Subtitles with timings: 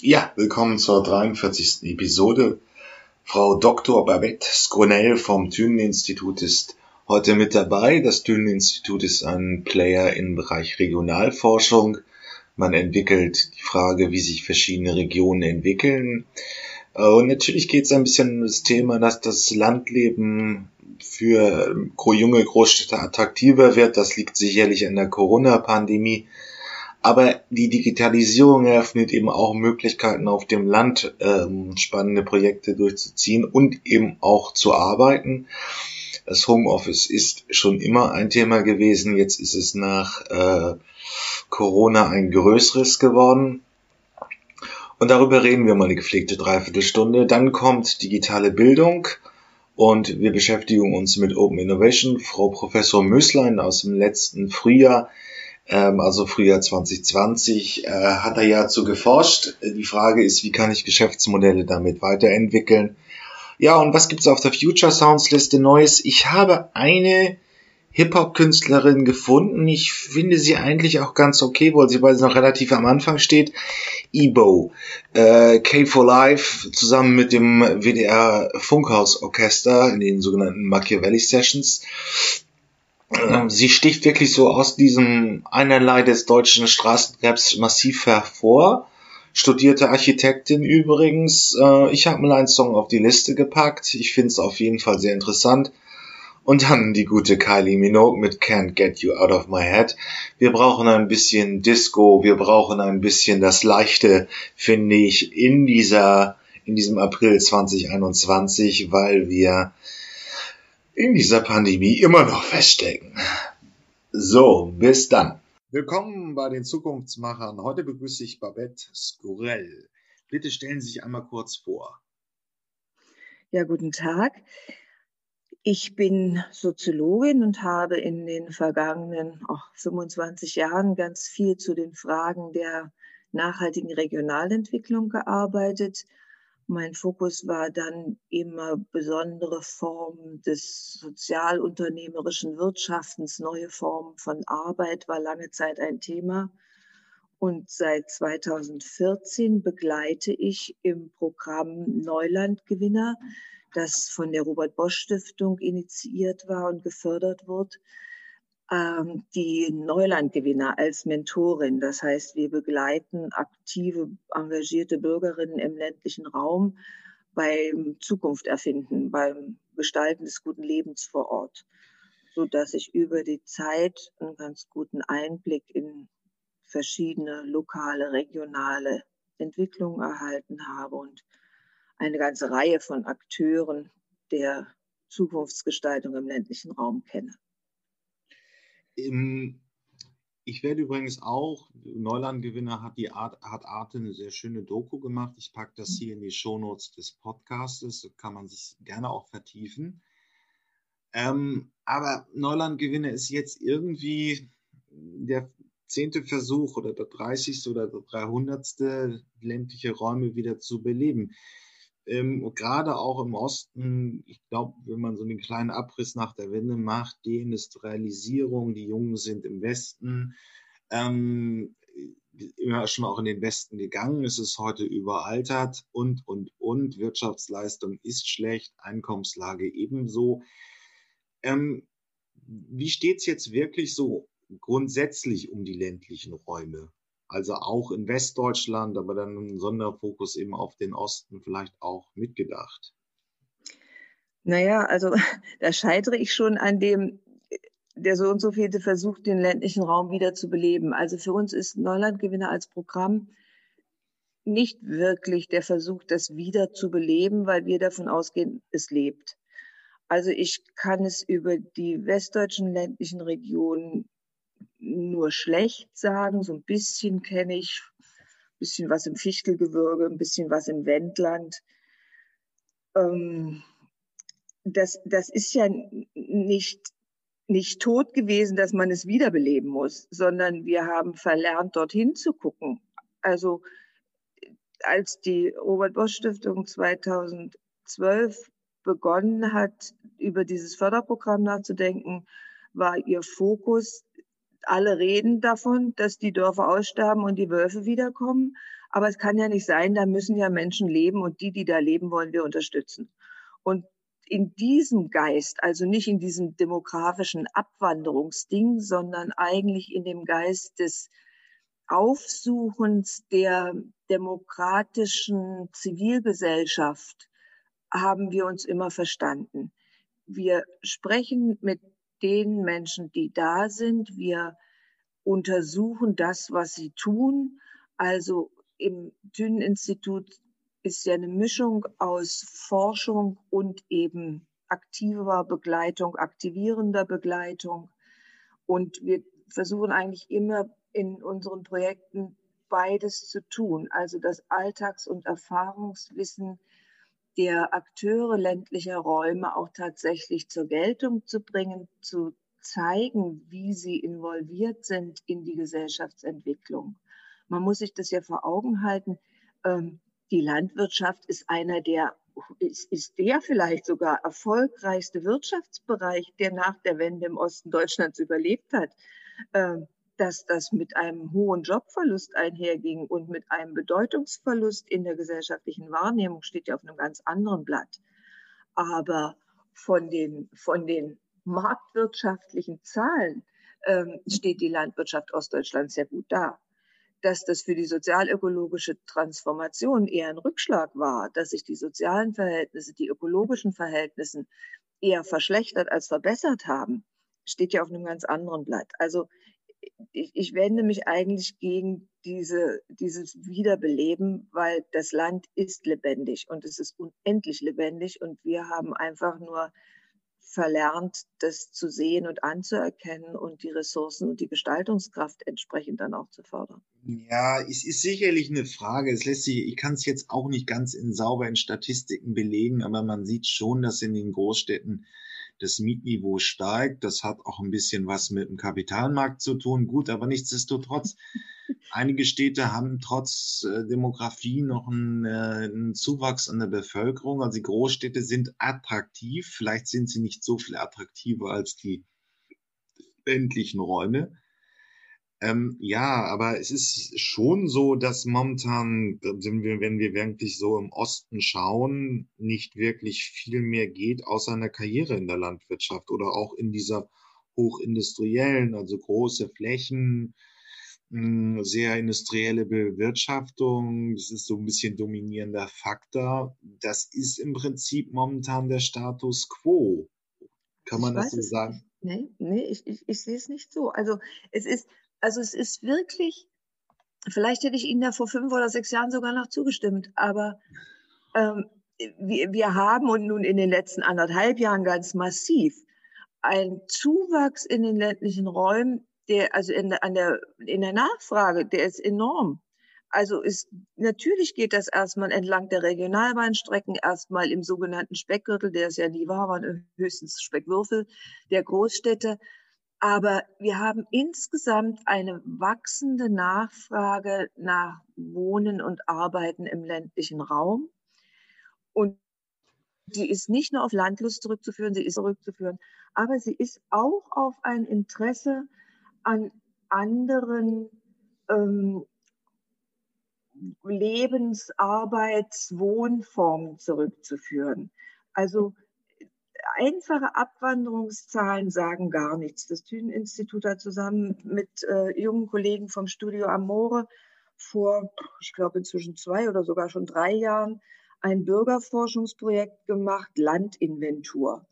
[0.00, 1.82] Ja, willkommen zur 43.
[1.82, 2.58] Episode.
[3.24, 4.06] Frau Dr.
[4.06, 8.00] Babette Skronell vom Thünen-Institut ist heute mit dabei.
[8.00, 11.98] Das Thünen-Institut ist ein Player im Bereich Regionalforschung.
[12.56, 16.24] Man entwickelt die Frage, wie sich verschiedene Regionen entwickeln.
[16.94, 20.68] Und natürlich geht es ein bisschen um das Thema, dass das Landleben
[20.98, 23.98] für junge Großstädte attraktiver wird.
[23.98, 26.26] Das liegt sicherlich an der Corona-Pandemie.
[27.08, 33.80] Aber die Digitalisierung eröffnet eben auch Möglichkeiten auf dem Land ähm, spannende Projekte durchzuziehen und
[33.86, 35.46] eben auch zu arbeiten.
[36.26, 39.16] Das Homeoffice ist schon immer ein Thema gewesen.
[39.16, 40.74] Jetzt ist es nach äh,
[41.48, 43.62] Corona ein größeres geworden.
[44.98, 47.24] Und darüber reden wir mal eine gepflegte Dreiviertelstunde.
[47.24, 49.08] Dann kommt digitale Bildung
[49.76, 52.20] und wir beschäftigen uns mit Open Innovation.
[52.20, 55.08] Frau Professor Möslein aus dem letzten Frühjahr
[55.68, 59.56] ähm, also Frühjahr 2020, äh, hat er ja zu geforscht.
[59.62, 62.96] Die Frage ist, wie kann ich Geschäftsmodelle damit weiterentwickeln?
[63.58, 66.04] Ja, und was gibt's auf der Future Sounds Liste Neues?
[66.04, 67.36] Ich habe eine
[67.90, 69.66] Hip-Hop-Künstlerin gefunden.
[69.66, 73.18] Ich finde sie eigentlich auch ganz okay, weil sie, weil sie noch relativ am Anfang
[73.18, 73.52] steht.
[74.12, 74.70] Ebo,
[75.14, 81.82] äh, K for Life, zusammen mit dem WDR Funkhaus Orchester in den sogenannten Machiavelli Sessions.
[83.10, 88.88] Ähm, sie sticht wirklich so aus diesem einerlei des deutschen Straßenraps massiv hervor.
[89.32, 91.56] Studierte Architektin übrigens.
[91.58, 93.94] Äh, ich habe mal einen Song auf die Liste gepackt.
[93.94, 95.72] Ich finde es auf jeden Fall sehr interessant.
[96.44, 99.96] Und dann die gute Kylie Minogue mit Can't Get You Out of My Head.
[100.38, 106.36] Wir brauchen ein bisschen Disco, wir brauchen ein bisschen das Leichte, finde ich, in dieser,
[106.64, 109.72] in diesem April 2021, weil wir
[110.98, 113.16] in dieser Pandemie immer noch feststecken.
[114.10, 115.40] So, bis dann.
[115.70, 117.62] Willkommen bei den Zukunftsmachern.
[117.62, 119.88] Heute begrüße ich Babette Skurell.
[120.28, 122.00] Bitte stellen Sie sich einmal kurz vor.
[123.52, 124.32] Ja, guten Tag.
[125.62, 131.94] Ich bin Soziologin und habe in den vergangenen oh, 25 Jahren ganz viel zu den
[131.94, 132.92] Fragen der
[133.30, 136.06] nachhaltigen Regionalentwicklung gearbeitet
[136.68, 145.18] mein Fokus war dann immer besondere Formen des sozialunternehmerischen Wirtschaftens, neue Formen von Arbeit war
[145.18, 146.52] lange Zeit ein Thema.
[147.38, 153.16] Und seit 2014 begleite ich im Programm Neulandgewinner,
[153.72, 157.80] das von der Robert Bosch Stiftung initiiert war und gefördert wird,
[158.70, 161.80] ähm, die Neulandgewinner als Mentorin.
[161.80, 166.78] Das heißt, wir begleiten aktive, engagierte Bürgerinnen im ländlichen Raum
[167.34, 171.64] beim Zukunft erfinden, beim Gestalten des guten Lebens vor Ort,
[172.34, 176.08] so dass ich über die Zeit einen ganz guten Einblick in
[176.64, 179.04] verschiedene lokale, regionale
[179.38, 181.24] Entwicklungen erhalten habe und
[181.98, 183.90] eine ganze Reihe von Akteuren
[184.30, 184.66] der
[185.08, 187.32] Zukunftsgestaltung im ländlichen Raum kenne.
[190.44, 195.34] Ich werde übrigens auch, Neulandgewinner hat die Art, hat Arte eine sehr schöne Doku gemacht.
[195.36, 200.02] Ich packe das hier in die Shownotes des Podcastes, kann man sich gerne auch vertiefen.
[201.12, 204.50] Ähm, aber Neulandgewinner ist jetzt irgendwie
[204.90, 205.50] der
[205.86, 207.68] zehnte Versuch oder der 30.
[207.68, 209.22] oder der 300.
[209.40, 211.34] ländliche Räume wieder zu beleben.
[212.08, 216.50] Ähm, gerade auch im Osten, ich glaube, wenn man so einen kleinen Abriss nach der
[216.50, 220.34] Wende macht, Deindustrialisierung, die Jungen sind im Westen,
[220.90, 221.76] ähm,
[222.56, 227.98] immer schon auch in den Westen gegangen, es ist heute überaltert und, und, und, Wirtschaftsleistung
[228.02, 230.42] ist schlecht, Einkommenslage ebenso.
[231.42, 231.86] Ähm,
[232.46, 234.28] wie steht's jetzt wirklich so
[234.60, 236.90] grundsätzlich um die ländlichen Räume?
[237.28, 242.94] Also auch in Westdeutschland, aber dann ein Sonderfokus eben auf den Osten vielleicht auch mitgedacht?
[244.44, 245.12] Naja, also
[245.60, 247.20] da scheitere ich schon an dem,
[247.94, 250.92] der so und so vielte versucht, den ländlichen Raum wieder zu beleben.
[250.92, 253.28] Also für uns ist Neulandgewinner als Programm
[254.44, 259.36] nicht wirklich der Versuch, das wieder zu beleben, weil wir davon ausgehen, es lebt.
[260.08, 264.08] Also ich kann es über die westdeutschen ländlichen Regionen
[264.78, 266.42] nur schlecht sagen.
[266.42, 271.56] So ein bisschen kenne ich, ein bisschen was im Fichtelgebirge, ein bisschen was im Wendland.
[272.96, 273.62] Ähm,
[274.64, 275.68] das, das ist ja
[276.14, 276.80] nicht,
[277.46, 282.80] nicht tot gewesen, dass man es wiederbeleben muss, sondern wir haben verlernt, dorthin zu gucken.
[283.22, 283.62] Also
[284.84, 288.50] als die Robert Bosch Stiftung 2012
[288.84, 292.26] begonnen hat, über dieses Förderprogramm nachzudenken,
[292.72, 294.04] war ihr Fokus
[294.62, 298.56] alle reden davon, dass die Dörfer aussterben und die Wölfe wiederkommen.
[298.90, 301.78] Aber es kann ja nicht sein, da müssen ja Menschen leben und die, die da
[301.78, 303.12] leben, wollen wir unterstützen.
[303.62, 303.84] Und
[304.26, 311.10] in diesem Geist, also nicht in diesem demografischen Abwanderungsding, sondern eigentlich in dem Geist des
[311.86, 313.74] Aufsuchens der
[314.10, 317.28] demokratischen Zivilgesellschaft
[317.90, 319.72] haben wir uns immer verstanden.
[320.26, 321.80] Wir sprechen mit
[322.22, 324.16] den Menschen, die da sind.
[324.16, 324.56] Wir
[325.24, 327.60] untersuchen das, was sie tun.
[327.96, 330.30] Also im Thünen-Institut
[330.82, 337.90] ist ja eine Mischung aus Forschung und eben aktiver Begleitung, aktivierender Begleitung.
[338.66, 339.22] Und wir
[339.52, 342.36] versuchen eigentlich immer in unseren Projekten
[342.68, 343.88] beides zu tun.
[343.90, 346.58] Also das Alltags- und Erfahrungswissen
[347.38, 354.84] der Akteure ländlicher Räume auch tatsächlich zur Geltung zu bringen, zu zeigen, wie sie involviert
[354.84, 356.96] sind in die Gesellschaftsentwicklung.
[357.46, 359.18] Man muss sich das ja vor Augen halten.
[359.64, 360.00] Ähm,
[360.32, 362.16] die Landwirtschaft ist einer der,
[362.58, 368.72] ist, ist der vielleicht sogar erfolgreichste Wirtschaftsbereich, der nach der Wende im Osten Deutschlands überlebt
[368.72, 368.90] hat.
[370.18, 376.42] Dass das mit einem hohen Jobverlust einherging und mit einem Bedeutungsverlust in der gesellschaftlichen Wahrnehmung
[376.42, 378.00] steht ja auf einem ganz anderen Blatt.
[378.74, 379.36] Aber
[379.72, 383.44] von den, von den marktwirtschaftlichen Zahlen
[383.86, 386.58] ähm, steht die Landwirtschaft Ostdeutschlands sehr gut da.
[387.22, 392.92] Dass das für die sozialökologische Transformation eher ein Rückschlag war, dass sich die sozialen Verhältnisse,
[392.94, 394.46] die ökologischen Verhältnisse
[395.00, 397.04] eher verschlechtert als verbessert haben,
[397.44, 398.92] steht ja auf einem ganz anderen Blatt.
[398.98, 399.28] Also
[400.12, 406.64] ich, ich wende mich eigentlich gegen diese, dieses Wiederbeleben, weil das Land ist lebendig und
[406.64, 409.72] es ist unendlich lebendig und wir haben einfach nur
[410.40, 416.30] verlernt, das zu sehen und anzuerkennen und die Ressourcen und die Gestaltungskraft entsprechend dann auch
[416.30, 416.80] zu fördern.
[417.04, 419.12] Ja, es ist sicherlich eine Frage.
[419.12, 423.02] Es lässt sich, ich kann es jetzt auch nicht ganz in sauberen Statistiken belegen, aber
[423.02, 425.04] man sieht schon, dass in den Großstädten
[425.58, 427.04] das Mietniveau steigt.
[427.04, 429.86] Das hat auch ein bisschen was mit dem Kapitalmarkt zu tun.
[429.86, 431.16] Gut, aber nichtsdestotrotz,
[431.90, 437.42] einige Städte haben trotz äh, Demografie noch einen, äh, einen Zuwachs an der Bevölkerung.
[437.42, 439.46] Also die Großstädte sind attraktiv.
[439.46, 442.04] Vielleicht sind sie nicht so viel attraktiver als die
[443.26, 444.32] ländlichen Räume.
[445.40, 450.78] Ähm, ja, aber es ist schon so, dass momentan, sind wir, wenn wir wirklich so
[450.78, 456.26] im Osten schauen, nicht wirklich viel mehr geht, außer einer Karriere in der Landwirtschaft oder
[456.26, 457.08] auch in dieser
[457.56, 460.34] hochindustriellen, also große Flächen,
[461.10, 464.14] hm, sehr industrielle Bewirtschaftung.
[464.14, 466.56] Das ist so ein bisschen dominierender Faktor.
[466.62, 470.08] Das ist im Prinzip momentan der Status quo.
[470.84, 471.84] Kann man das so sagen?
[472.00, 473.90] Nee, nee, ich, ich, ich sehe es nicht so.
[473.90, 474.18] Also
[474.52, 474.86] es ist,
[475.20, 476.48] also es ist wirklich,
[477.30, 480.58] vielleicht hätte ich Ihnen da vor fünf oder sechs Jahren sogar noch zugestimmt, aber
[481.34, 481.66] ähm,
[482.18, 485.74] wir, wir haben und nun in den letzten anderthalb Jahren ganz massiv
[486.42, 491.84] ein Zuwachs in den ländlichen Räumen, der, also in, an der, in der Nachfrage, der
[491.84, 492.60] ist enorm.
[493.10, 498.98] Also ist, natürlich geht das erstmal entlang der Regionalbahnstrecken, erstmal im sogenannten Speckgürtel, der ist
[498.98, 499.60] ja nie war,
[499.96, 501.06] höchstens Speckwürfel
[501.50, 502.38] der Großstädte.
[503.00, 510.88] Aber wir haben insgesamt eine wachsende Nachfrage nach Wohnen und Arbeiten im ländlichen Raum.
[511.92, 512.18] Und
[513.06, 515.78] die ist nicht nur auf Landlust zurückzuführen, sie ist zurückzuführen,
[516.14, 518.64] aber sie ist auch auf ein Interesse
[519.22, 519.50] an
[519.88, 520.90] anderen
[521.48, 522.04] ähm,
[523.82, 527.90] Lebens-, Arbeits-, Wohnformen zurückzuführen.
[528.32, 528.74] Also
[529.76, 532.66] einfache Abwanderungszahlen sagen gar nichts.
[532.66, 537.06] Das Thünen-Institut hat zusammen mit äh, jungen Kollegen vom Studio Amore
[537.56, 538.10] vor,
[538.40, 540.80] ich glaube, inzwischen zwei oder sogar schon drei Jahren
[541.20, 544.66] ein Bürgerforschungsprojekt gemacht, Landinventur.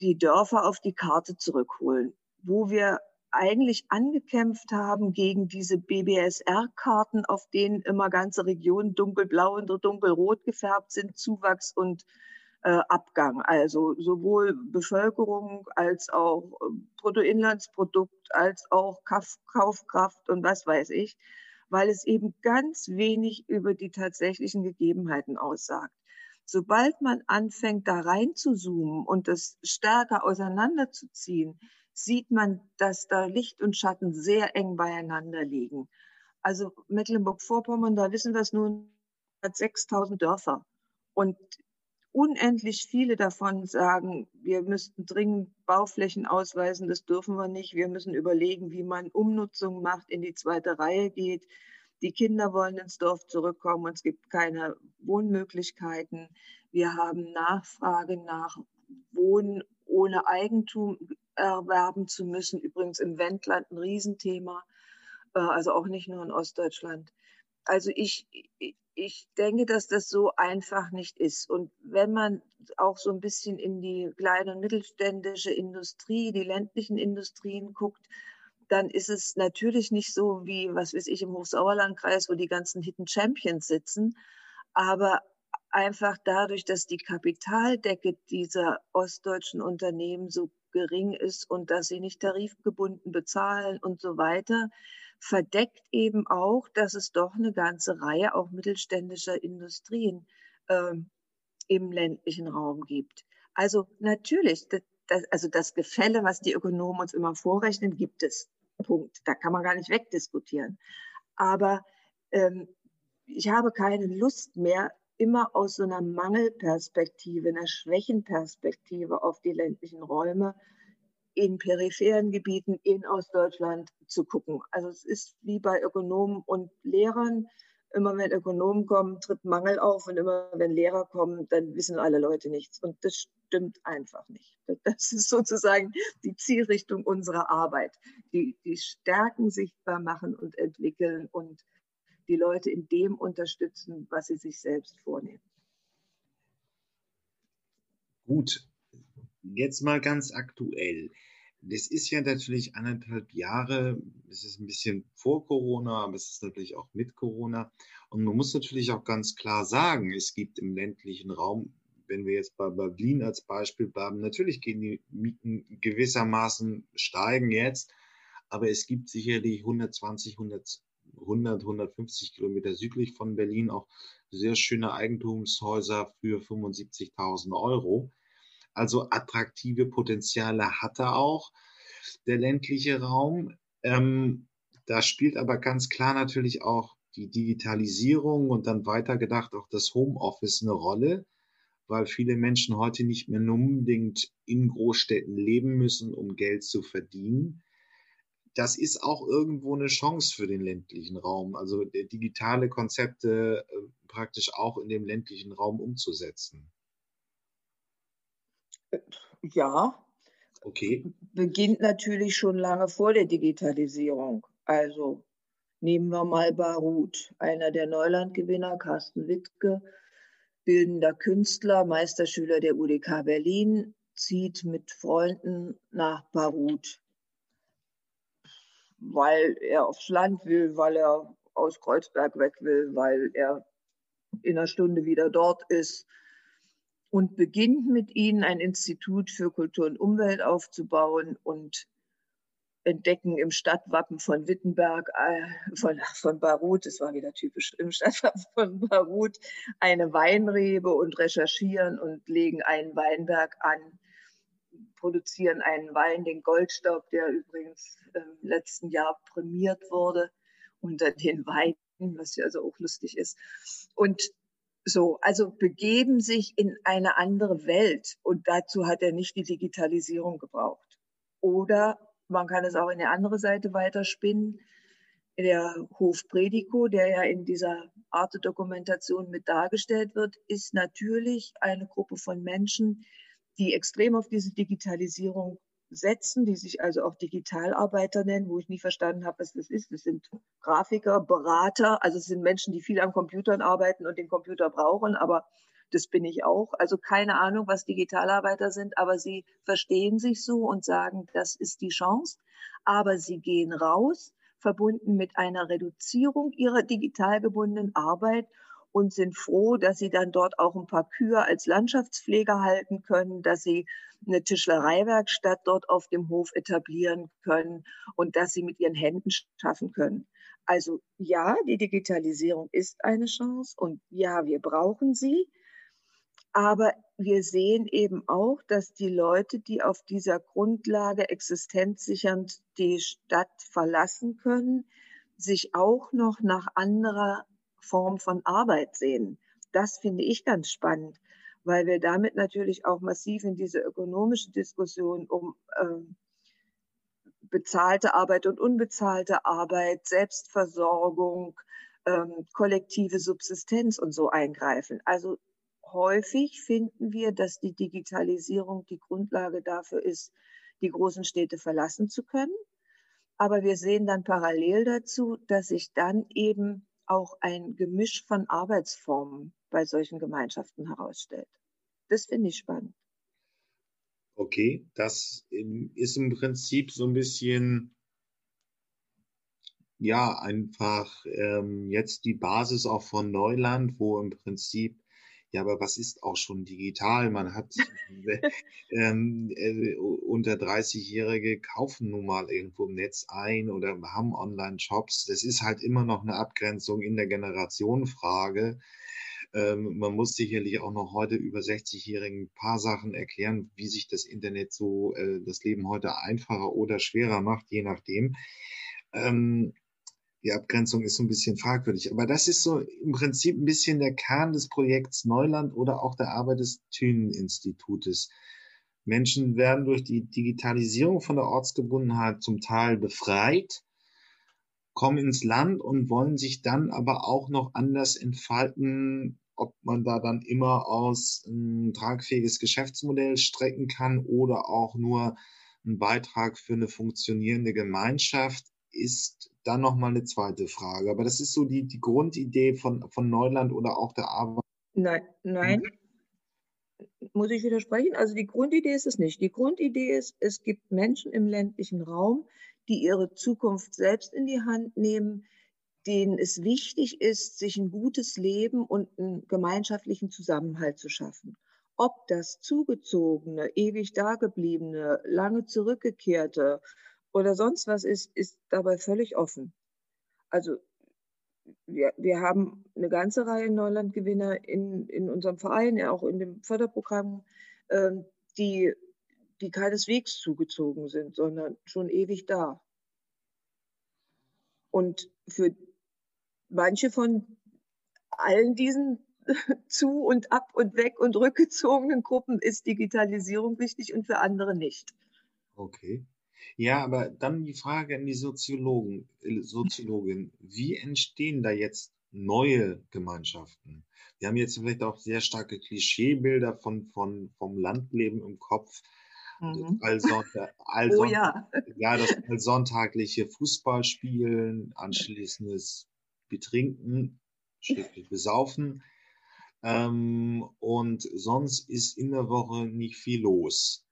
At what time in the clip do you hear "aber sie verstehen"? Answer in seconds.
298.96-300.18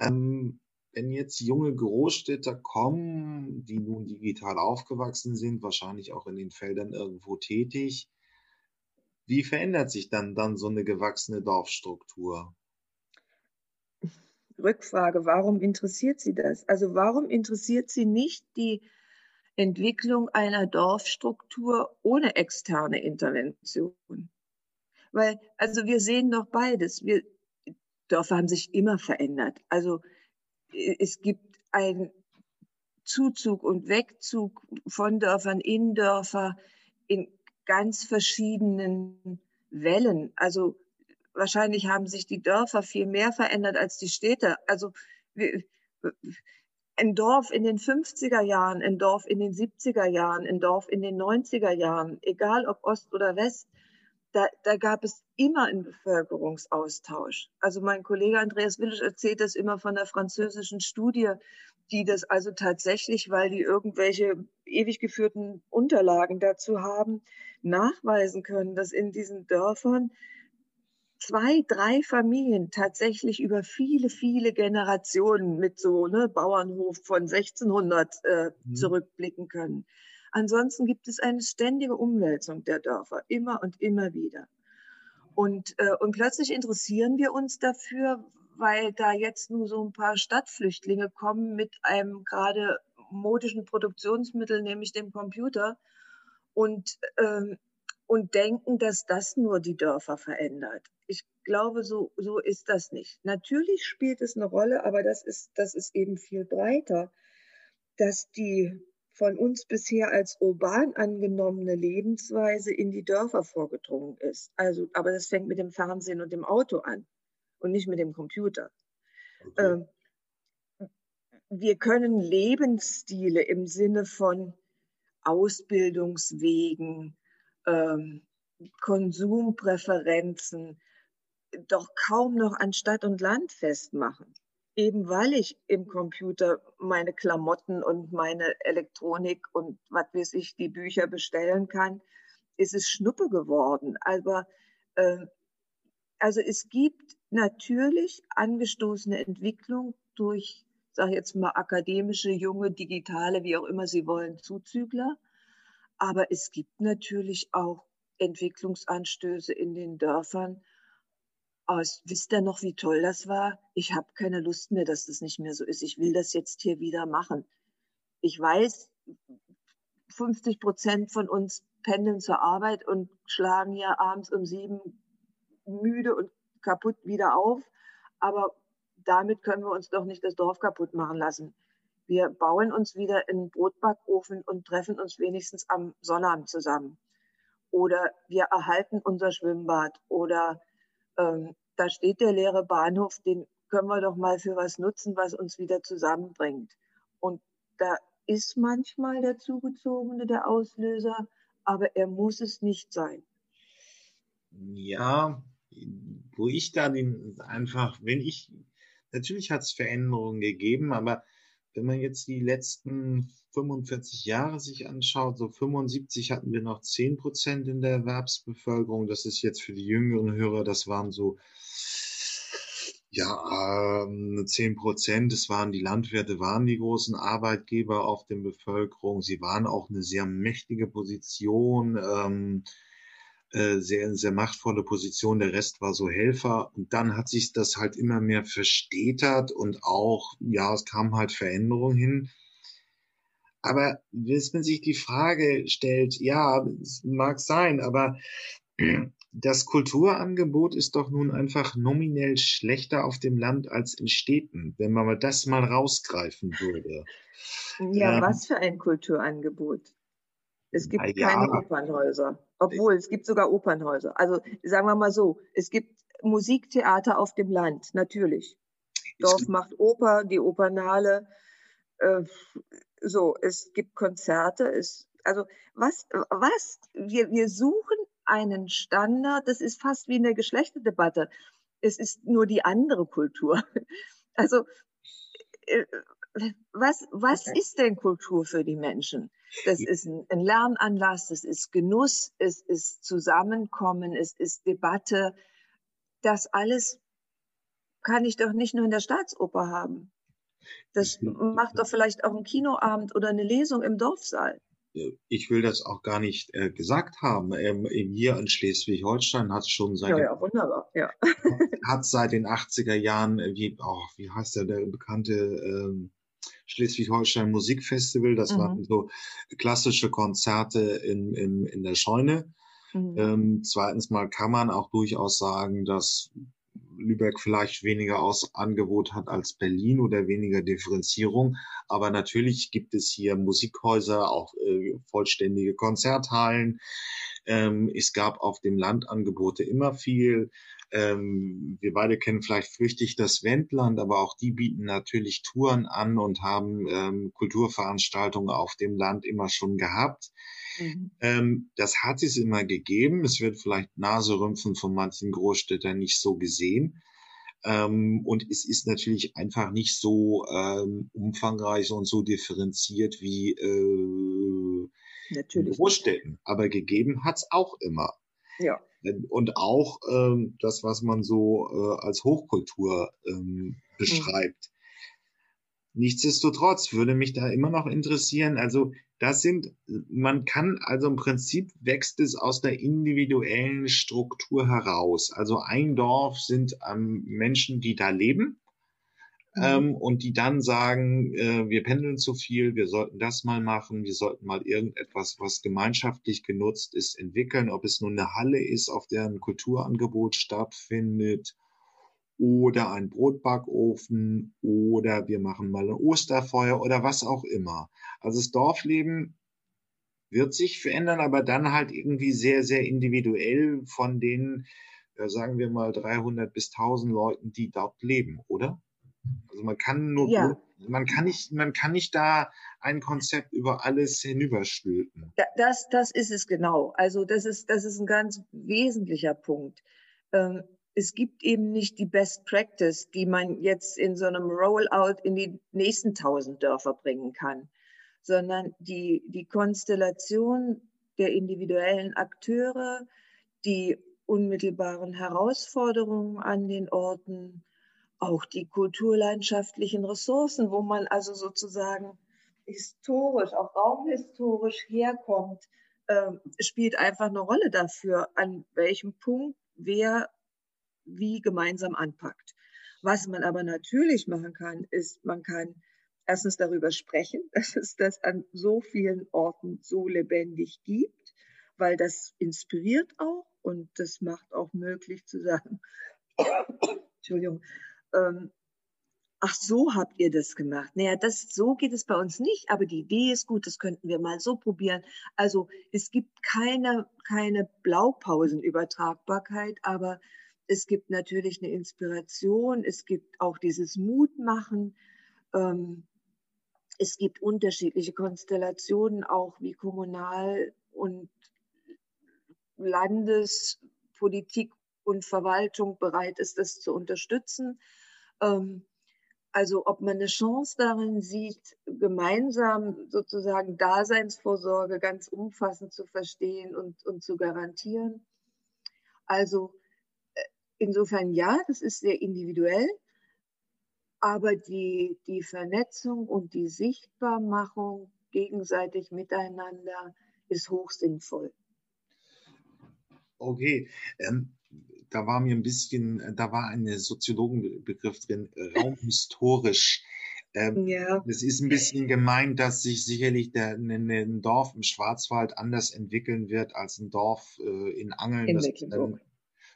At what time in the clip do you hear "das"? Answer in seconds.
16.34-16.68, 59.40-59.54, 62.04-62.24, 99.06-99.36, 102.68-102.90, 105.04-105.22, 105.54-105.76, 115.12-115.28, 163.00-163.26, 165.06-165.22, 166.12-166.34, 180.22-180.34, 219.06-219.24, 220.64-220.86, 225.32-225.48, 237.52-237.76, 249.32-249.64, 255.18-255.46, 279.46-279.60, 289.64-289.80, 291.28-291.44, 296.22-296.46, 300.92-301.18, 305.60-305.84, 318.34-318.52, 343.16-343.42, 351.74-351.96, 370.60-370.82, 379.20-379.42, 393.18-393.44, 408.40-408.50, 425.56-425.88, 425.90-426.10, 427.24-427.44, 427.70-427.84, 467.96-468.22, 471.96-472.34, 473.96-474.20, 480.30-480.56, 481.16-481.42, 483.66-483.78, 506.56-506.80, 521.66-521.82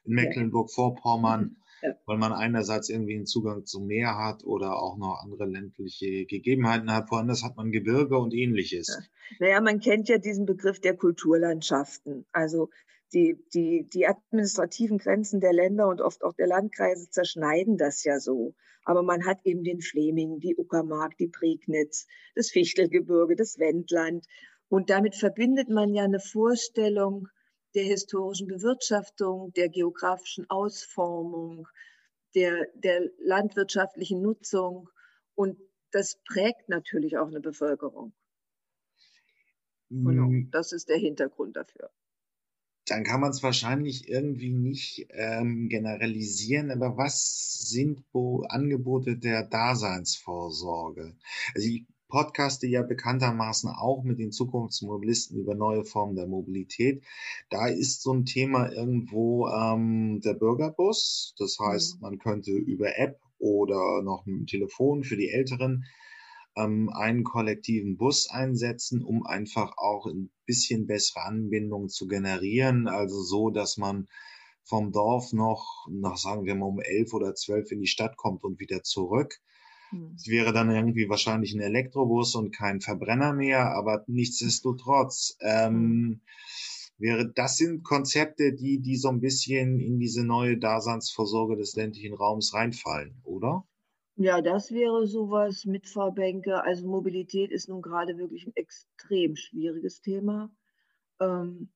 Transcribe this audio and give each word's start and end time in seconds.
in 0.08 0.14
Mecklenburg-Vorpommern, 0.14 1.56
ja. 1.82 1.94
weil 2.06 2.18
man 2.18 2.32
einerseits 2.32 2.88
irgendwie 2.88 3.14
einen 3.14 3.26
Zugang 3.26 3.66
zum 3.66 3.86
Meer 3.86 4.16
hat 4.16 4.44
oder 4.44 4.80
auch 4.80 4.96
noch 4.96 5.20
andere 5.22 5.46
ländliche 5.46 6.24
Gegebenheiten 6.24 6.92
hat. 6.92 7.10
Woanders 7.10 7.44
hat 7.44 7.56
man 7.56 7.70
Gebirge 7.70 8.18
und 8.18 8.34
ähnliches. 8.34 8.88
Ja. 8.88 9.46
Naja, 9.46 9.60
man 9.60 9.80
kennt 9.80 10.08
ja 10.08 10.18
diesen 10.18 10.46
Begriff 10.46 10.80
der 10.80 10.96
Kulturlandschaften. 10.96 12.24
Also 12.32 12.70
die, 13.12 13.42
die, 13.54 13.88
die 13.88 14.06
administrativen 14.06 14.98
Grenzen 14.98 15.40
der 15.40 15.52
Länder 15.52 15.88
und 15.88 16.00
oft 16.00 16.22
auch 16.22 16.34
der 16.34 16.46
Landkreise 16.46 17.10
zerschneiden 17.10 17.76
das 17.78 18.04
ja 18.04 18.20
so. 18.20 18.54
Aber 18.84 19.02
man 19.02 19.24
hat 19.24 19.40
eben 19.44 19.64
den 19.64 19.80
Fleming, 19.80 20.40
die 20.40 20.56
Uckermark, 20.56 21.16
die 21.18 21.28
Prignitz, 21.28 22.06
das 22.34 22.50
Fichtelgebirge, 22.50 23.36
das 23.36 23.58
Wendland. 23.58 24.26
Und 24.68 24.90
damit 24.90 25.14
verbindet 25.14 25.68
man 25.68 25.94
ja 25.94 26.04
eine 26.04 26.20
Vorstellung 26.20 27.28
der 27.74 27.84
historischen 27.84 28.46
Bewirtschaftung, 28.46 29.52
der 29.52 29.68
geografischen 29.68 30.48
Ausformung, 30.48 31.68
der, 32.34 32.66
der 32.74 33.10
landwirtschaftlichen 33.18 34.22
Nutzung. 34.22 34.88
Und 35.34 35.58
das 35.92 36.20
prägt 36.26 36.68
natürlich 36.68 37.18
auch 37.18 37.28
eine 37.28 37.40
Bevölkerung. 37.40 38.12
Genau, 39.90 40.30
das 40.50 40.72
ist 40.72 40.88
der 40.88 40.98
Hintergrund 40.98 41.56
dafür. 41.56 41.90
Dann 42.88 43.04
kann 43.04 43.20
man 43.20 43.30
es 43.30 43.42
wahrscheinlich 43.42 44.08
irgendwie 44.08 44.50
nicht 44.50 45.06
ähm, 45.10 45.68
generalisieren, 45.68 46.70
aber 46.70 46.96
was 46.96 47.68
sind 47.68 48.10
Bo 48.12 48.44
Angebote 48.48 49.16
der 49.16 49.44
Daseinsvorsorge? 49.44 51.14
Also 51.54 51.68
ich 51.68 51.84
podcaste 52.08 52.66
ja 52.66 52.82
bekanntermaßen 52.82 53.70
auch 53.70 54.02
mit 54.02 54.18
den 54.18 54.32
Zukunftsmobilisten 54.32 55.38
über 55.38 55.54
neue 55.54 55.84
Formen 55.84 56.16
der 56.16 56.26
Mobilität. 56.26 57.04
Da 57.50 57.68
ist 57.68 58.02
so 58.02 58.12
ein 58.12 58.24
Thema 58.24 58.72
irgendwo 58.72 59.48
ähm, 59.48 60.20
der 60.24 60.34
Bürgerbus. 60.34 61.34
Das 61.38 61.58
heißt, 61.58 61.96
mhm. 61.96 62.00
man 62.00 62.18
könnte 62.18 62.52
über 62.52 62.98
App 62.98 63.20
oder 63.38 64.02
noch 64.02 64.24
dem 64.24 64.46
Telefon 64.46 65.04
für 65.04 65.16
die 65.16 65.28
Älteren 65.28 65.84
ähm, 66.58 66.90
einen 66.90 67.24
kollektiven 67.24 67.96
Bus 67.96 68.28
einsetzen, 68.28 69.02
um 69.02 69.24
einfach 69.26 69.76
auch 69.76 70.06
ein 70.06 70.30
bisschen 70.46 70.86
bessere 70.86 71.24
Anbindung 71.24 71.88
zu 71.88 72.06
generieren. 72.06 72.88
Also 72.88 73.22
so, 73.22 73.50
dass 73.50 73.76
man 73.76 74.08
vom 74.64 74.92
Dorf 74.92 75.32
noch, 75.32 75.86
nach 75.90 76.18
sagen 76.18 76.44
wir 76.44 76.54
mal 76.54 76.66
um 76.66 76.80
elf 76.80 77.14
oder 77.14 77.34
zwölf 77.34 77.70
in 77.72 77.80
die 77.80 77.86
Stadt 77.86 78.16
kommt 78.16 78.44
und 78.44 78.60
wieder 78.60 78.82
zurück. 78.82 79.40
Hm. 79.90 80.14
Es 80.16 80.26
wäre 80.26 80.52
dann 80.52 80.70
irgendwie 80.70 81.08
wahrscheinlich 81.08 81.54
ein 81.54 81.60
Elektrobus 81.60 82.34
und 82.34 82.54
kein 82.54 82.80
Verbrenner 82.80 83.32
mehr, 83.32 83.70
aber 83.74 84.04
nichtsdestotrotz 84.06 85.36
ähm, 85.40 85.74
hm. 85.74 86.20
wäre 86.98 87.32
das 87.32 87.56
sind 87.56 87.82
Konzepte, 87.82 88.52
die 88.52 88.80
die 88.80 88.96
so 88.96 89.08
ein 89.08 89.20
bisschen 89.20 89.80
in 89.80 89.98
diese 89.98 90.24
neue 90.24 90.58
Daseinsvorsorge 90.58 91.56
des 91.56 91.74
ländlichen 91.74 92.14
Raums 92.14 92.52
reinfallen, 92.52 93.20
oder? 93.24 93.67
Ja, 94.20 94.42
das 94.42 94.72
wäre 94.72 95.06
sowas 95.06 95.64
mit 95.64 95.86
Verbänke. 95.88 96.60
Also 96.64 96.88
Mobilität 96.88 97.52
ist 97.52 97.68
nun 97.68 97.82
gerade 97.82 98.18
wirklich 98.18 98.48
ein 98.48 98.56
extrem 98.56 99.36
schwieriges 99.36 100.00
Thema, 100.00 100.50
ähm, 101.20 101.70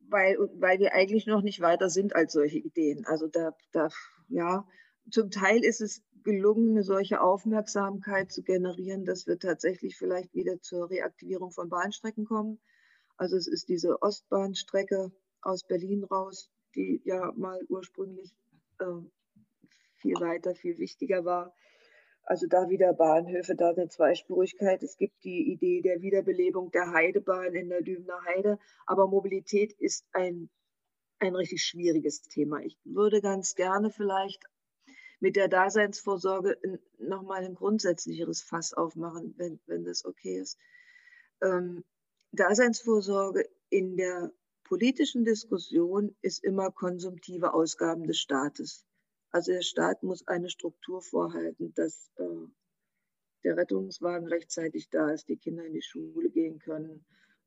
weil, 0.00 0.36
weil 0.58 0.78
wir 0.80 0.92
eigentlich 0.92 1.26
noch 1.26 1.40
nicht 1.40 1.60
weiter 1.62 1.88
sind 1.88 2.14
als 2.14 2.34
solche 2.34 2.58
Ideen. 2.58 3.06
Also 3.06 3.26
da, 3.26 3.56
da, 3.72 3.88
ja, 4.28 4.68
zum 5.10 5.30
Teil 5.30 5.64
ist 5.64 5.80
es 5.80 6.02
gelungen, 6.24 6.72
eine 6.72 6.82
solche 6.82 7.22
Aufmerksamkeit 7.22 8.30
zu 8.30 8.42
generieren, 8.42 9.06
dass 9.06 9.26
wir 9.26 9.38
tatsächlich 9.38 9.96
vielleicht 9.96 10.34
wieder 10.34 10.60
zur 10.60 10.90
Reaktivierung 10.90 11.52
von 11.52 11.70
Bahnstrecken 11.70 12.26
kommen. 12.26 12.60
Also 13.16 13.36
es 13.36 13.46
ist 13.46 13.70
diese 13.70 14.02
Ostbahnstrecke 14.02 15.10
aus 15.40 15.64
Berlin 15.66 16.04
raus, 16.04 16.50
die 16.74 17.00
ja 17.06 17.32
mal 17.34 17.62
ursprünglich 17.70 18.36
äh, 18.78 18.84
viel 20.00 20.14
weiter, 20.14 20.54
viel 20.54 20.78
wichtiger 20.78 21.24
war. 21.24 21.54
Also 22.24 22.46
da 22.46 22.68
wieder 22.68 22.92
Bahnhöfe, 22.92 23.54
da 23.56 23.70
eine 23.70 23.88
Zweispurigkeit. 23.88 24.82
Es 24.82 24.96
gibt 24.96 25.24
die 25.24 25.50
Idee 25.50 25.80
der 25.80 26.00
Wiederbelebung 26.00 26.70
der 26.70 26.92
Heidebahn 26.92 27.54
in 27.54 27.68
der 27.68 27.82
Dübener 27.82 28.22
Heide. 28.24 28.58
Aber 28.86 29.08
Mobilität 29.08 29.72
ist 29.72 30.06
ein, 30.12 30.48
ein 31.18 31.34
richtig 31.34 31.64
schwieriges 31.64 32.22
Thema. 32.22 32.60
Ich 32.60 32.78
würde 32.84 33.20
ganz 33.20 33.54
gerne 33.54 33.90
vielleicht 33.90 34.44
mit 35.18 35.36
der 35.36 35.48
Daseinsvorsorge 35.48 36.58
nochmal 36.98 37.44
ein 37.44 37.54
grundsätzlicheres 37.54 38.42
Fass 38.42 38.72
aufmachen, 38.72 39.34
wenn, 39.36 39.60
wenn 39.66 39.84
das 39.84 40.04
okay 40.04 40.38
ist. 40.38 40.58
Ähm, 41.42 41.84
Daseinsvorsorge 42.32 43.48
in 43.70 43.96
der 43.96 44.32
politischen 44.64 45.24
Diskussion 45.24 46.14
ist 46.22 46.44
immer 46.44 46.70
konsumtive 46.70 47.54
Ausgaben 47.54 48.04
des 48.06 48.18
Staates. 48.18 48.86
Also 49.30 49.52
der 49.52 49.62
Staat 49.62 50.02
muss 50.02 50.26
eine 50.26 50.50
Struktur 50.50 51.02
vorhalten, 51.02 51.72
dass 51.74 52.10
äh, 52.16 52.24
der 53.44 53.56
Rettungswagen 53.56 54.26
rechtzeitig 54.26 54.90
da 54.90 55.10
ist, 55.10 55.28
die 55.28 55.36
Kinder 55.36 55.64
in 55.64 55.72
die 55.72 55.82
Schule 55.82 56.30
gehen 56.30 56.58
können, 56.58 57.04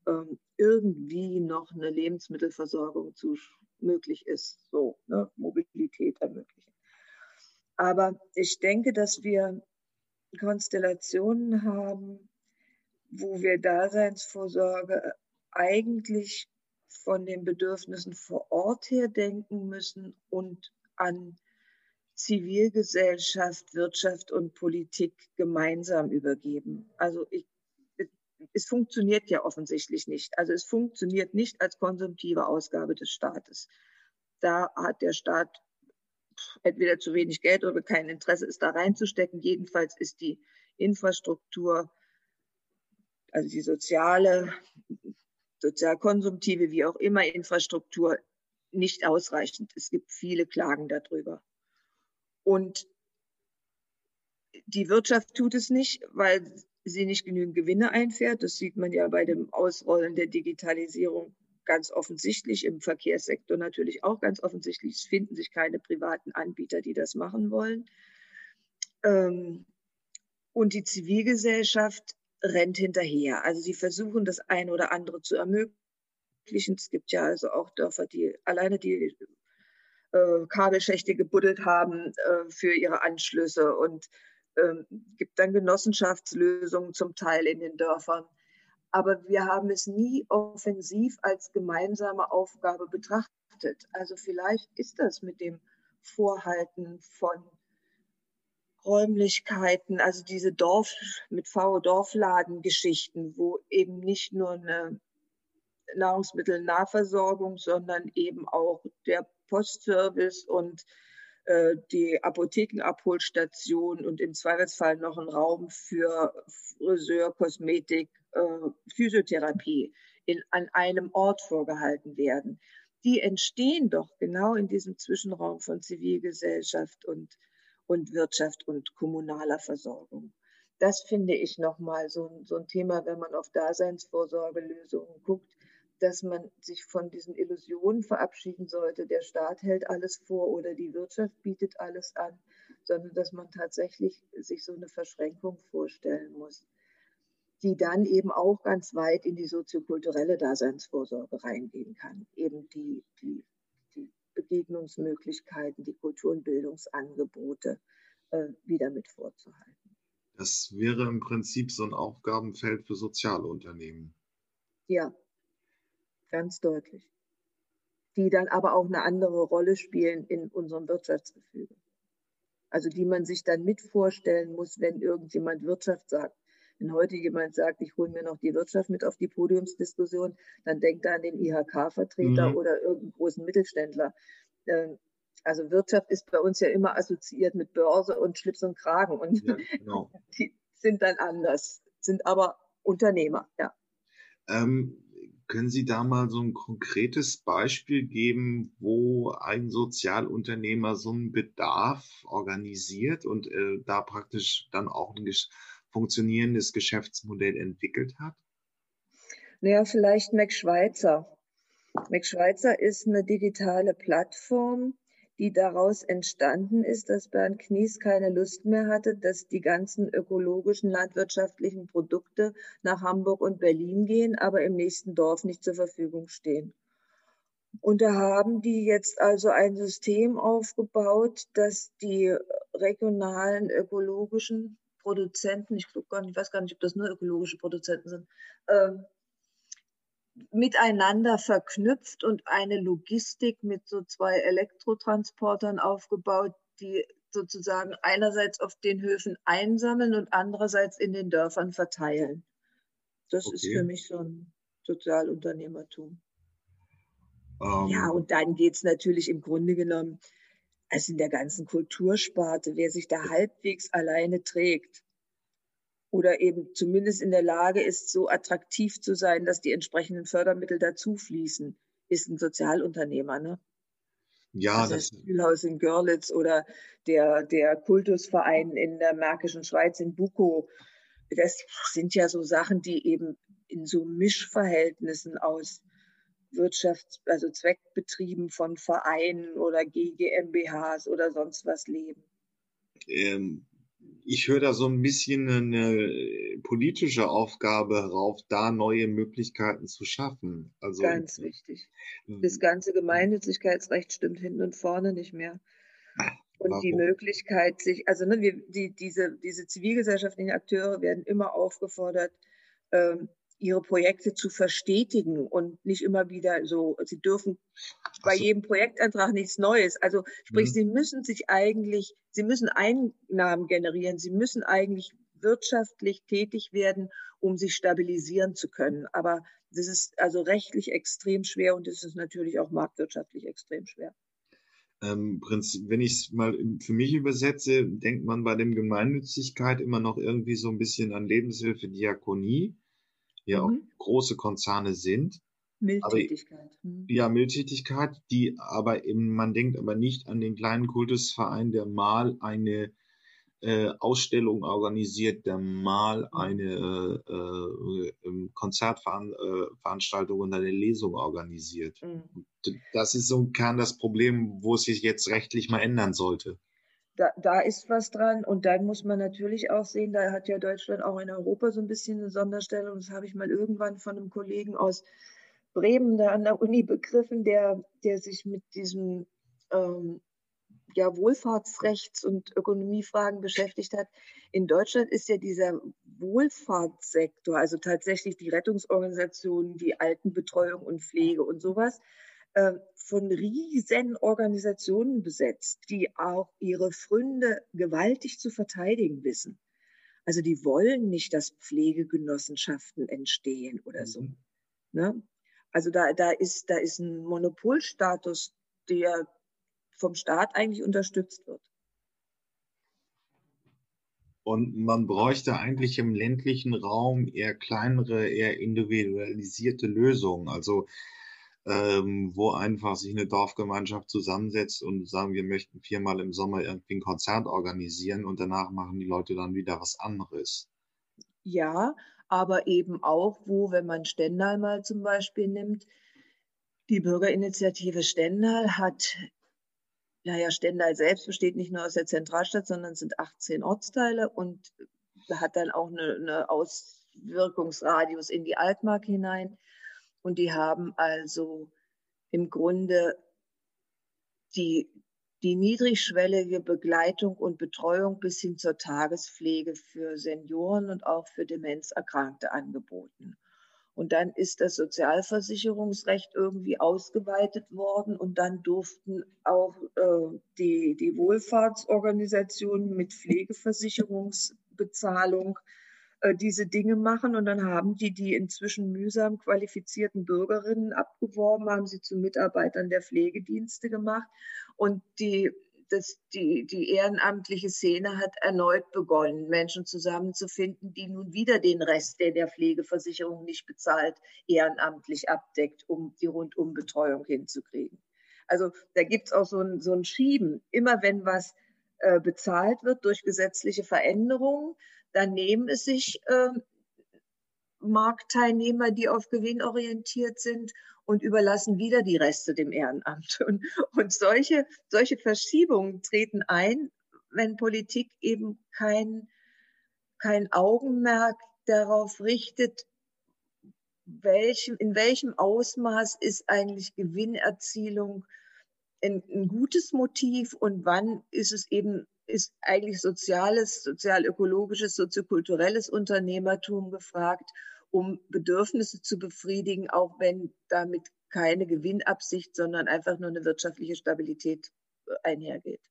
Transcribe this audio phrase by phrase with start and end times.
[0.07, 3.35] ähm, irgendwie noch eine Lebensmittelversorgung zu,
[3.79, 6.73] möglich ist, so ne, Mobilität ermöglichen.
[7.75, 9.61] Aber ich denke, dass wir
[10.39, 12.29] Konstellationen haben,
[13.11, 15.13] wo wir Daseinsvorsorge
[15.51, 16.49] eigentlich
[16.87, 21.37] von den Bedürfnissen vor Ort her denken müssen und an
[22.23, 26.89] Zivilgesellschaft, Wirtschaft und Politik gemeinsam übergeben.
[26.95, 27.45] Also ich,
[28.53, 30.37] es funktioniert ja offensichtlich nicht.
[30.37, 33.67] Also es funktioniert nicht als konsumtive Ausgabe des Staates.
[34.39, 35.61] Da hat der Staat
[36.63, 39.41] entweder zu wenig Geld oder kein Interesse, es da reinzustecken.
[39.41, 40.39] Jedenfalls ist die
[40.77, 41.91] Infrastruktur,
[43.33, 44.53] also die soziale,
[45.59, 48.17] sozialkonsumtive, wie auch immer Infrastruktur
[48.71, 49.73] nicht ausreichend.
[49.75, 51.43] Es gibt viele Klagen darüber.
[52.43, 52.87] Und
[54.65, 56.53] die Wirtschaft tut es nicht, weil
[56.85, 58.43] sie nicht genügend Gewinne einfährt.
[58.43, 64.19] Das sieht man ja bei dem Ausrollen der Digitalisierung ganz offensichtlich, im Verkehrssektor natürlich auch
[64.19, 64.95] ganz offensichtlich.
[64.95, 67.85] Es finden sich keine privaten Anbieter, die das machen wollen.
[69.03, 69.65] Ähm,
[70.53, 73.43] und die Zivilgesellschaft rennt hinterher.
[73.43, 76.75] Also sie versuchen das eine oder andere zu ermöglichen.
[76.75, 79.15] Es gibt ja also auch Dörfer, die alleine die
[80.13, 84.09] äh, Kabelschächte gebuddelt haben äh, für ihre Anschlüsse und
[84.57, 84.85] ähm,
[85.17, 88.25] gibt dann Genossenschaftslösungen zum Teil in den Dörfern.
[88.91, 93.87] Aber wir haben es nie offensiv als gemeinsame Aufgabe betrachtet.
[93.91, 95.59] Also vielleicht ist das mit dem
[96.01, 97.43] Vorhalten von
[98.85, 100.93] Räumlichkeiten, also diese Dorf
[101.29, 104.99] mit V Dorfladengeschichten, wo eben nicht nur eine
[105.95, 110.83] Nahrungsmittelnahversorgung, sondern eben auch der Postservice und
[111.45, 119.93] äh, die Apothekenabholstation und im Zweifelsfall noch ein Raum für Friseur, Kosmetik, äh, Physiotherapie
[120.25, 122.59] in, an einem Ort vorgehalten werden.
[123.03, 127.29] Die entstehen doch genau in diesem Zwischenraum von Zivilgesellschaft und
[127.85, 130.33] und Wirtschaft und kommunaler Versorgung.
[130.79, 135.47] Das finde ich nochmal so, so ein Thema, wenn man auf Daseinsvorsorgelösungen guckt,
[135.99, 140.93] dass man sich von diesen Illusionen verabschieden sollte, der Staat hält alles vor oder die
[140.93, 142.37] Wirtschaft bietet alles an,
[142.83, 146.67] sondern dass man tatsächlich sich so eine Verschränkung vorstellen muss,
[147.61, 152.27] die dann eben auch ganz weit in die soziokulturelle Daseinsvorsorge reingehen kann.
[152.35, 153.43] Eben die, die
[154.33, 157.79] Begegnungsmöglichkeiten, die Kultur- und Bildungsangebote
[158.31, 159.95] äh, wieder mit vorzuhalten.
[160.35, 164.15] Das wäre im Prinzip so ein Aufgabenfeld für Sozialunternehmen.
[164.87, 165.13] Ja,
[166.33, 167.07] ganz deutlich.
[168.17, 171.75] Die dann aber auch eine andere Rolle spielen in unserem Wirtschaftsgefüge.
[172.69, 176.35] Also die man sich dann mit vorstellen muss, wenn irgendjemand Wirtschaft sagt.
[176.79, 180.79] Wenn heute jemand sagt, ich hole mir noch die Wirtschaft mit auf die Podiumsdiskussion, dann
[180.79, 182.57] denkt er an den IHK-Vertreter mhm.
[182.57, 184.13] oder irgendeinen großen Mittelständler.
[184.65, 184.97] Ähm,
[185.43, 189.43] also Wirtschaft ist bei uns ja immer assoziiert mit Börse und Schlips und Kragen und
[189.43, 190.11] ja, genau.
[190.39, 193.73] die sind dann anders, sind aber Unternehmer, ja.
[194.49, 195.02] Ähm,
[195.47, 202.05] können Sie da mal so ein konkretes Beispiel geben, wo ein Sozialunternehmer so einen Bedarf
[202.25, 205.25] organisiert und äh, da praktisch dann auch ein
[205.89, 208.35] funktionierendes Geschäftsmodell entwickelt hat?
[209.61, 211.27] Naja, vielleicht Mac Schweizer.
[212.09, 214.95] Mac Schweizer ist eine digitale Plattform,
[215.39, 220.91] die daraus entstanden ist, dass Bernd Knies keine Lust mehr hatte, dass die ganzen ökologischen
[220.91, 226.73] landwirtschaftlichen Produkte nach Hamburg und Berlin gehen, aber im nächsten Dorf nicht zur Verfügung stehen.
[227.81, 232.35] Und da haben die jetzt also ein System aufgebaut, dass die
[232.73, 238.09] regionalen ökologischen Produzenten, ich gar nicht, ich weiß gar nicht, ob das nur ökologische Produzenten
[238.09, 238.27] sind,
[238.69, 239.05] ähm,
[240.51, 249.01] miteinander verknüpft und eine Logistik mit so zwei Elektrotransportern aufgebaut, die sozusagen einerseits auf den
[249.01, 252.43] Höfen einsammeln und andererseits in den Dörfern verteilen.
[253.29, 253.55] Das okay.
[253.55, 254.51] ist für mich so ein
[254.83, 256.19] Sozialunternehmertum.
[257.59, 257.85] Um.
[257.85, 257.87] Ähm.
[257.87, 260.19] Ja, und dann geht's natürlich im Grunde genommen
[260.89, 265.03] also in der ganzen Kultursparte, wer sich da halbwegs alleine trägt
[266.13, 270.77] oder eben zumindest in der Lage ist, so attraktiv zu sein, dass die entsprechenden Fördermittel
[270.77, 271.75] dazu fließen,
[272.07, 273.59] ist ein Sozialunternehmer, ne?
[274.51, 276.67] Ja, also das, das Spielhaus in Görlitz oder
[277.07, 280.69] der, der Kultusverein in der Märkischen Schweiz in Buko.
[281.35, 281.57] Das
[281.91, 283.35] sind ja so Sachen, die eben
[283.67, 285.81] in so Mischverhältnissen aus
[286.51, 292.23] Wirtschafts-, also Zweckbetrieben von Vereinen oder GmbHs oder sonst was leben.
[293.07, 293.65] Ähm,
[294.25, 300.73] ich höre da so ein bisschen eine politische Aufgabe herauf, da neue Möglichkeiten zu schaffen.
[300.79, 301.89] Also ganz wichtig.
[302.27, 305.59] Das ganze Gemeinnützigkeitsrecht stimmt hinten und vorne nicht mehr.
[306.59, 306.81] Und Warum?
[306.81, 312.31] die Möglichkeit, sich, also ne, wir, die, diese, diese zivilgesellschaftlichen Akteure werden immer aufgefordert,
[312.91, 313.27] ähm,
[313.59, 317.57] ihre Projekte zu verstetigen und nicht immer wieder so, sie dürfen
[318.23, 318.43] bei so.
[318.43, 319.95] jedem Projektantrag nichts Neues.
[320.01, 320.73] Also sprich, mhm.
[320.73, 327.57] sie müssen sich eigentlich, sie müssen Einnahmen generieren, sie müssen eigentlich wirtschaftlich tätig werden, um
[327.57, 329.05] sich stabilisieren zu können.
[329.11, 329.41] Aber
[329.71, 334.13] das ist also rechtlich extrem schwer und es ist natürlich auch marktwirtschaftlich extrem schwer.
[335.01, 335.41] Ähm,
[335.87, 340.55] wenn ich es mal für mich übersetze, denkt man bei dem Gemeinnützigkeit immer noch irgendwie
[340.55, 342.75] so ein bisschen an Lebenshilfe, Diakonie
[343.45, 343.65] ja mhm.
[343.65, 345.41] auch große Konzerne sind.
[345.79, 346.59] Mildtätigkeit.
[346.59, 347.05] Aber, mhm.
[347.09, 352.37] ja, Mildtätigkeit, die aber eben, man denkt aber nicht an den kleinen Kultusverein, der mal
[352.39, 352.93] eine
[353.59, 356.39] äh, Ausstellung organisiert, der mal mhm.
[356.39, 362.01] eine äh, äh, ähm, Konzertveranstaltung oder eine Lesung organisiert.
[362.01, 362.45] Mhm.
[362.93, 366.57] Das ist so ein Kern das Problem, wo es sich jetzt rechtlich mal ändern sollte
[367.15, 368.43] da, da ist was dran.
[368.43, 371.81] Und dann muss man natürlich auch sehen, da hat ja Deutschland auch in Europa so
[371.81, 372.97] ein bisschen eine Sonderstellung.
[372.97, 375.03] Das habe ich mal irgendwann von einem Kollegen aus
[375.73, 379.25] Bremen da an der Uni begriffen, der, der sich mit diesem
[379.71, 380.21] ähm,
[380.95, 384.07] ja, Wohlfahrtsrechts- und Ökonomiefragen beschäftigt hat.
[384.51, 385.79] In Deutschland ist ja dieser
[386.19, 391.99] Wohlfahrtssektor, also tatsächlich die Rettungsorganisationen, die Altenbetreuung und Pflege und sowas,
[392.95, 399.59] von riesen Organisationen besetzt, die auch ihre Fründe gewaltig zu verteidigen wissen.
[400.25, 404.21] Also die wollen nicht, dass Pflegegenossenschaften entstehen oder so.
[404.21, 404.37] Mhm.
[404.93, 405.21] Ne?
[405.71, 408.53] Also da, da ist, da ist ein Monopolstatus,
[408.89, 409.27] der
[409.97, 411.61] vom Staat eigentlich unterstützt wird.
[414.43, 420.49] Und man bräuchte eigentlich im ländlichen Raum eher kleinere, eher individualisierte Lösungen.
[420.49, 420.85] Also
[421.65, 426.95] ähm, wo einfach sich eine Dorfgemeinschaft zusammensetzt und sagen, wir möchten viermal im Sommer irgendwie
[426.95, 430.69] ein Konzert organisieren und danach machen die Leute dann wieder was anderes.
[431.43, 431.95] Ja,
[432.27, 435.85] aber eben auch, wo, wenn man Stendal mal zum Beispiel nimmt,
[436.89, 439.17] die Bürgerinitiative Stendal hat,
[440.25, 444.73] naja, Stendal selbst besteht nicht nur aus der Zentralstadt, sondern es sind 18 Ortsteile und
[445.31, 449.57] hat dann auch eine, eine Auswirkungsradius in die Altmark hinein.
[450.23, 451.69] Und die haben also
[452.31, 453.15] im Grunde
[454.55, 454.89] die,
[455.43, 462.51] die niedrigschwellige Begleitung und Betreuung bis hin zur Tagespflege für Senioren und auch für Demenzerkrankte
[462.51, 463.35] angeboten.
[463.95, 471.15] Und dann ist das Sozialversicherungsrecht irgendwie ausgeweitet worden und dann durften auch äh, die, die
[471.15, 475.59] Wohlfahrtsorganisationen mit Pflegeversicherungsbezahlung
[476.23, 477.35] äh, diese Dinge machen.
[477.35, 483.01] Und dann haben die die inzwischen mühsam qualifizierten Bürgerinnen abgeworben, haben sie zu Mitarbeitern der
[483.01, 484.29] Pflegedienste gemacht.
[484.77, 485.51] Und die,
[485.89, 492.21] das, die, die ehrenamtliche Szene hat erneut begonnen, Menschen zusammenzufinden, die nun wieder den Rest,
[492.21, 494.15] der der Pflegeversicherung nicht bezahlt,
[494.47, 498.01] ehrenamtlich abdeckt, um die Rundumbetreuung hinzukriegen.
[498.47, 500.63] Also da gibt's auch so ein, so ein Schieben.
[500.71, 501.53] Immer wenn was
[501.97, 504.75] äh, bezahlt wird durch gesetzliche Veränderungen,
[505.13, 506.49] dann nehmen es sich äh,
[507.79, 510.73] Marktteilnehmer, die auf Gewinn orientiert sind
[511.05, 513.39] und überlassen wieder die Reste dem Ehrenamt.
[513.47, 516.91] Und, und solche, solche Verschiebungen treten ein,
[517.31, 519.27] wenn Politik eben kein,
[520.19, 522.85] kein Augenmerk darauf richtet,
[524.05, 528.25] welchem, in welchem Ausmaß ist eigentlich Gewinnerzielung
[529.01, 536.91] ein, ein gutes Motiv und wann ist es eben ist eigentlich soziales, sozial-ökologisches, soziokulturelles Unternehmertum
[536.91, 537.49] gefragt,
[537.91, 544.71] um Bedürfnisse zu befriedigen, auch wenn damit keine Gewinnabsicht, sondern einfach nur eine wirtschaftliche Stabilität
[545.07, 545.81] äh, einhergeht.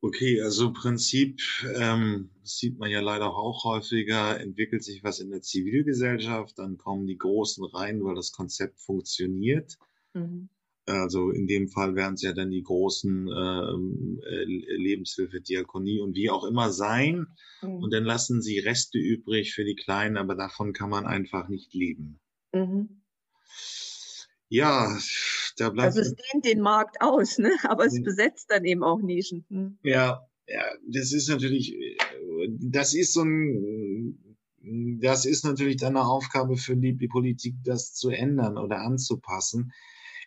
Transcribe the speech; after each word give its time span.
Okay, 0.00 0.40
also 0.42 0.68
im 0.68 0.72
Prinzip 0.72 1.40
ähm, 1.76 2.30
sieht 2.42 2.78
man 2.78 2.90
ja 2.90 3.00
leider 3.00 3.30
auch 3.30 3.64
häufiger, 3.64 4.40
entwickelt 4.40 4.82
sich 4.82 5.04
was 5.04 5.20
in 5.20 5.30
der 5.30 5.42
Zivilgesellschaft, 5.42 6.58
dann 6.58 6.78
kommen 6.78 7.06
die 7.06 7.18
Großen 7.18 7.64
rein, 7.64 8.02
weil 8.02 8.14
das 8.14 8.32
Konzept 8.32 8.80
funktioniert. 8.80 9.78
Mhm. 10.14 10.48
Also 10.88 11.30
in 11.30 11.46
dem 11.46 11.68
Fall 11.68 11.94
wären 11.94 12.14
es 12.14 12.22
ja 12.22 12.32
dann 12.32 12.50
die 12.50 12.62
großen 12.62 13.28
ähm, 13.28 14.20
äh, 14.24 14.44
Lebenshilfe, 14.44 15.40
Diakonie 15.40 16.00
und 16.00 16.16
wie 16.16 16.30
auch 16.30 16.44
immer 16.44 16.72
sein. 16.72 17.26
Mhm. 17.62 17.82
Und 17.82 17.92
dann 17.92 18.04
lassen 18.04 18.40
sie 18.40 18.58
Reste 18.58 18.98
übrig 18.98 19.54
für 19.54 19.64
die 19.64 19.76
Kleinen, 19.76 20.16
aber 20.16 20.34
davon 20.34 20.72
kann 20.72 20.90
man 20.90 21.06
einfach 21.06 21.48
nicht 21.48 21.74
leben. 21.74 22.20
Mhm. 22.52 23.02
Ja, 24.48 24.96
da 25.58 25.68
bleibt. 25.68 25.88
Also 25.88 26.00
es 26.00 26.14
dehnt 26.14 26.46
den 26.46 26.60
Markt 26.60 26.96
aus, 27.00 27.38
ne? 27.38 27.52
aber 27.64 27.84
es 27.84 28.02
besetzt 28.02 28.50
dann 28.50 28.64
eben 28.64 28.82
auch 28.82 29.00
Nischen. 29.00 29.44
Mhm. 29.50 29.78
Ja, 29.82 30.26
ja, 30.46 30.64
das 30.86 31.12
ist 31.12 31.28
natürlich, 31.28 31.76
das 32.60 32.94
ist 32.94 33.12
so 33.12 33.22
ein 33.22 34.36
das 35.00 35.24
ist 35.24 35.44
natürlich 35.44 35.76
dann 35.76 35.96
eine 35.96 36.06
Aufgabe 36.06 36.56
für 36.56 36.76
die 36.76 37.08
Politik, 37.08 37.54
das 37.64 37.94
zu 37.94 38.10
ändern 38.10 38.58
oder 38.58 38.80
anzupassen. 38.80 39.72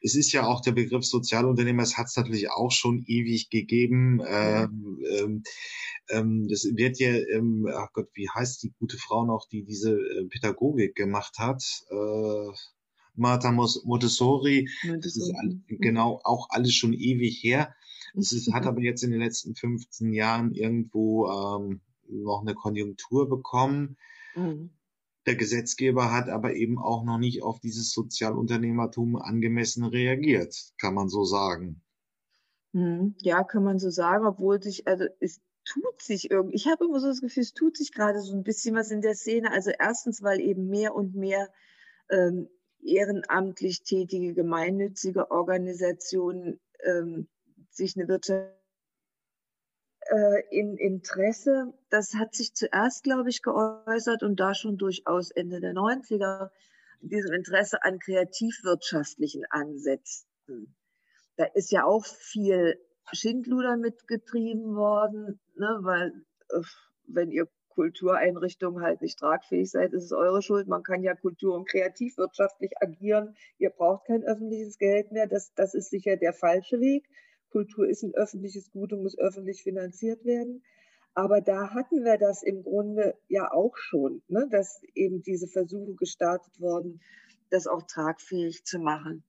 Es 0.01 0.15
ist 0.15 0.31
ja 0.31 0.47
auch 0.47 0.61
der 0.61 0.71
Begriff 0.71 1.05
Sozialunternehmer, 1.05 1.83
es 1.83 1.97
hat 1.97 2.07
es 2.07 2.15
natürlich 2.15 2.49
auch 2.49 2.71
schon 2.71 3.03
ewig 3.05 3.49
gegeben. 3.49 4.21
Ähm, 4.27 4.99
ähm, 5.17 5.43
ähm, 6.09 6.47
das 6.47 6.63
wird 6.63 6.99
ja, 6.99 7.11
ähm, 7.11 7.67
ach 7.71 7.93
Gott, 7.93 8.09
wie 8.13 8.29
heißt 8.29 8.63
die 8.63 8.73
gute 8.79 8.97
Frau 8.97 9.25
noch, 9.25 9.47
die 9.47 9.63
diese 9.63 9.93
äh, 9.93 10.25
Pädagogik 10.25 10.95
gemacht 10.95 11.37
hat? 11.37 11.63
Äh, 11.89 12.51
Martha 13.15 13.51
Montessori. 13.51 14.69
Das 15.01 15.15
ist 15.15 15.33
all, 15.35 15.49
mhm. 15.49 15.63
genau 15.79 16.19
auch 16.23 16.49
alles 16.49 16.73
schon 16.73 16.93
ewig 16.93 17.43
her. 17.43 17.73
Es 18.15 18.31
ist, 18.31 18.51
hat 18.53 18.65
aber 18.67 18.81
jetzt 18.81 19.03
in 19.03 19.11
den 19.11 19.21
letzten 19.21 19.55
15 19.55 20.13
Jahren 20.13 20.53
irgendwo 20.53 21.27
ähm, 21.27 21.81
noch 22.09 22.41
eine 22.41 22.55
Konjunktur 22.55 23.29
bekommen. 23.29 23.97
Mhm. 24.35 24.71
Der 25.27 25.35
Gesetzgeber 25.35 26.11
hat 26.11 26.29
aber 26.29 26.55
eben 26.55 26.79
auch 26.79 27.03
noch 27.03 27.19
nicht 27.19 27.43
auf 27.43 27.59
dieses 27.59 27.91
Sozialunternehmertum 27.91 29.17
angemessen 29.17 29.85
reagiert, 29.85 30.55
kann 30.79 30.95
man 30.95 31.09
so 31.09 31.23
sagen. 31.23 31.81
Mhm. 32.73 33.15
Ja, 33.19 33.43
kann 33.43 33.63
man 33.63 33.77
so 33.77 33.89
sagen, 33.89 34.25
obwohl 34.25 34.61
sich, 34.61 34.87
also 34.87 35.05
es 35.19 35.39
tut 35.65 36.01
sich 36.01 36.31
irgendwie, 36.31 36.55
ich 36.55 36.67
habe 36.67 36.85
immer 36.85 36.99
so 36.99 37.07
das 37.07 37.21
Gefühl, 37.21 37.43
es 37.43 37.53
tut 37.53 37.77
sich 37.77 37.93
gerade 37.93 38.19
so 38.19 38.33
ein 38.33 38.43
bisschen 38.43 38.75
was 38.75 38.89
in 38.89 39.01
der 39.01 39.15
Szene. 39.15 39.51
Also 39.51 39.71
erstens, 39.77 40.23
weil 40.23 40.39
eben 40.39 40.67
mehr 40.67 40.95
und 40.95 41.15
mehr 41.15 41.49
ähm, 42.09 42.49
ehrenamtlich 42.83 43.83
tätige 43.83 44.33
gemeinnützige 44.33 45.29
Organisationen 45.29 46.59
ähm, 46.83 47.27
sich 47.69 47.95
eine 47.95 48.07
Wirtschaft 48.07 48.60
äh, 50.11 50.43
in 50.49 50.77
Interesse, 50.77 51.73
das 51.89 52.13
hat 52.15 52.35
sich 52.35 52.53
zuerst, 52.53 53.03
glaube 53.03 53.29
ich, 53.29 53.41
geäußert 53.41 54.23
und 54.23 54.39
da 54.39 54.53
schon 54.53 54.77
durchaus 54.77 55.31
Ende 55.31 55.61
der 55.61 55.73
90er, 55.73 56.49
diesem 57.01 57.33
Interesse 57.33 57.83
an 57.83 57.97
kreativwirtschaftlichen 57.97 59.45
Ansätzen. 59.49 60.75
Da 61.37 61.45
ist 61.53 61.71
ja 61.71 61.85
auch 61.85 62.05
viel 62.05 62.77
Schindluder 63.13 63.77
mitgetrieben 63.77 64.75
worden, 64.75 65.39
ne, 65.55 65.79
weil 65.81 66.13
wenn 67.07 67.31
ihr 67.31 67.47
Kultureinrichtungen 67.69 68.83
halt 68.83 69.01
nicht 69.01 69.17
tragfähig 69.17 69.71
seid, 69.71 69.93
ist 69.93 70.03
es 70.03 70.11
eure 70.11 70.41
Schuld. 70.41 70.67
Man 70.67 70.83
kann 70.83 71.03
ja 71.03 71.15
kultur- 71.15 71.55
und 71.55 71.69
kreativwirtschaftlich 71.69 72.71
agieren. 72.81 73.35
Ihr 73.57 73.69
braucht 73.69 74.07
kein 74.07 74.23
öffentliches 74.23 74.77
Geld 74.77 75.13
mehr. 75.13 75.27
Das, 75.27 75.53
das 75.53 75.73
ist 75.73 75.89
sicher 75.89 76.17
der 76.17 76.33
falsche 76.33 76.81
Weg. 76.81 77.07
Kultur 77.51 77.87
ist 77.87 78.03
ein 78.03 78.15
öffentliches 78.15 78.71
Gut 78.71 78.93
und 78.93 79.03
muss 79.03 79.17
öffentlich 79.17 79.63
finanziert 79.63 80.25
werden. 80.25 80.63
Aber 81.13 81.41
da 81.41 81.73
hatten 81.73 82.03
wir 82.03 82.17
das 82.17 82.41
im 82.41 82.63
Grunde 82.63 83.15
ja 83.27 83.51
auch 83.51 83.75
schon, 83.75 84.21
ne, 84.29 84.47
dass 84.49 84.81
eben 84.95 85.21
diese 85.21 85.47
Versuche 85.47 85.93
gestartet 85.95 86.59
wurden, 86.59 87.01
das 87.49 87.67
auch 87.67 87.83
tragfähig 87.83 88.63
zu 88.63 88.79
machen. 88.79 89.23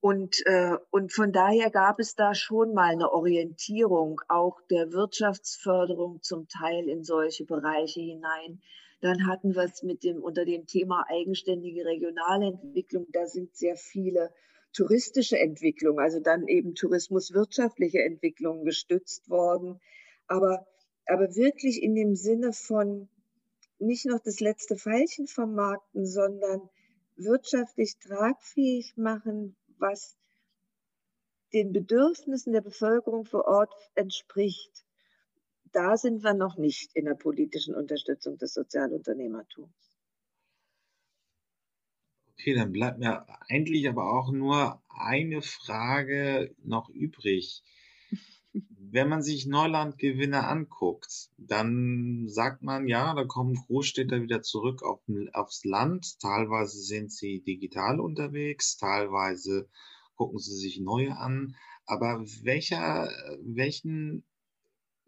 Und, 0.00 0.42
äh, 0.46 0.76
und 0.90 1.12
von 1.12 1.30
daher 1.30 1.70
gab 1.70 2.00
es 2.00 2.14
da 2.16 2.34
schon 2.34 2.72
mal 2.72 2.92
eine 2.92 3.12
Orientierung 3.12 4.20
auch 4.28 4.60
der 4.70 4.92
Wirtschaftsförderung 4.92 6.22
zum 6.22 6.48
Teil 6.48 6.88
in 6.88 7.04
solche 7.04 7.44
Bereiche 7.44 8.00
hinein. 8.00 8.60
Dann 9.02 9.26
hatten 9.26 9.54
wir 9.54 9.62
es 9.62 9.82
mit 9.82 10.02
dem, 10.02 10.22
unter 10.22 10.44
dem 10.44 10.66
Thema 10.66 11.04
eigenständige 11.08 11.84
Regionalentwicklung. 11.84 13.06
Da 13.12 13.26
sind 13.26 13.54
sehr 13.54 13.76
viele 13.76 14.30
touristische 14.72 15.38
Entwicklung, 15.38 15.98
also 15.98 16.20
dann 16.20 16.46
eben 16.46 16.74
tourismuswirtschaftliche 16.74 18.02
Entwicklungen 18.02 18.64
gestützt 18.64 19.28
worden. 19.28 19.80
Aber, 20.26 20.66
aber 21.06 21.34
wirklich 21.34 21.82
in 21.82 21.94
dem 21.94 22.14
Sinne 22.14 22.52
von 22.52 23.08
nicht 23.78 24.06
noch 24.06 24.20
das 24.20 24.40
letzte 24.40 24.76
Pfeilchen 24.76 25.26
vermarkten, 25.26 26.06
sondern 26.06 26.68
wirtschaftlich 27.16 27.98
tragfähig 27.98 28.96
machen, 28.96 29.56
was 29.78 30.16
den 31.52 31.72
Bedürfnissen 31.72 32.52
der 32.52 32.60
Bevölkerung 32.60 33.24
vor 33.24 33.46
Ort 33.46 33.72
entspricht. 33.94 34.84
Da 35.72 35.96
sind 35.96 36.22
wir 36.22 36.34
noch 36.34 36.56
nicht 36.56 36.94
in 36.94 37.06
der 37.06 37.14
politischen 37.14 37.74
Unterstützung 37.74 38.38
des 38.38 38.54
Sozialunternehmertums. 38.54 39.89
Okay, 42.40 42.54
dann 42.54 42.72
bleibt 42.72 42.98
mir 42.98 43.26
eigentlich 43.50 43.86
aber 43.86 44.10
auch 44.10 44.32
nur 44.32 44.82
eine 44.88 45.42
Frage 45.42 46.54
noch 46.64 46.88
übrig. 46.88 47.62
Wenn 48.52 49.10
man 49.10 49.22
sich 49.22 49.46
Neulandgewinne 49.46 50.46
anguckt, 50.46 51.28
dann 51.36 52.28
sagt 52.28 52.62
man, 52.62 52.88
ja, 52.88 53.12
da 53.12 53.24
kommen 53.24 53.56
Großstädter 53.56 54.22
wieder 54.22 54.40
zurück 54.40 54.82
auf, 54.82 55.02
aufs 55.34 55.66
Land. 55.66 56.18
Teilweise 56.18 56.78
sind 56.80 57.12
sie 57.12 57.42
digital 57.42 58.00
unterwegs, 58.00 58.78
teilweise 58.78 59.68
gucken 60.14 60.38
sie 60.38 60.56
sich 60.56 60.80
neue 60.80 61.14
an. 61.18 61.56
Aber 61.84 62.24
welcher, 62.42 63.10
welchen 63.42 64.24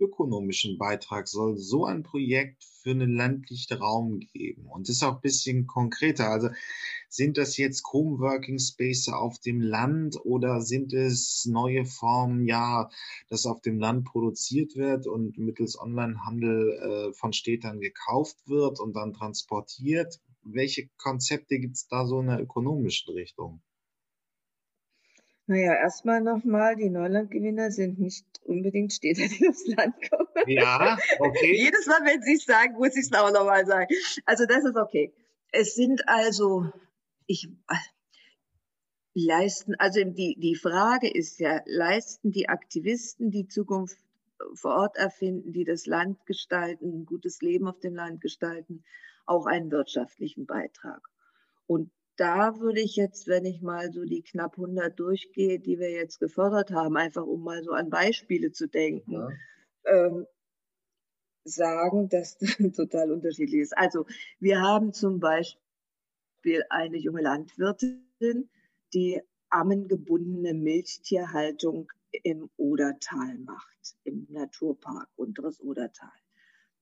ökonomischen 0.03 0.79
Beitrag 0.79 1.29
soll 1.29 1.57
so 1.57 1.85
ein 1.87 2.03
Projekt 2.03 2.65
für 2.65 2.91
einen 2.91 3.15
ländlichen 3.15 3.79
Raum 3.79 4.21
geben? 4.21 4.67
Und 4.67 4.89
das 4.89 4.97
ist 4.97 5.03
auch 5.03 5.17
ein 5.17 5.21
bisschen 5.21 5.67
konkreter. 5.67 6.31
Also 6.31 6.49
sind 7.09 7.39
das 7.39 7.57
jetzt 7.57 7.83
Coworking 7.83 8.59
Space 8.59 9.09
auf 9.09 9.39
dem 9.39 9.61
Land 9.61 10.19
oder 10.25 10.61
sind 10.61 10.93
es 10.93 11.47
neue 11.47 11.85
Formen, 11.85 12.47
ja, 12.47 12.91
das 13.29 13.47
auf 13.47 13.61
dem 13.61 13.79
Land 13.79 14.05
produziert 14.05 14.77
wird 14.77 15.07
und 15.07 15.39
mittels 15.39 15.79
Onlinehandel 15.79 17.11
äh, 17.11 17.13
von 17.13 17.33
Städtern 17.33 17.81
gekauft 17.81 18.37
wird 18.47 18.81
und 18.81 18.97
dann 18.97 19.13
transportiert? 19.13 20.21
Welche 20.43 20.89
Konzepte 20.99 21.59
gibt 21.59 21.77
es 21.77 21.87
da 21.87 22.07
so 22.07 22.21
in 22.21 22.27
der 22.27 22.41
ökonomischen 22.41 23.15
Richtung? 23.15 23.61
Naja, 25.47 25.75
erstmal 25.75 26.21
nochmal, 26.21 26.77
die 26.77 26.89
Neulandgewinner 26.89 27.71
sind 27.73 27.99
nicht 27.99 28.25
unbedingt 28.45 28.93
Städter, 28.93 29.27
die 29.27 29.49
aufs 29.49 29.67
Land 29.67 29.95
kommen. 30.09 30.29
Ja, 30.47 30.97
okay. 31.19 31.57
Jedes 31.57 31.87
Mal, 31.87 32.01
wenn 32.05 32.23
Sie 32.23 32.35
es 32.35 32.45
sagen, 32.45 32.75
muss 32.75 32.97
ich 32.97 33.07
es 33.07 33.13
auch 33.13 33.33
nochmal 33.33 33.67
sagen. 33.67 33.93
Also 34.25 34.47
das 34.47 34.65
ist 34.65 34.77
okay. 34.77 35.13
Es 35.51 35.75
sind 35.75 36.09
also, 36.09 36.71
ich, 37.27 37.49
leisten, 39.15 39.75
also 39.79 40.05
die, 40.05 40.37
die 40.39 40.55
Frage 40.55 41.13
ist 41.13 41.41
ja, 41.41 41.61
leisten 41.67 42.31
die 42.31 42.49
Aktivisten, 42.49 43.31
die 43.31 43.49
Zukunft 43.49 43.99
vor 44.55 44.75
Ort 44.75 44.97
erfinden, 44.97 45.53
die 45.53 45.65
das 45.65 45.87
Land 45.87 46.25
gestalten, 46.27 47.01
ein 47.01 47.07
gutes 47.07 47.41
Leben 47.41 47.67
auf 47.67 47.81
dem 47.81 47.95
Land 47.95 48.21
gestalten, 48.21 48.85
auch 49.27 49.47
einen 49.47 49.71
wirtschaftlichen 49.71 50.47
Beitrag. 50.47 51.03
Und 51.67 51.91
da 52.17 52.61
würde 52.61 52.81
ich 52.81 52.97
jetzt, 52.97 53.27
wenn 53.27 53.45
ich 53.45 53.63
mal 53.63 53.93
so 53.93 54.05
die 54.05 54.23
knapp 54.23 54.53
100 54.53 54.99
durchgehe, 54.99 55.59
die 55.59 55.79
wir 55.79 55.91
jetzt 55.91 56.19
gefördert 56.19 56.71
haben, 56.71 56.97
einfach 56.97 57.25
um 57.25 57.43
mal 57.43 57.63
so 57.63 57.73
an 57.73 57.91
Beispiele 57.91 58.53
zu 58.53 58.69
denken, 58.69 59.13
ja. 59.13 59.29
ähm, 59.87 60.27
sagen, 61.45 62.09
dass 62.09 62.39
das 62.39 62.57
total 62.77 63.13
unterschiedlich 63.13 63.61
ist. 63.61 63.77
Also 63.77 64.07
wir 64.39 64.61
haben 64.61 64.93
zum 64.93 65.21
Beispiel 65.21 66.65
eine 66.69 66.99
junge 66.99 67.23
Landwirtin, 67.23 68.49
die 68.93 69.21
ammengebundene 69.51 70.55
Milchtierhaltung 70.55 71.91
im 72.23 72.51
Odertal 72.57 73.39
macht, 73.39 73.97
im 74.05 74.27
Naturpark 74.31 75.09
Unteres 75.17 75.61
Odertal. 75.61 76.22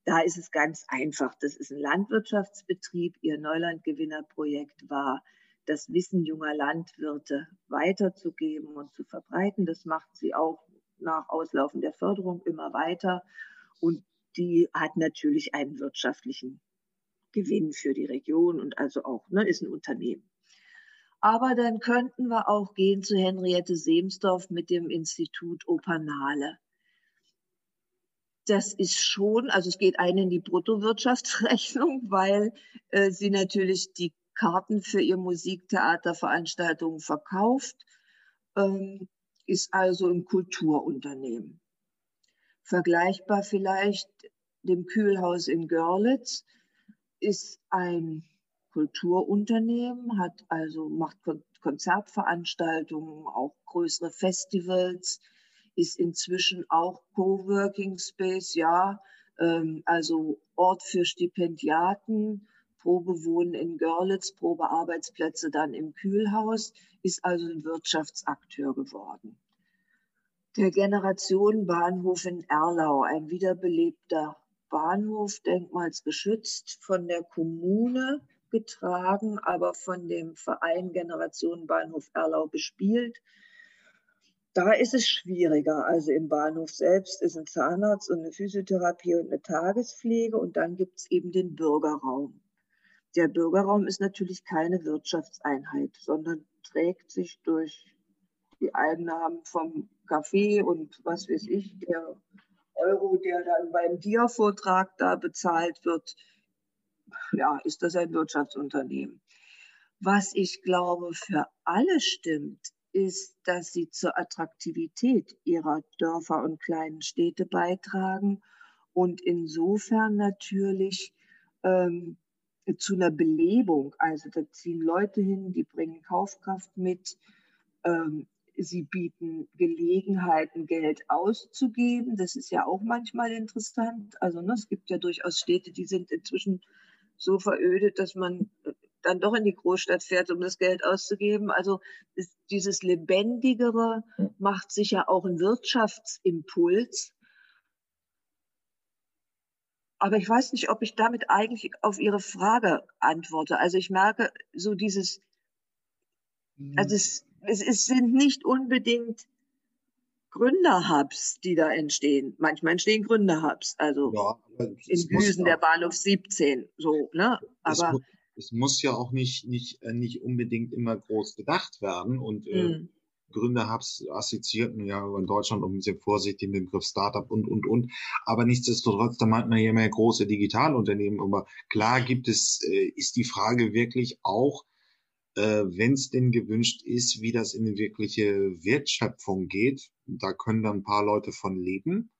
Da 0.05 0.21
ist 0.21 0.37
es 0.37 0.51
ganz 0.51 0.85
einfach. 0.87 1.35
Das 1.39 1.55
ist 1.55 1.71
ein 1.71 1.79
Landwirtschaftsbetrieb. 1.79 3.17
Ihr 3.21 3.37
Neulandgewinnerprojekt 3.37 4.89
war, 4.89 5.23
das 5.65 5.93
Wissen 5.93 6.25
junger 6.25 6.55
Landwirte 6.55 7.47
weiterzugeben 7.67 8.75
und 8.75 8.93
zu 8.93 9.03
verbreiten. 9.03 9.65
Das 9.65 9.85
macht 9.85 10.15
sie 10.15 10.33
auch 10.33 10.63
nach 10.97 11.29
Auslaufen 11.29 11.81
der 11.81 11.93
Förderung 11.93 12.41
immer 12.45 12.73
weiter. 12.73 13.23
Und 13.79 14.03
die 14.37 14.69
hat 14.73 14.97
natürlich 14.97 15.53
einen 15.53 15.79
wirtschaftlichen 15.79 16.61
Gewinn 17.31 17.71
für 17.71 17.93
die 17.93 18.05
Region 18.05 18.59
und 18.59 18.77
also 18.77 19.03
auch, 19.03 19.29
ne, 19.29 19.47
ist 19.47 19.61
ein 19.61 19.71
Unternehmen. 19.71 20.29
Aber 21.19 21.53
dann 21.53 21.79
könnten 21.79 22.27
wir 22.27 22.49
auch 22.49 22.73
gehen 22.73 23.03
zu 23.03 23.15
Henriette 23.15 23.75
Seemsdorf 23.75 24.49
mit 24.49 24.71
dem 24.71 24.89
Institut 24.89 25.67
Opernale 25.67 26.57
das 28.45 28.73
ist 28.73 28.99
schon, 28.99 29.49
also 29.49 29.69
es 29.69 29.77
geht 29.77 29.99
ein 29.99 30.17
in 30.17 30.29
die 30.29 30.39
Bruttowirtschaftsrechnung, 30.39 32.01
weil 32.09 32.53
äh, 32.89 33.11
sie 33.11 33.29
natürlich 33.29 33.93
die 33.93 34.13
Karten 34.33 34.81
für 34.81 35.01
ihr 35.01 35.17
Musiktheaterveranstaltungen 35.17 36.99
verkauft, 36.99 37.75
ähm, 38.55 39.07
ist 39.45 39.73
also 39.73 40.07
ein 40.07 40.25
Kulturunternehmen. 40.25 41.59
Vergleichbar 42.63 43.43
vielleicht 43.43 44.09
dem 44.63 44.85
Kühlhaus 44.85 45.47
in 45.47 45.67
Görlitz 45.67 46.45
ist 47.19 47.59
ein 47.69 48.23
Kulturunternehmen, 48.71 50.19
hat 50.19 50.45
also 50.47 50.89
macht 50.89 51.17
Konzertveranstaltungen, 51.61 53.27
auch 53.27 53.55
größere 53.65 54.11
Festivals, 54.11 55.19
ist 55.75 55.99
inzwischen 55.99 56.65
auch 56.69 57.01
Coworking 57.13 57.97
Space, 57.97 58.55
ja, 58.55 59.01
ähm, 59.39 59.83
also 59.85 60.39
Ort 60.55 60.83
für 60.83 61.05
Stipendiaten, 61.05 62.47
Probewohnen 62.79 63.53
in 63.53 63.77
Görlitz, 63.77 64.33
Probearbeitsplätze 64.33 65.51
dann 65.51 65.73
im 65.73 65.93
Kühlhaus, 65.93 66.73
ist 67.03 67.23
also 67.23 67.45
ein 67.47 67.63
Wirtschaftsakteur 67.63 68.73
geworden. 68.73 69.37
Der 70.57 70.71
Generationenbahnhof 70.71 72.25
in 72.25 72.43
Erlau, 72.49 73.03
ein 73.03 73.29
wiederbelebter 73.29 74.35
Bahnhof, 74.69 75.39
denkmalsgeschützt, 75.41 76.79
von 76.81 77.07
der 77.07 77.23
Kommune 77.23 78.21
getragen, 78.49 79.39
aber 79.39 79.73
von 79.73 80.09
dem 80.09 80.35
Verein 80.35 80.91
Generationenbahnhof 80.91 82.09
Erlau 82.13 82.47
bespielt. 82.47 83.17
Da 84.53 84.73
ist 84.73 84.93
es 84.93 85.07
schwieriger. 85.07 85.85
Also 85.85 86.11
im 86.11 86.27
Bahnhof 86.27 86.71
selbst 86.71 87.21
ist 87.21 87.37
ein 87.37 87.47
Zahnarzt 87.47 88.09
und 88.09 88.19
eine 88.19 88.33
Physiotherapie 88.33 89.15
und 89.15 89.27
eine 89.27 89.41
Tagespflege 89.41 90.37
und 90.37 90.57
dann 90.57 90.75
gibt 90.75 90.99
es 90.99 91.09
eben 91.09 91.31
den 91.31 91.55
Bürgerraum. 91.55 92.41
Der 93.15 93.27
Bürgerraum 93.29 93.87
ist 93.87 94.01
natürlich 94.01 94.43
keine 94.43 94.83
Wirtschaftseinheit, 94.83 95.95
sondern 95.99 96.45
trägt 96.63 97.11
sich 97.11 97.39
durch 97.43 97.85
die 98.59 98.75
Einnahmen 98.75 99.41
vom 99.45 99.89
Kaffee 100.07 100.61
und 100.61 100.99
was 101.03 101.29
weiß 101.29 101.47
ich, 101.47 101.77
der 101.79 102.15
Euro, 102.75 103.17
der 103.17 103.43
dann 103.43 103.71
beim 103.71 103.99
Dia-Vortrag 103.99 104.97
da 104.97 105.15
bezahlt 105.15 105.79
wird, 105.83 106.15
ja, 107.33 107.59
ist 107.63 107.83
das 107.83 107.95
ein 107.95 108.13
Wirtschaftsunternehmen. 108.13 109.21
Was 109.99 110.31
ich 110.33 110.61
glaube 110.61 111.13
für 111.13 111.45
alle 111.63 111.99
stimmt, 111.99 112.59
ist, 112.93 113.35
dass 113.45 113.71
sie 113.71 113.89
zur 113.89 114.17
Attraktivität 114.17 115.37
ihrer 115.43 115.81
Dörfer 115.97 116.43
und 116.43 116.61
kleinen 116.61 117.01
Städte 117.01 117.45
beitragen 117.45 118.41
und 118.93 119.21
insofern 119.21 120.15
natürlich 120.15 121.13
ähm, 121.63 122.17
zu 122.77 122.95
einer 122.95 123.11
Belebung. 123.11 123.95
Also 123.97 124.29
da 124.29 124.41
ziehen 124.51 124.81
Leute 124.81 125.21
hin, 125.21 125.53
die 125.53 125.63
bringen 125.63 126.01
Kaufkraft 126.01 126.75
mit. 126.75 127.17
Ähm, 127.83 128.27
sie 128.57 128.83
bieten 128.83 129.47
Gelegenheiten, 129.57 130.67
Geld 130.67 131.01
auszugeben. 131.07 132.15
Das 132.17 132.35
ist 132.35 132.51
ja 132.51 132.65
auch 132.65 132.81
manchmal 132.81 133.31
interessant. 133.31 134.21
Also 134.21 134.41
ne, 134.41 134.53
es 134.53 134.67
gibt 134.67 134.89
ja 134.89 134.97
durchaus 134.97 135.39
Städte, 135.39 135.71
die 135.71 135.85
sind 135.85 136.11
inzwischen 136.11 136.61
so 137.17 137.39
verödet, 137.39 137.99
dass 137.99 138.15
man 138.15 138.49
dann 139.03 139.19
doch 139.19 139.33
in 139.33 139.43
die 139.43 139.55
Großstadt 139.55 140.03
fährt, 140.03 140.31
um 140.31 140.39
das 140.39 140.57
Geld 140.57 140.83
auszugeben. 140.83 141.51
Also 141.51 141.79
ist 142.15 142.35
dieses 142.49 142.81
Lebendigere 142.83 144.03
macht 144.37 144.71
sicher 144.71 145.09
auch 145.09 145.25
einen 145.25 145.39
Wirtschaftsimpuls. 145.39 147.13
Aber 149.97 150.17
ich 150.17 150.27
weiß 150.27 150.53
nicht, 150.53 150.69
ob 150.69 150.81
ich 150.81 150.95
damit 150.95 151.29
eigentlich 151.29 151.71
auf 151.81 151.99
Ihre 151.99 152.19
Frage 152.19 152.83
antworte. 152.99 153.59
Also 153.59 153.77
ich 153.77 153.89
merke 153.89 154.31
so 154.53 154.73
dieses, 154.73 155.21
also 156.75 156.95
es, 156.95 157.25
es, 157.41 157.61
es 157.61 157.85
sind 157.85 158.13
nicht 158.13 158.43
unbedingt 158.43 159.27
Gründerhubs, 160.31 161.39
die 161.41 161.55
da 161.55 161.71
entstehen. 161.71 162.35
Manchmal 162.39 162.71
entstehen 162.73 163.03
Gründerhubs, 163.03 163.75
also 163.77 164.11
ja, 164.13 164.39
in 164.87 165.07
Güsen 165.09 165.45
der 165.45 165.57
Bahnhof 165.57 165.93
17, 165.93 166.67
so, 166.77 167.09
ne? 167.13 167.37
Aber 167.63 167.99
es, 168.41 168.51
muss, 168.51 168.81
ja 168.81 168.93
auch 168.93 169.11
nicht, 169.11 169.47
nicht, 169.47 169.81
äh, 169.83 169.93
nicht 169.93 170.21
unbedingt 170.21 170.73
immer 170.73 170.97
groß 170.97 171.35
gedacht 171.35 171.81
werden 171.81 172.19
und 172.19 172.47
äh, 172.47 172.63
mhm. 172.63 172.89
Gründerhubs 173.31 174.03
assoziierten 174.11 174.85
ja 174.85 175.05
in 175.17 175.25
Deutschland 175.25 175.63
um 175.63 175.71
ein 175.71 175.77
bisschen 175.77 175.99
vorsichtig 175.99 176.49
mit 176.49 176.59
dem 176.59 176.65
Begriff 176.65 176.83
Startup 176.83 177.29
und, 177.29 177.47
und, 177.47 177.65
und. 177.65 177.91
Aber 178.25 178.45
nichtsdestotrotz, 178.45 179.17
da 179.17 179.25
meint 179.25 179.49
man 179.49 179.59
ja 179.59 179.73
mehr 179.73 179.89
große 179.89 180.27
Digitalunternehmen. 180.27 181.21
Aber 181.21 181.47
klar 181.69 182.01
gibt 182.01 182.27
es, 182.27 182.61
äh, 182.69 182.91
ist 182.95 183.15
die 183.15 183.23
Frage 183.23 183.73
wirklich 183.73 184.19
auch, 184.23 184.65
äh, 185.35 185.63
wenn 185.65 185.93
es 185.93 186.09
denn 186.09 186.31
gewünscht 186.31 186.81
ist, 186.83 187.21
wie 187.21 187.31
das 187.31 187.53
in 187.53 187.65
die 187.65 187.77
wirkliche 187.77 188.33
Wertschöpfung 188.63 189.47
geht. 189.47 189.89
Da 190.05 190.33
können 190.33 190.63
dann 190.63 190.77
ein 190.77 190.83
paar 190.83 191.05
Leute 191.05 191.31
von 191.31 191.55
leben. 191.55 192.11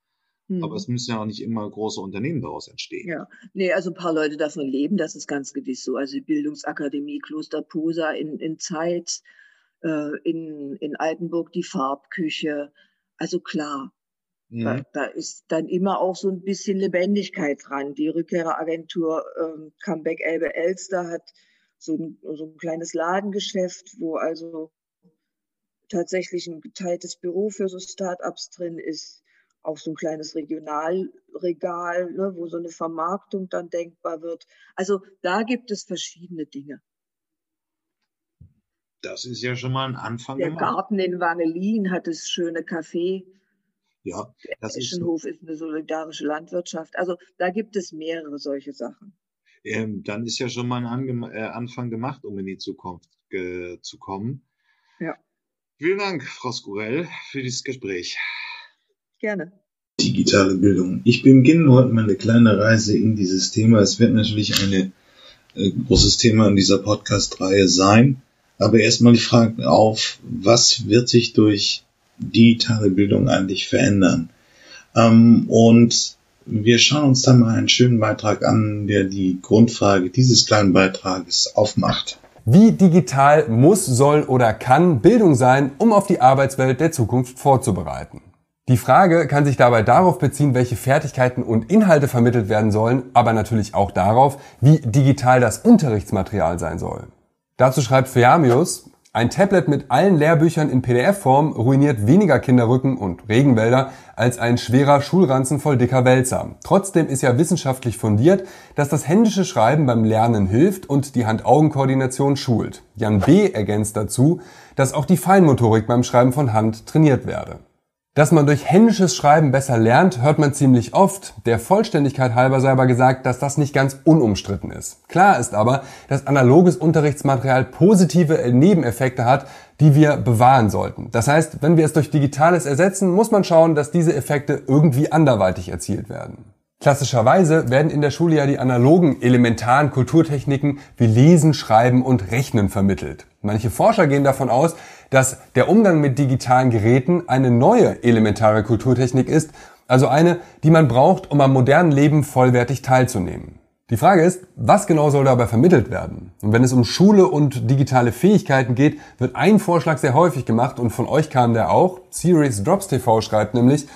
Aber 0.61 0.75
es 0.75 0.87
mhm. 0.87 0.93
müssen 0.93 1.11
ja 1.11 1.21
auch 1.21 1.25
nicht 1.25 1.41
immer 1.41 1.69
große 1.69 2.01
Unternehmen 2.01 2.41
daraus 2.41 2.67
entstehen. 2.67 3.07
Ja, 3.07 3.27
nee, 3.53 3.71
also 3.71 3.91
ein 3.91 3.95
paar 3.95 4.13
Leute 4.13 4.37
davon 4.37 4.67
leben, 4.67 4.97
das 4.97 5.15
ist 5.15 5.27
ganz 5.27 5.53
gewiss 5.53 5.83
so. 5.83 5.95
Also 5.95 6.15
die 6.15 6.21
Bildungsakademie 6.21 7.19
Kloster 7.19 7.61
Posa 7.61 8.11
in, 8.11 8.39
in 8.39 8.59
Zeitz, 8.59 9.23
äh, 9.81 10.17
in, 10.23 10.75
in 10.77 10.95
Altenburg 10.95 11.51
die 11.53 11.63
Farbküche. 11.63 12.73
Also 13.17 13.39
klar, 13.39 13.93
mhm. 14.49 14.63
da, 14.63 14.81
da, 14.93 15.05
ist 15.05 15.45
dann 15.47 15.67
immer 15.67 15.99
auch 15.99 16.15
so 16.15 16.29
ein 16.29 16.41
bisschen 16.41 16.77
Lebendigkeit 16.77 17.59
dran. 17.63 17.93
Die 17.93 18.09
Rückkehreragentur 18.09 19.23
ähm, 19.39 19.71
Comeback 19.83 20.19
Elbe 20.21 20.53
Elster 20.55 21.07
hat 21.07 21.33
so 21.77 21.95
ein, 21.95 22.17
so 22.21 22.45
ein 22.45 22.57
kleines 22.57 22.93
Ladengeschäft, 22.93 23.99
wo 23.99 24.15
also 24.15 24.71
tatsächlich 25.89 26.47
ein 26.47 26.61
geteiltes 26.61 27.17
Büro 27.17 27.49
für 27.49 27.67
so 27.67 27.79
Start-ups 27.79 28.49
drin 28.49 28.77
ist. 28.77 29.23
Auch 29.63 29.77
so 29.77 29.91
ein 29.91 29.95
kleines 29.95 30.35
Regionalregal, 30.35 32.11
ne, 32.11 32.33
wo 32.35 32.47
so 32.47 32.57
eine 32.57 32.69
Vermarktung 32.69 33.47
dann 33.49 33.69
denkbar 33.69 34.21
wird. 34.21 34.47
Also 34.75 35.01
da 35.21 35.43
gibt 35.43 35.71
es 35.71 35.83
verschiedene 35.83 36.45
Dinge. 36.45 36.81
Das 39.01 39.25
ist 39.25 39.41
ja 39.41 39.55
schon 39.55 39.71
mal 39.71 39.87
ein 39.87 39.95
Anfang. 39.95 40.37
Der 40.37 40.49
gemacht. 40.49 40.61
Garten 40.61 40.99
in 40.99 41.19
Wangelin 41.19 41.91
hat 41.91 42.07
das 42.07 42.27
schöne 42.27 42.61
Café. 42.61 43.25
Ja, 44.03 44.33
das 44.59 44.73
Der 44.73 44.81
Eschenhof 44.81 45.25
ist, 45.25 45.41
ist 45.41 45.47
eine 45.47 45.55
solidarische 45.55 46.25
Landwirtschaft. 46.25 46.95
Also 46.95 47.17
da 47.37 47.49
gibt 47.49 47.75
es 47.75 47.91
mehrere 47.91 48.39
solche 48.39 48.73
Sachen. 48.73 49.15
Ähm, 49.63 50.01
dann 50.03 50.25
ist 50.25 50.39
ja 50.39 50.49
schon 50.49 50.67
mal 50.67 50.77
ein 50.77 50.85
Ange 50.85 51.33
äh, 51.33 51.41
Anfang 51.43 51.89
gemacht, 51.91 52.25
um 52.25 52.37
in 52.39 52.47
die 52.47 52.57
Zukunft 52.57 53.09
äh, 53.29 53.79
zu 53.81 53.99
kommen. 53.99 54.47
Ja. 54.99 55.15
Vielen 55.77 55.99
Dank, 55.99 56.23
Frau 56.23 56.51
Skurell, 56.51 57.07
für 57.29 57.43
dieses 57.43 57.63
Gespräch. 57.63 58.17
Gerne. 59.21 59.51
Digitale 59.99 60.55
Bildung. 60.55 61.01
Ich 61.03 61.21
beginne 61.21 61.71
heute 61.71 61.93
meine 61.93 62.15
kleine 62.15 62.57
Reise 62.57 62.97
in 62.97 63.15
dieses 63.15 63.51
Thema. 63.51 63.79
Es 63.79 63.99
wird 63.99 64.15
natürlich 64.15 64.59
ein 64.63 64.93
äh, 65.53 65.71
großes 65.87 66.17
Thema 66.17 66.47
in 66.47 66.55
dieser 66.55 66.79
Podcast-Reihe 66.79 67.67
sein. 67.67 68.23
Aber 68.57 68.79
erstmal 68.79 69.13
die 69.13 69.19
Frage 69.19 69.69
auf, 69.69 70.17
was 70.23 70.87
wird 70.87 71.07
sich 71.07 71.33
durch 71.33 71.83
digitale 72.17 72.89
Bildung 72.89 73.29
eigentlich 73.29 73.67
verändern? 73.67 74.31
Ähm, 74.95 75.45
und 75.49 76.15
wir 76.47 76.79
schauen 76.79 77.09
uns 77.09 77.21
dann 77.21 77.41
mal 77.41 77.55
einen 77.55 77.69
schönen 77.69 77.99
Beitrag 77.99 78.43
an, 78.43 78.87
der 78.87 79.03
die 79.03 79.37
Grundfrage 79.39 80.09
dieses 80.09 80.47
kleinen 80.47 80.73
Beitrages 80.73 81.55
aufmacht. 81.55 82.17
Wie 82.45 82.71
digital 82.71 83.49
muss, 83.49 83.85
soll 83.85 84.23
oder 84.23 84.51
kann 84.51 84.99
Bildung 84.99 85.35
sein, 85.35 85.73
um 85.77 85.93
auf 85.93 86.07
die 86.07 86.19
Arbeitswelt 86.19 86.79
der 86.79 86.91
Zukunft 86.91 87.37
vorzubereiten? 87.37 88.21
Die 88.69 88.77
Frage 88.77 89.27
kann 89.27 89.43
sich 89.43 89.57
dabei 89.57 89.81
darauf 89.81 90.19
beziehen, 90.19 90.53
welche 90.53 90.75
Fertigkeiten 90.75 91.43
und 91.43 91.71
Inhalte 91.71 92.07
vermittelt 92.07 92.47
werden 92.47 92.71
sollen, 92.71 93.03
aber 93.13 93.33
natürlich 93.33 93.73
auch 93.73 93.91
darauf, 93.91 94.37
wie 94.61 94.79
digital 94.79 95.39
das 95.39 95.57
Unterrichtsmaterial 95.57 96.59
sein 96.59 96.77
soll. 96.77 97.07
Dazu 97.57 97.81
schreibt 97.81 98.07
Feamius, 98.07 98.91
ein 99.13 99.29
Tablet 99.29 99.67
mit 99.67 99.91
allen 99.91 100.15
Lehrbüchern 100.15 100.69
in 100.69 100.81
PDF-Form 100.81 101.51
ruiniert 101.51 102.07
weniger 102.07 102.39
Kinderrücken 102.39 102.97
und 102.97 103.27
Regenwälder 103.27 103.91
als 104.15 104.39
ein 104.39 104.57
schwerer 104.57 105.01
Schulranzen 105.01 105.59
voll 105.59 105.77
dicker 105.77 106.05
Wälzer. 106.05 106.55
Trotzdem 106.63 107.07
ist 107.07 107.21
ja 107.21 107.37
wissenschaftlich 107.37 107.97
fundiert, 107.97 108.47
dass 108.75 108.87
das 108.87 109.07
händische 109.07 109.43
Schreiben 109.43 109.85
beim 109.85 110.05
Lernen 110.05 110.47
hilft 110.47 110.89
und 110.89 111.15
die 111.15 111.25
Hand-Augen-Koordination 111.25 112.37
schult. 112.37 112.83
Jan 112.95 113.19
B. 113.19 113.51
ergänzt 113.51 113.97
dazu, 113.97 114.39
dass 114.77 114.93
auch 114.93 115.05
die 115.05 115.17
Feinmotorik 115.17 115.87
beim 115.87 116.03
Schreiben 116.03 116.31
von 116.31 116.53
Hand 116.53 116.85
trainiert 116.85 117.27
werde. 117.27 117.59
Dass 118.13 118.33
man 118.33 118.45
durch 118.45 118.69
händisches 118.69 119.15
Schreiben 119.15 119.53
besser 119.53 119.77
lernt, 119.77 120.21
hört 120.21 120.37
man 120.37 120.53
ziemlich 120.53 120.93
oft. 120.93 121.33
Der 121.45 121.59
Vollständigkeit 121.59 122.35
halber 122.35 122.59
sei 122.59 122.69
aber 122.69 122.85
gesagt, 122.85 123.25
dass 123.25 123.39
das 123.39 123.57
nicht 123.57 123.73
ganz 123.73 123.99
unumstritten 124.03 124.69
ist. 124.69 125.07
Klar 125.07 125.39
ist 125.39 125.55
aber, 125.55 125.83
dass 126.09 126.27
analoges 126.27 126.75
Unterrichtsmaterial 126.75 127.63
positive 127.63 128.51
Nebeneffekte 128.51 129.23
hat, 129.23 129.47
die 129.79 129.95
wir 129.95 130.17
bewahren 130.17 130.69
sollten. 130.69 131.07
Das 131.13 131.29
heißt, 131.29 131.61
wenn 131.61 131.77
wir 131.77 131.85
es 131.85 131.93
durch 131.93 132.11
Digitales 132.11 132.65
ersetzen, 132.65 133.09
muss 133.09 133.31
man 133.31 133.45
schauen, 133.45 133.75
dass 133.75 133.91
diese 133.91 134.13
Effekte 134.13 134.61
irgendwie 134.67 135.13
anderweitig 135.13 135.69
erzielt 135.69 136.09
werden. 136.09 136.51
Klassischerweise 136.81 137.69
werden 137.69 137.91
in 137.91 138.01
der 138.01 138.09
Schule 138.09 138.35
ja 138.35 138.47
die 138.47 138.57
analogen 138.57 139.21
elementaren 139.21 139.91
Kulturtechniken 139.91 140.79
wie 140.97 141.05
Lesen, 141.05 141.53
Schreiben 141.53 142.03
und 142.03 142.31
Rechnen 142.31 142.69
vermittelt. 142.69 143.27
Manche 143.43 143.69
Forscher 143.69 144.07
gehen 144.07 144.23
davon 144.23 144.49
aus, 144.49 144.75
dass 145.11 145.37
der 145.53 145.69
Umgang 145.69 146.01
mit 146.01 146.17
digitalen 146.17 146.71
Geräten 146.71 147.23
eine 147.27 147.51
neue 147.51 148.03
elementare 148.03 148.63
Kulturtechnik 148.63 149.29
ist, 149.29 149.51
also 149.87 150.07
eine, 150.07 150.39
die 150.63 150.71
man 150.71 150.87
braucht, 150.87 151.29
um 151.29 151.41
am 151.41 151.53
modernen 151.53 151.91
Leben 151.91 152.23
vollwertig 152.23 152.81
teilzunehmen. 152.81 153.59
Die 153.91 153.97
Frage 153.97 154.23
ist, 154.23 154.47
was 154.55 154.87
genau 154.87 155.09
soll 155.09 155.25
dabei 155.25 155.47
vermittelt 155.47 155.91
werden? 155.91 156.31
Und 156.41 156.53
wenn 156.53 156.63
es 156.63 156.71
um 156.71 156.85
Schule 156.85 157.27
und 157.27 157.69
digitale 157.69 158.13
Fähigkeiten 158.13 158.73
geht, 158.73 158.99
wird 159.17 159.35
ein 159.35 159.59
Vorschlag 159.59 159.97
sehr 159.97 160.13
häufig 160.13 160.45
gemacht 160.45 160.79
und 160.79 160.91
von 160.91 161.07
euch 161.07 161.29
kam 161.29 161.53
der 161.53 161.71
auch. 161.71 161.99
Series 162.09 162.63
Drops 162.63 162.87
TV 162.87 163.19
schreibt 163.19 163.53
nämlich, 163.53 163.87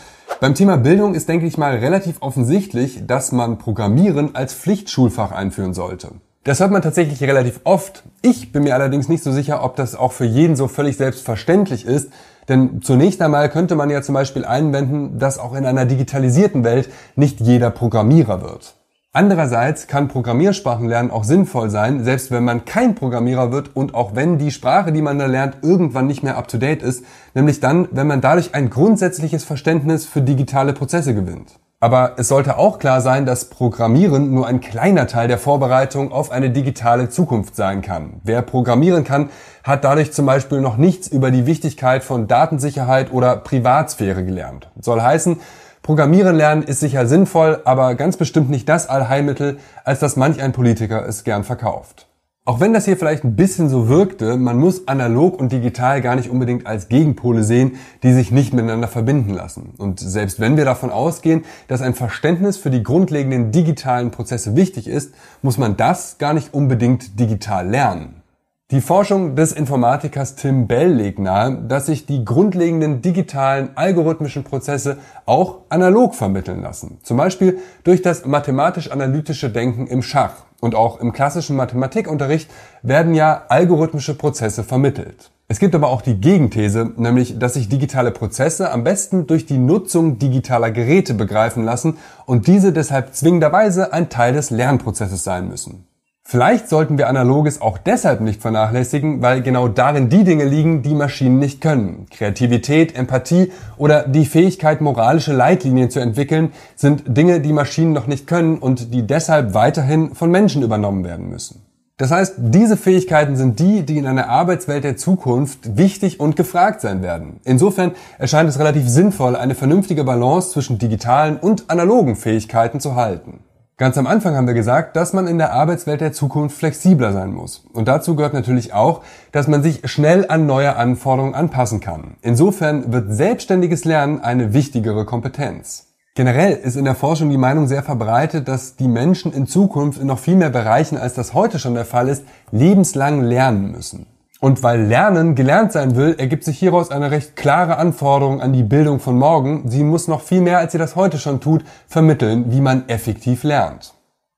beim 0.42 0.54
Thema 0.54 0.76
Bildung 0.76 1.14
ist, 1.14 1.30
denke 1.30 1.46
ich 1.46 1.58
mal, 1.58 1.78
relativ 1.78 2.18
offensichtlich, 2.20 3.08
dass 3.08 3.32
man 3.32 3.58
Programmieren 3.58 4.36
als 4.36 4.54
Pflichtschulfach 4.54 5.32
einführen 5.32 5.74
sollte. 5.74 6.10
Das 6.46 6.60
hört 6.60 6.70
man 6.70 6.84
tatsächlich 6.84 7.24
relativ 7.24 7.60
oft. 7.64 8.04
Ich 8.22 8.52
bin 8.52 8.66
mir 8.66 8.76
allerdings 8.76 9.10
nicht 9.10 9.24
so 9.24 9.32
sicher, 9.32 9.64
ob 9.64 9.76
das 9.78 9.96
auch 9.96 10.12
für 10.12 10.26
jeden 10.26 10.56
so 10.56 10.68
völlig 10.68 10.96
selbstverständlich 10.96 11.88
ist. 11.88 12.12
Denn 12.48 12.84
zunächst 12.84 13.20
einmal 13.24 13.50
könnte 13.50 13.76
man 13.76 13.90
ja 13.90 14.04
zum 14.04 14.14
Beispiel 14.14 14.46
einwenden, 14.46 15.18
dass 15.18 15.40
auch 15.40 15.56
in 15.56 15.66
einer 15.66 15.88
digitalisierten 15.88 16.64
Welt 16.64 16.90
nicht 17.16 17.40
jeder 17.42 17.72
Programmierer 17.72 18.44
wird. 18.44 18.76
Andererseits 19.12 19.88
kann 19.88 20.08
Programmiersprachenlernen 20.08 21.10
auch 21.10 21.24
sinnvoll 21.24 21.72
sein, 21.72 22.04
selbst 22.04 22.30
wenn 22.30 22.44
man 22.44 22.64
kein 22.64 22.94
Programmierer 22.94 23.52
wird 23.52 23.76
und 23.76 23.96
auch 23.96 24.14
wenn 24.14 24.38
die 24.38 24.52
Sprache, 24.52 24.92
die 24.92 25.02
man 25.02 25.18
da 25.18 25.26
lernt, 25.26 25.64
irgendwann 25.64 26.06
nicht 26.06 26.22
mehr 26.22 26.38
up-to-date 26.38 26.84
ist, 26.84 27.06
nämlich 27.34 27.60
dann, 27.60 27.88
wenn 27.90 28.06
man 28.06 28.22
dadurch 28.22 28.54
ein 28.54 28.70
grundsätzliches 28.70 29.44
Verständnis 29.44 30.06
für 30.06 30.22
digitale 30.22 30.74
Prozesse 30.74 31.16
gewinnt. 31.16 31.58
Aber 31.86 32.14
es 32.18 32.30
sollte 32.30 32.58
auch 32.58 32.80
klar 32.80 33.00
sein, 33.00 33.28
dass 33.28 33.46
Programmieren 33.46 34.34
nur 34.34 34.48
ein 34.48 34.60
kleiner 34.60 35.06
Teil 35.06 35.28
der 35.28 35.38
Vorbereitung 35.38 36.12
auf 36.12 36.32
eine 36.32 36.50
digitale 36.50 37.10
Zukunft 37.10 37.56
sein 37.56 37.84
kann. 37.84 38.22
Wer 38.24 38.42
programmieren 38.42 39.04
kann, 39.04 39.30
hat 39.64 39.84
dadurch 39.84 40.12
zum 40.12 40.26
Beispiel 40.26 40.62
noch 40.62 40.78
nichts 40.78 41.08
über 41.08 41.30
die 41.30 41.46
Wichtigkeit 41.46 42.04
von 42.04 42.26
Datensicherheit 42.26 43.14
oder 43.14 43.36
Privatsphäre 43.36 44.26
gelernt. 44.26 44.68
Soll 44.82 45.00
heißen, 45.00 45.40
Programmieren 45.84 46.36
lernen 46.36 46.64
ist 46.64 46.80
sicher 46.80 47.06
sinnvoll, 47.06 47.62
aber 47.66 47.94
ganz 47.94 48.18
bestimmt 48.18 48.50
nicht 48.50 48.68
das 48.68 48.90
Allheilmittel, 48.90 49.60
als 49.84 50.00
dass 50.00 50.16
manch 50.16 50.42
ein 50.42 50.54
Politiker 50.54 51.08
es 51.08 51.24
gern 51.24 51.44
verkauft. 51.44 52.08
Auch 52.48 52.60
wenn 52.60 52.74
das 52.74 52.86
hier 52.86 52.96
vielleicht 52.96 53.24
ein 53.24 53.36
bisschen 53.36 53.70
so 53.70 53.90
wirkte, 53.90 54.38
man 54.38 54.60
muss 54.60 54.88
analog 54.88 55.40
und 55.40 55.52
digital 55.52 56.00
gar 56.04 56.16
nicht 56.16 56.30
unbedingt 56.30 56.68
als 56.68 56.90
Gegenpole 56.90 57.44
sehen, 57.44 57.72
die 58.04 58.14
sich 58.14 58.30
nicht 58.30 58.54
miteinander 58.54 58.88
verbinden 58.88 59.34
lassen. 59.34 59.74
Und 59.80 60.00
selbst 60.00 60.40
wenn 60.40 60.56
wir 60.56 60.64
davon 60.64 60.92
ausgehen, 60.92 61.44
dass 61.68 61.82
ein 61.82 61.96
Verständnis 61.96 62.58
für 62.58 62.70
die 62.70 62.84
grundlegenden 62.84 63.52
digitalen 63.52 64.12
Prozesse 64.12 64.56
wichtig 64.56 64.88
ist, 64.88 65.16
muss 65.42 65.58
man 65.58 65.76
das 65.76 66.20
gar 66.20 66.36
nicht 66.36 66.54
unbedingt 66.54 67.20
digital 67.20 67.68
lernen. 67.68 68.22
Die 68.70 68.82
Forschung 68.82 69.36
des 69.36 69.52
Informatikers 69.52 70.36
Tim 70.36 70.68
Bell 70.68 70.94
legt 70.94 71.18
nahe, 71.18 71.64
dass 71.68 71.88
sich 71.88 72.06
die 72.06 72.24
grundlegenden 72.24 73.02
digitalen 73.02 73.70
algorithmischen 73.74 74.44
Prozesse 74.44 74.98
auch 75.26 75.62
analog 75.70 76.14
vermitteln 76.14 76.62
lassen. 76.62 77.00
Zum 77.02 77.18
Beispiel 77.18 77.58
durch 77.84 78.04
das 78.04 78.24
mathematisch-analytische 78.24 79.50
Denken 79.50 79.88
im 79.88 80.04
Schach. 80.04 80.45
Und 80.66 80.74
auch 80.74 81.00
im 81.00 81.14
klassischen 81.14 81.56
Mathematikunterricht 81.58 82.50
werden 82.82 83.14
ja 83.14 83.44
algorithmische 83.50 84.16
Prozesse 84.16 84.64
vermittelt. 84.64 85.30
Es 85.48 85.60
gibt 85.60 85.76
aber 85.76 85.90
auch 85.90 86.02
die 86.02 86.20
Gegenthese, 86.20 86.92
nämlich, 86.98 87.38
dass 87.38 87.54
sich 87.54 87.70
digitale 87.70 88.10
Prozesse 88.10 88.72
am 88.72 88.84
besten 88.84 89.28
durch 89.28 89.46
die 89.46 89.60
Nutzung 89.60 90.18
digitaler 90.18 90.72
Geräte 90.72 91.14
begreifen 91.14 91.64
lassen 91.64 91.98
und 92.26 92.48
diese 92.48 92.74
deshalb 92.74 93.14
zwingenderweise 93.14 93.94
ein 93.94 94.10
Teil 94.10 94.34
des 94.34 94.50
Lernprozesses 94.50 95.24
sein 95.24 95.48
müssen. 95.48 95.86
Vielleicht 96.28 96.70
sollten 96.70 96.98
wir 96.98 97.08
Analoges 97.08 97.62
auch 97.62 97.78
deshalb 97.78 98.20
nicht 98.20 98.42
vernachlässigen, 98.42 99.22
weil 99.22 99.44
genau 99.44 99.68
darin 99.68 100.10
die 100.10 100.24
Dinge 100.24 100.46
liegen, 100.46 100.82
die 100.82 100.96
Maschinen 100.96 101.38
nicht 101.38 101.62
können. 101.62 102.08
Kreativität, 102.10 102.96
Empathie 102.96 103.52
oder 103.78 104.08
die 104.08 104.26
Fähigkeit, 104.26 104.82
moralische 104.82 105.34
Leitlinien 105.34 105.92
zu 105.92 106.00
entwickeln, 106.00 106.52
sind 106.76 107.04
Dinge, 107.06 107.42
die 107.42 107.54
Maschinen 107.54 107.94
noch 107.94 108.08
nicht 108.08 108.26
können 108.26 108.58
und 108.58 108.92
die 108.92 109.06
deshalb 109.06 109.54
weiterhin 109.54 110.16
von 110.16 110.32
Menschen 110.32 110.64
übernommen 110.64 111.04
werden 111.04 111.30
müssen. 111.30 111.62
Das 111.98 112.10
heißt, 112.10 112.38
diese 112.40 112.76
Fähigkeiten 112.76 113.36
sind 113.36 113.60
die, 113.60 113.84
die 113.84 114.00
in 114.00 114.08
einer 114.08 114.28
Arbeitswelt 114.28 114.84
der 114.84 114.98
Zukunft 114.98 115.78
wichtig 115.78 116.20
und 116.20 116.36
gefragt 116.36 116.82
sein 116.82 117.04
werden. 117.04 117.40
Insofern 117.44 117.92
erscheint 118.18 118.50
es 118.50 118.58
relativ 118.58 118.90
sinnvoll, 118.90 119.36
eine 119.36 119.54
vernünftige 119.54 120.04
Balance 120.04 120.50
zwischen 120.50 120.80
digitalen 120.80 121.38
und 121.38 121.70
analogen 121.70 122.16
Fähigkeiten 122.16 122.80
zu 122.80 122.96
halten. 122.96 123.45
Ganz 123.78 123.98
am 123.98 124.08
Anfang 124.08 124.38
haben 124.38 124.48
wir 124.48 124.54
gesagt, 124.54 124.96
dass 124.96 125.12
man 125.12 125.28
in 125.28 125.38
der 125.38 125.52
Arbeitswelt 125.52 126.00
der 126.00 126.14
Zukunft 126.14 126.58
flexibler 126.58 127.12
sein 127.12 127.34
muss. 127.34 127.66
Und 127.74 127.90
dazu 127.90 128.16
gehört 128.16 128.34
natürlich 128.34 128.74
auch, 128.74 129.02
dass 129.34 129.50
man 129.50 129.64
sich 129.64 129.82
schnell 129.92 130.26
an 130.30 130.46
neue 130.46 130.78
Anforderungen 130.78 131.36
anpassen 131.36 131.82
kann. 131.82 132.16
Insofern 132.22 132.94
wird 132.94 133.12
selbstständiges 133.12 133.84
Lernen 133.84 134.22
eine 134.22 134.54
wichtigere 134.54 135.04
Kompetenz. 135.04 135.88
Generell 136.16 136.54
ist 136.54 136.78
in 136.78 136.86
der 136.86 136.96
Forschung 136.96 137.30
die 137.30 137.38
Meinung 137.38 137.68
sehr 137.68 137.84
verbreitet, 137.84 138.48
dass 138.48 138.78
die 138.78 138.88
Menschen 138.88 139.34
in 139.34 139.46
Zukunft 139.46 140.00
in 140.00 140.08
noch 140.08 140.20
viel 140.20 140.38
mehr 140.38 140.52
Bereichen, 140.52 140.98
als 140.98 141.14
das 141.14 141.34
heute 141.34 141.60
schon 141.60 141.74
der 141.74 141.84
Fall 141.84 142.08
ist, 142.08 142.24
lebenslang 142.52 143.24
lernen 143.24 143.74
müssen. 143.74 144.06
Und 144.40 144.64
weil 144.64 144.82
Lernen 144.82 145.34
gelernt 145.36 145.72
sein 145.72 145.96
will, 145.96 146.16
ergibt 146.18 146.44
sich 146.44 146.60
hieraus 146.60 146.92
eine 146.92 147.10
recht 147.10 147.36
klare 147.36 147.78
Anforderung 147.78 148.42
an 148.42 148.54
die 148.54 148.64
Bildung 148.64 149.00
von 149.00 149.18
morgen. 149.18 149.70
Sie 149.70 149.84
muss 149.84 150.08
noch 150.08 150.22
viel 150.22 150.42
mehr, 150.42 150.60
als 150.60 150.74
sie 150.74 150.78
das 150.78 150.96
heute 150.96 151.18
schon 151.18 151.40
tut, 151.40 151.64
vermitteln, 151.88 152.46
wie 152.50 152.62
man 152.62 152.88
effektiv 152.88 153.44
lernt. 153.44 153.94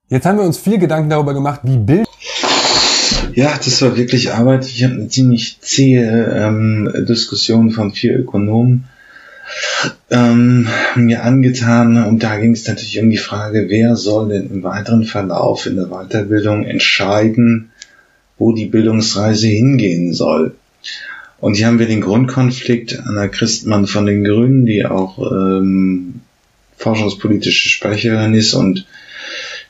Jetzt 0.08 0.26
haben 0.26 0.38
wir 0.38 0.45
uns 0.45 0.58
viel 0.58 0.78
Gedanken 0.78 1.10
darüber 1.10 1.34
gemacht, 1.34 1.62
wie 1.64 1.78
Bildung 1.78 2.06
ja, 3.34 3.56
das 3.56 3.84
war 3.84 3.95
wirklich 3.95 4.34
Arbeit. 4.34 4.66
Ich 4.66 4.84
habe 4.84 4.95
eine 4.95 5.10
ziemlich 5.10 5.60
zähe 5.62 6.26
ähm, 6.36 6.91
Diskussion 7.08 7.70
von 7.70 7.91
vier 7.91 8.18
Ökonomen 8.18 8.86
ähm, 10.10 10.68
mir 10.95 11.24
angetan 11.24 12.04
und 12.04 12.24
da 12.24 12.38
ging 12.38 12.54
es 12.54 12.68
natürlich 12.68 13.00
um 13.00 13.10
die 13.10 13.18
Frage, 13.18 13.68
wer 13.70 13.95
soll 13.95 14.30
denn 14.30 14.50
im 14.50 14.64
weiteren 14.64 15.04
Verlauf 15.04 15.66
in 15.66 15.76
der 15.76 15.88
Weiterbildung 15.88 16.66
entscheiden, 16.66 17.72
wo 18.38 18.52
die 18.52 18.66
Bildungsreise 18.66 19.48
hingehen 19.48 20.14
soll. 20.14 20.56
Und 21.40 21.56
hier 21.56 21.68
haben 21.68 21.80
wir 21.80 21.88
den 21.88 22.02
Grundkonflikt 22.02 23.00
Anna 23.06 23.28
Christmann 23.28 23.86
von 23.86 24.06
den 24.06 24.24
Grünen, 24.24 24.66
die 24.66 24.86
auch 24.86 25.20
ähm, 25.32 26.22
forschungspolitische 26.78 27.70
Sprecherin 27.70 28.34
ist 28.34 28.54
und 28.54 28.86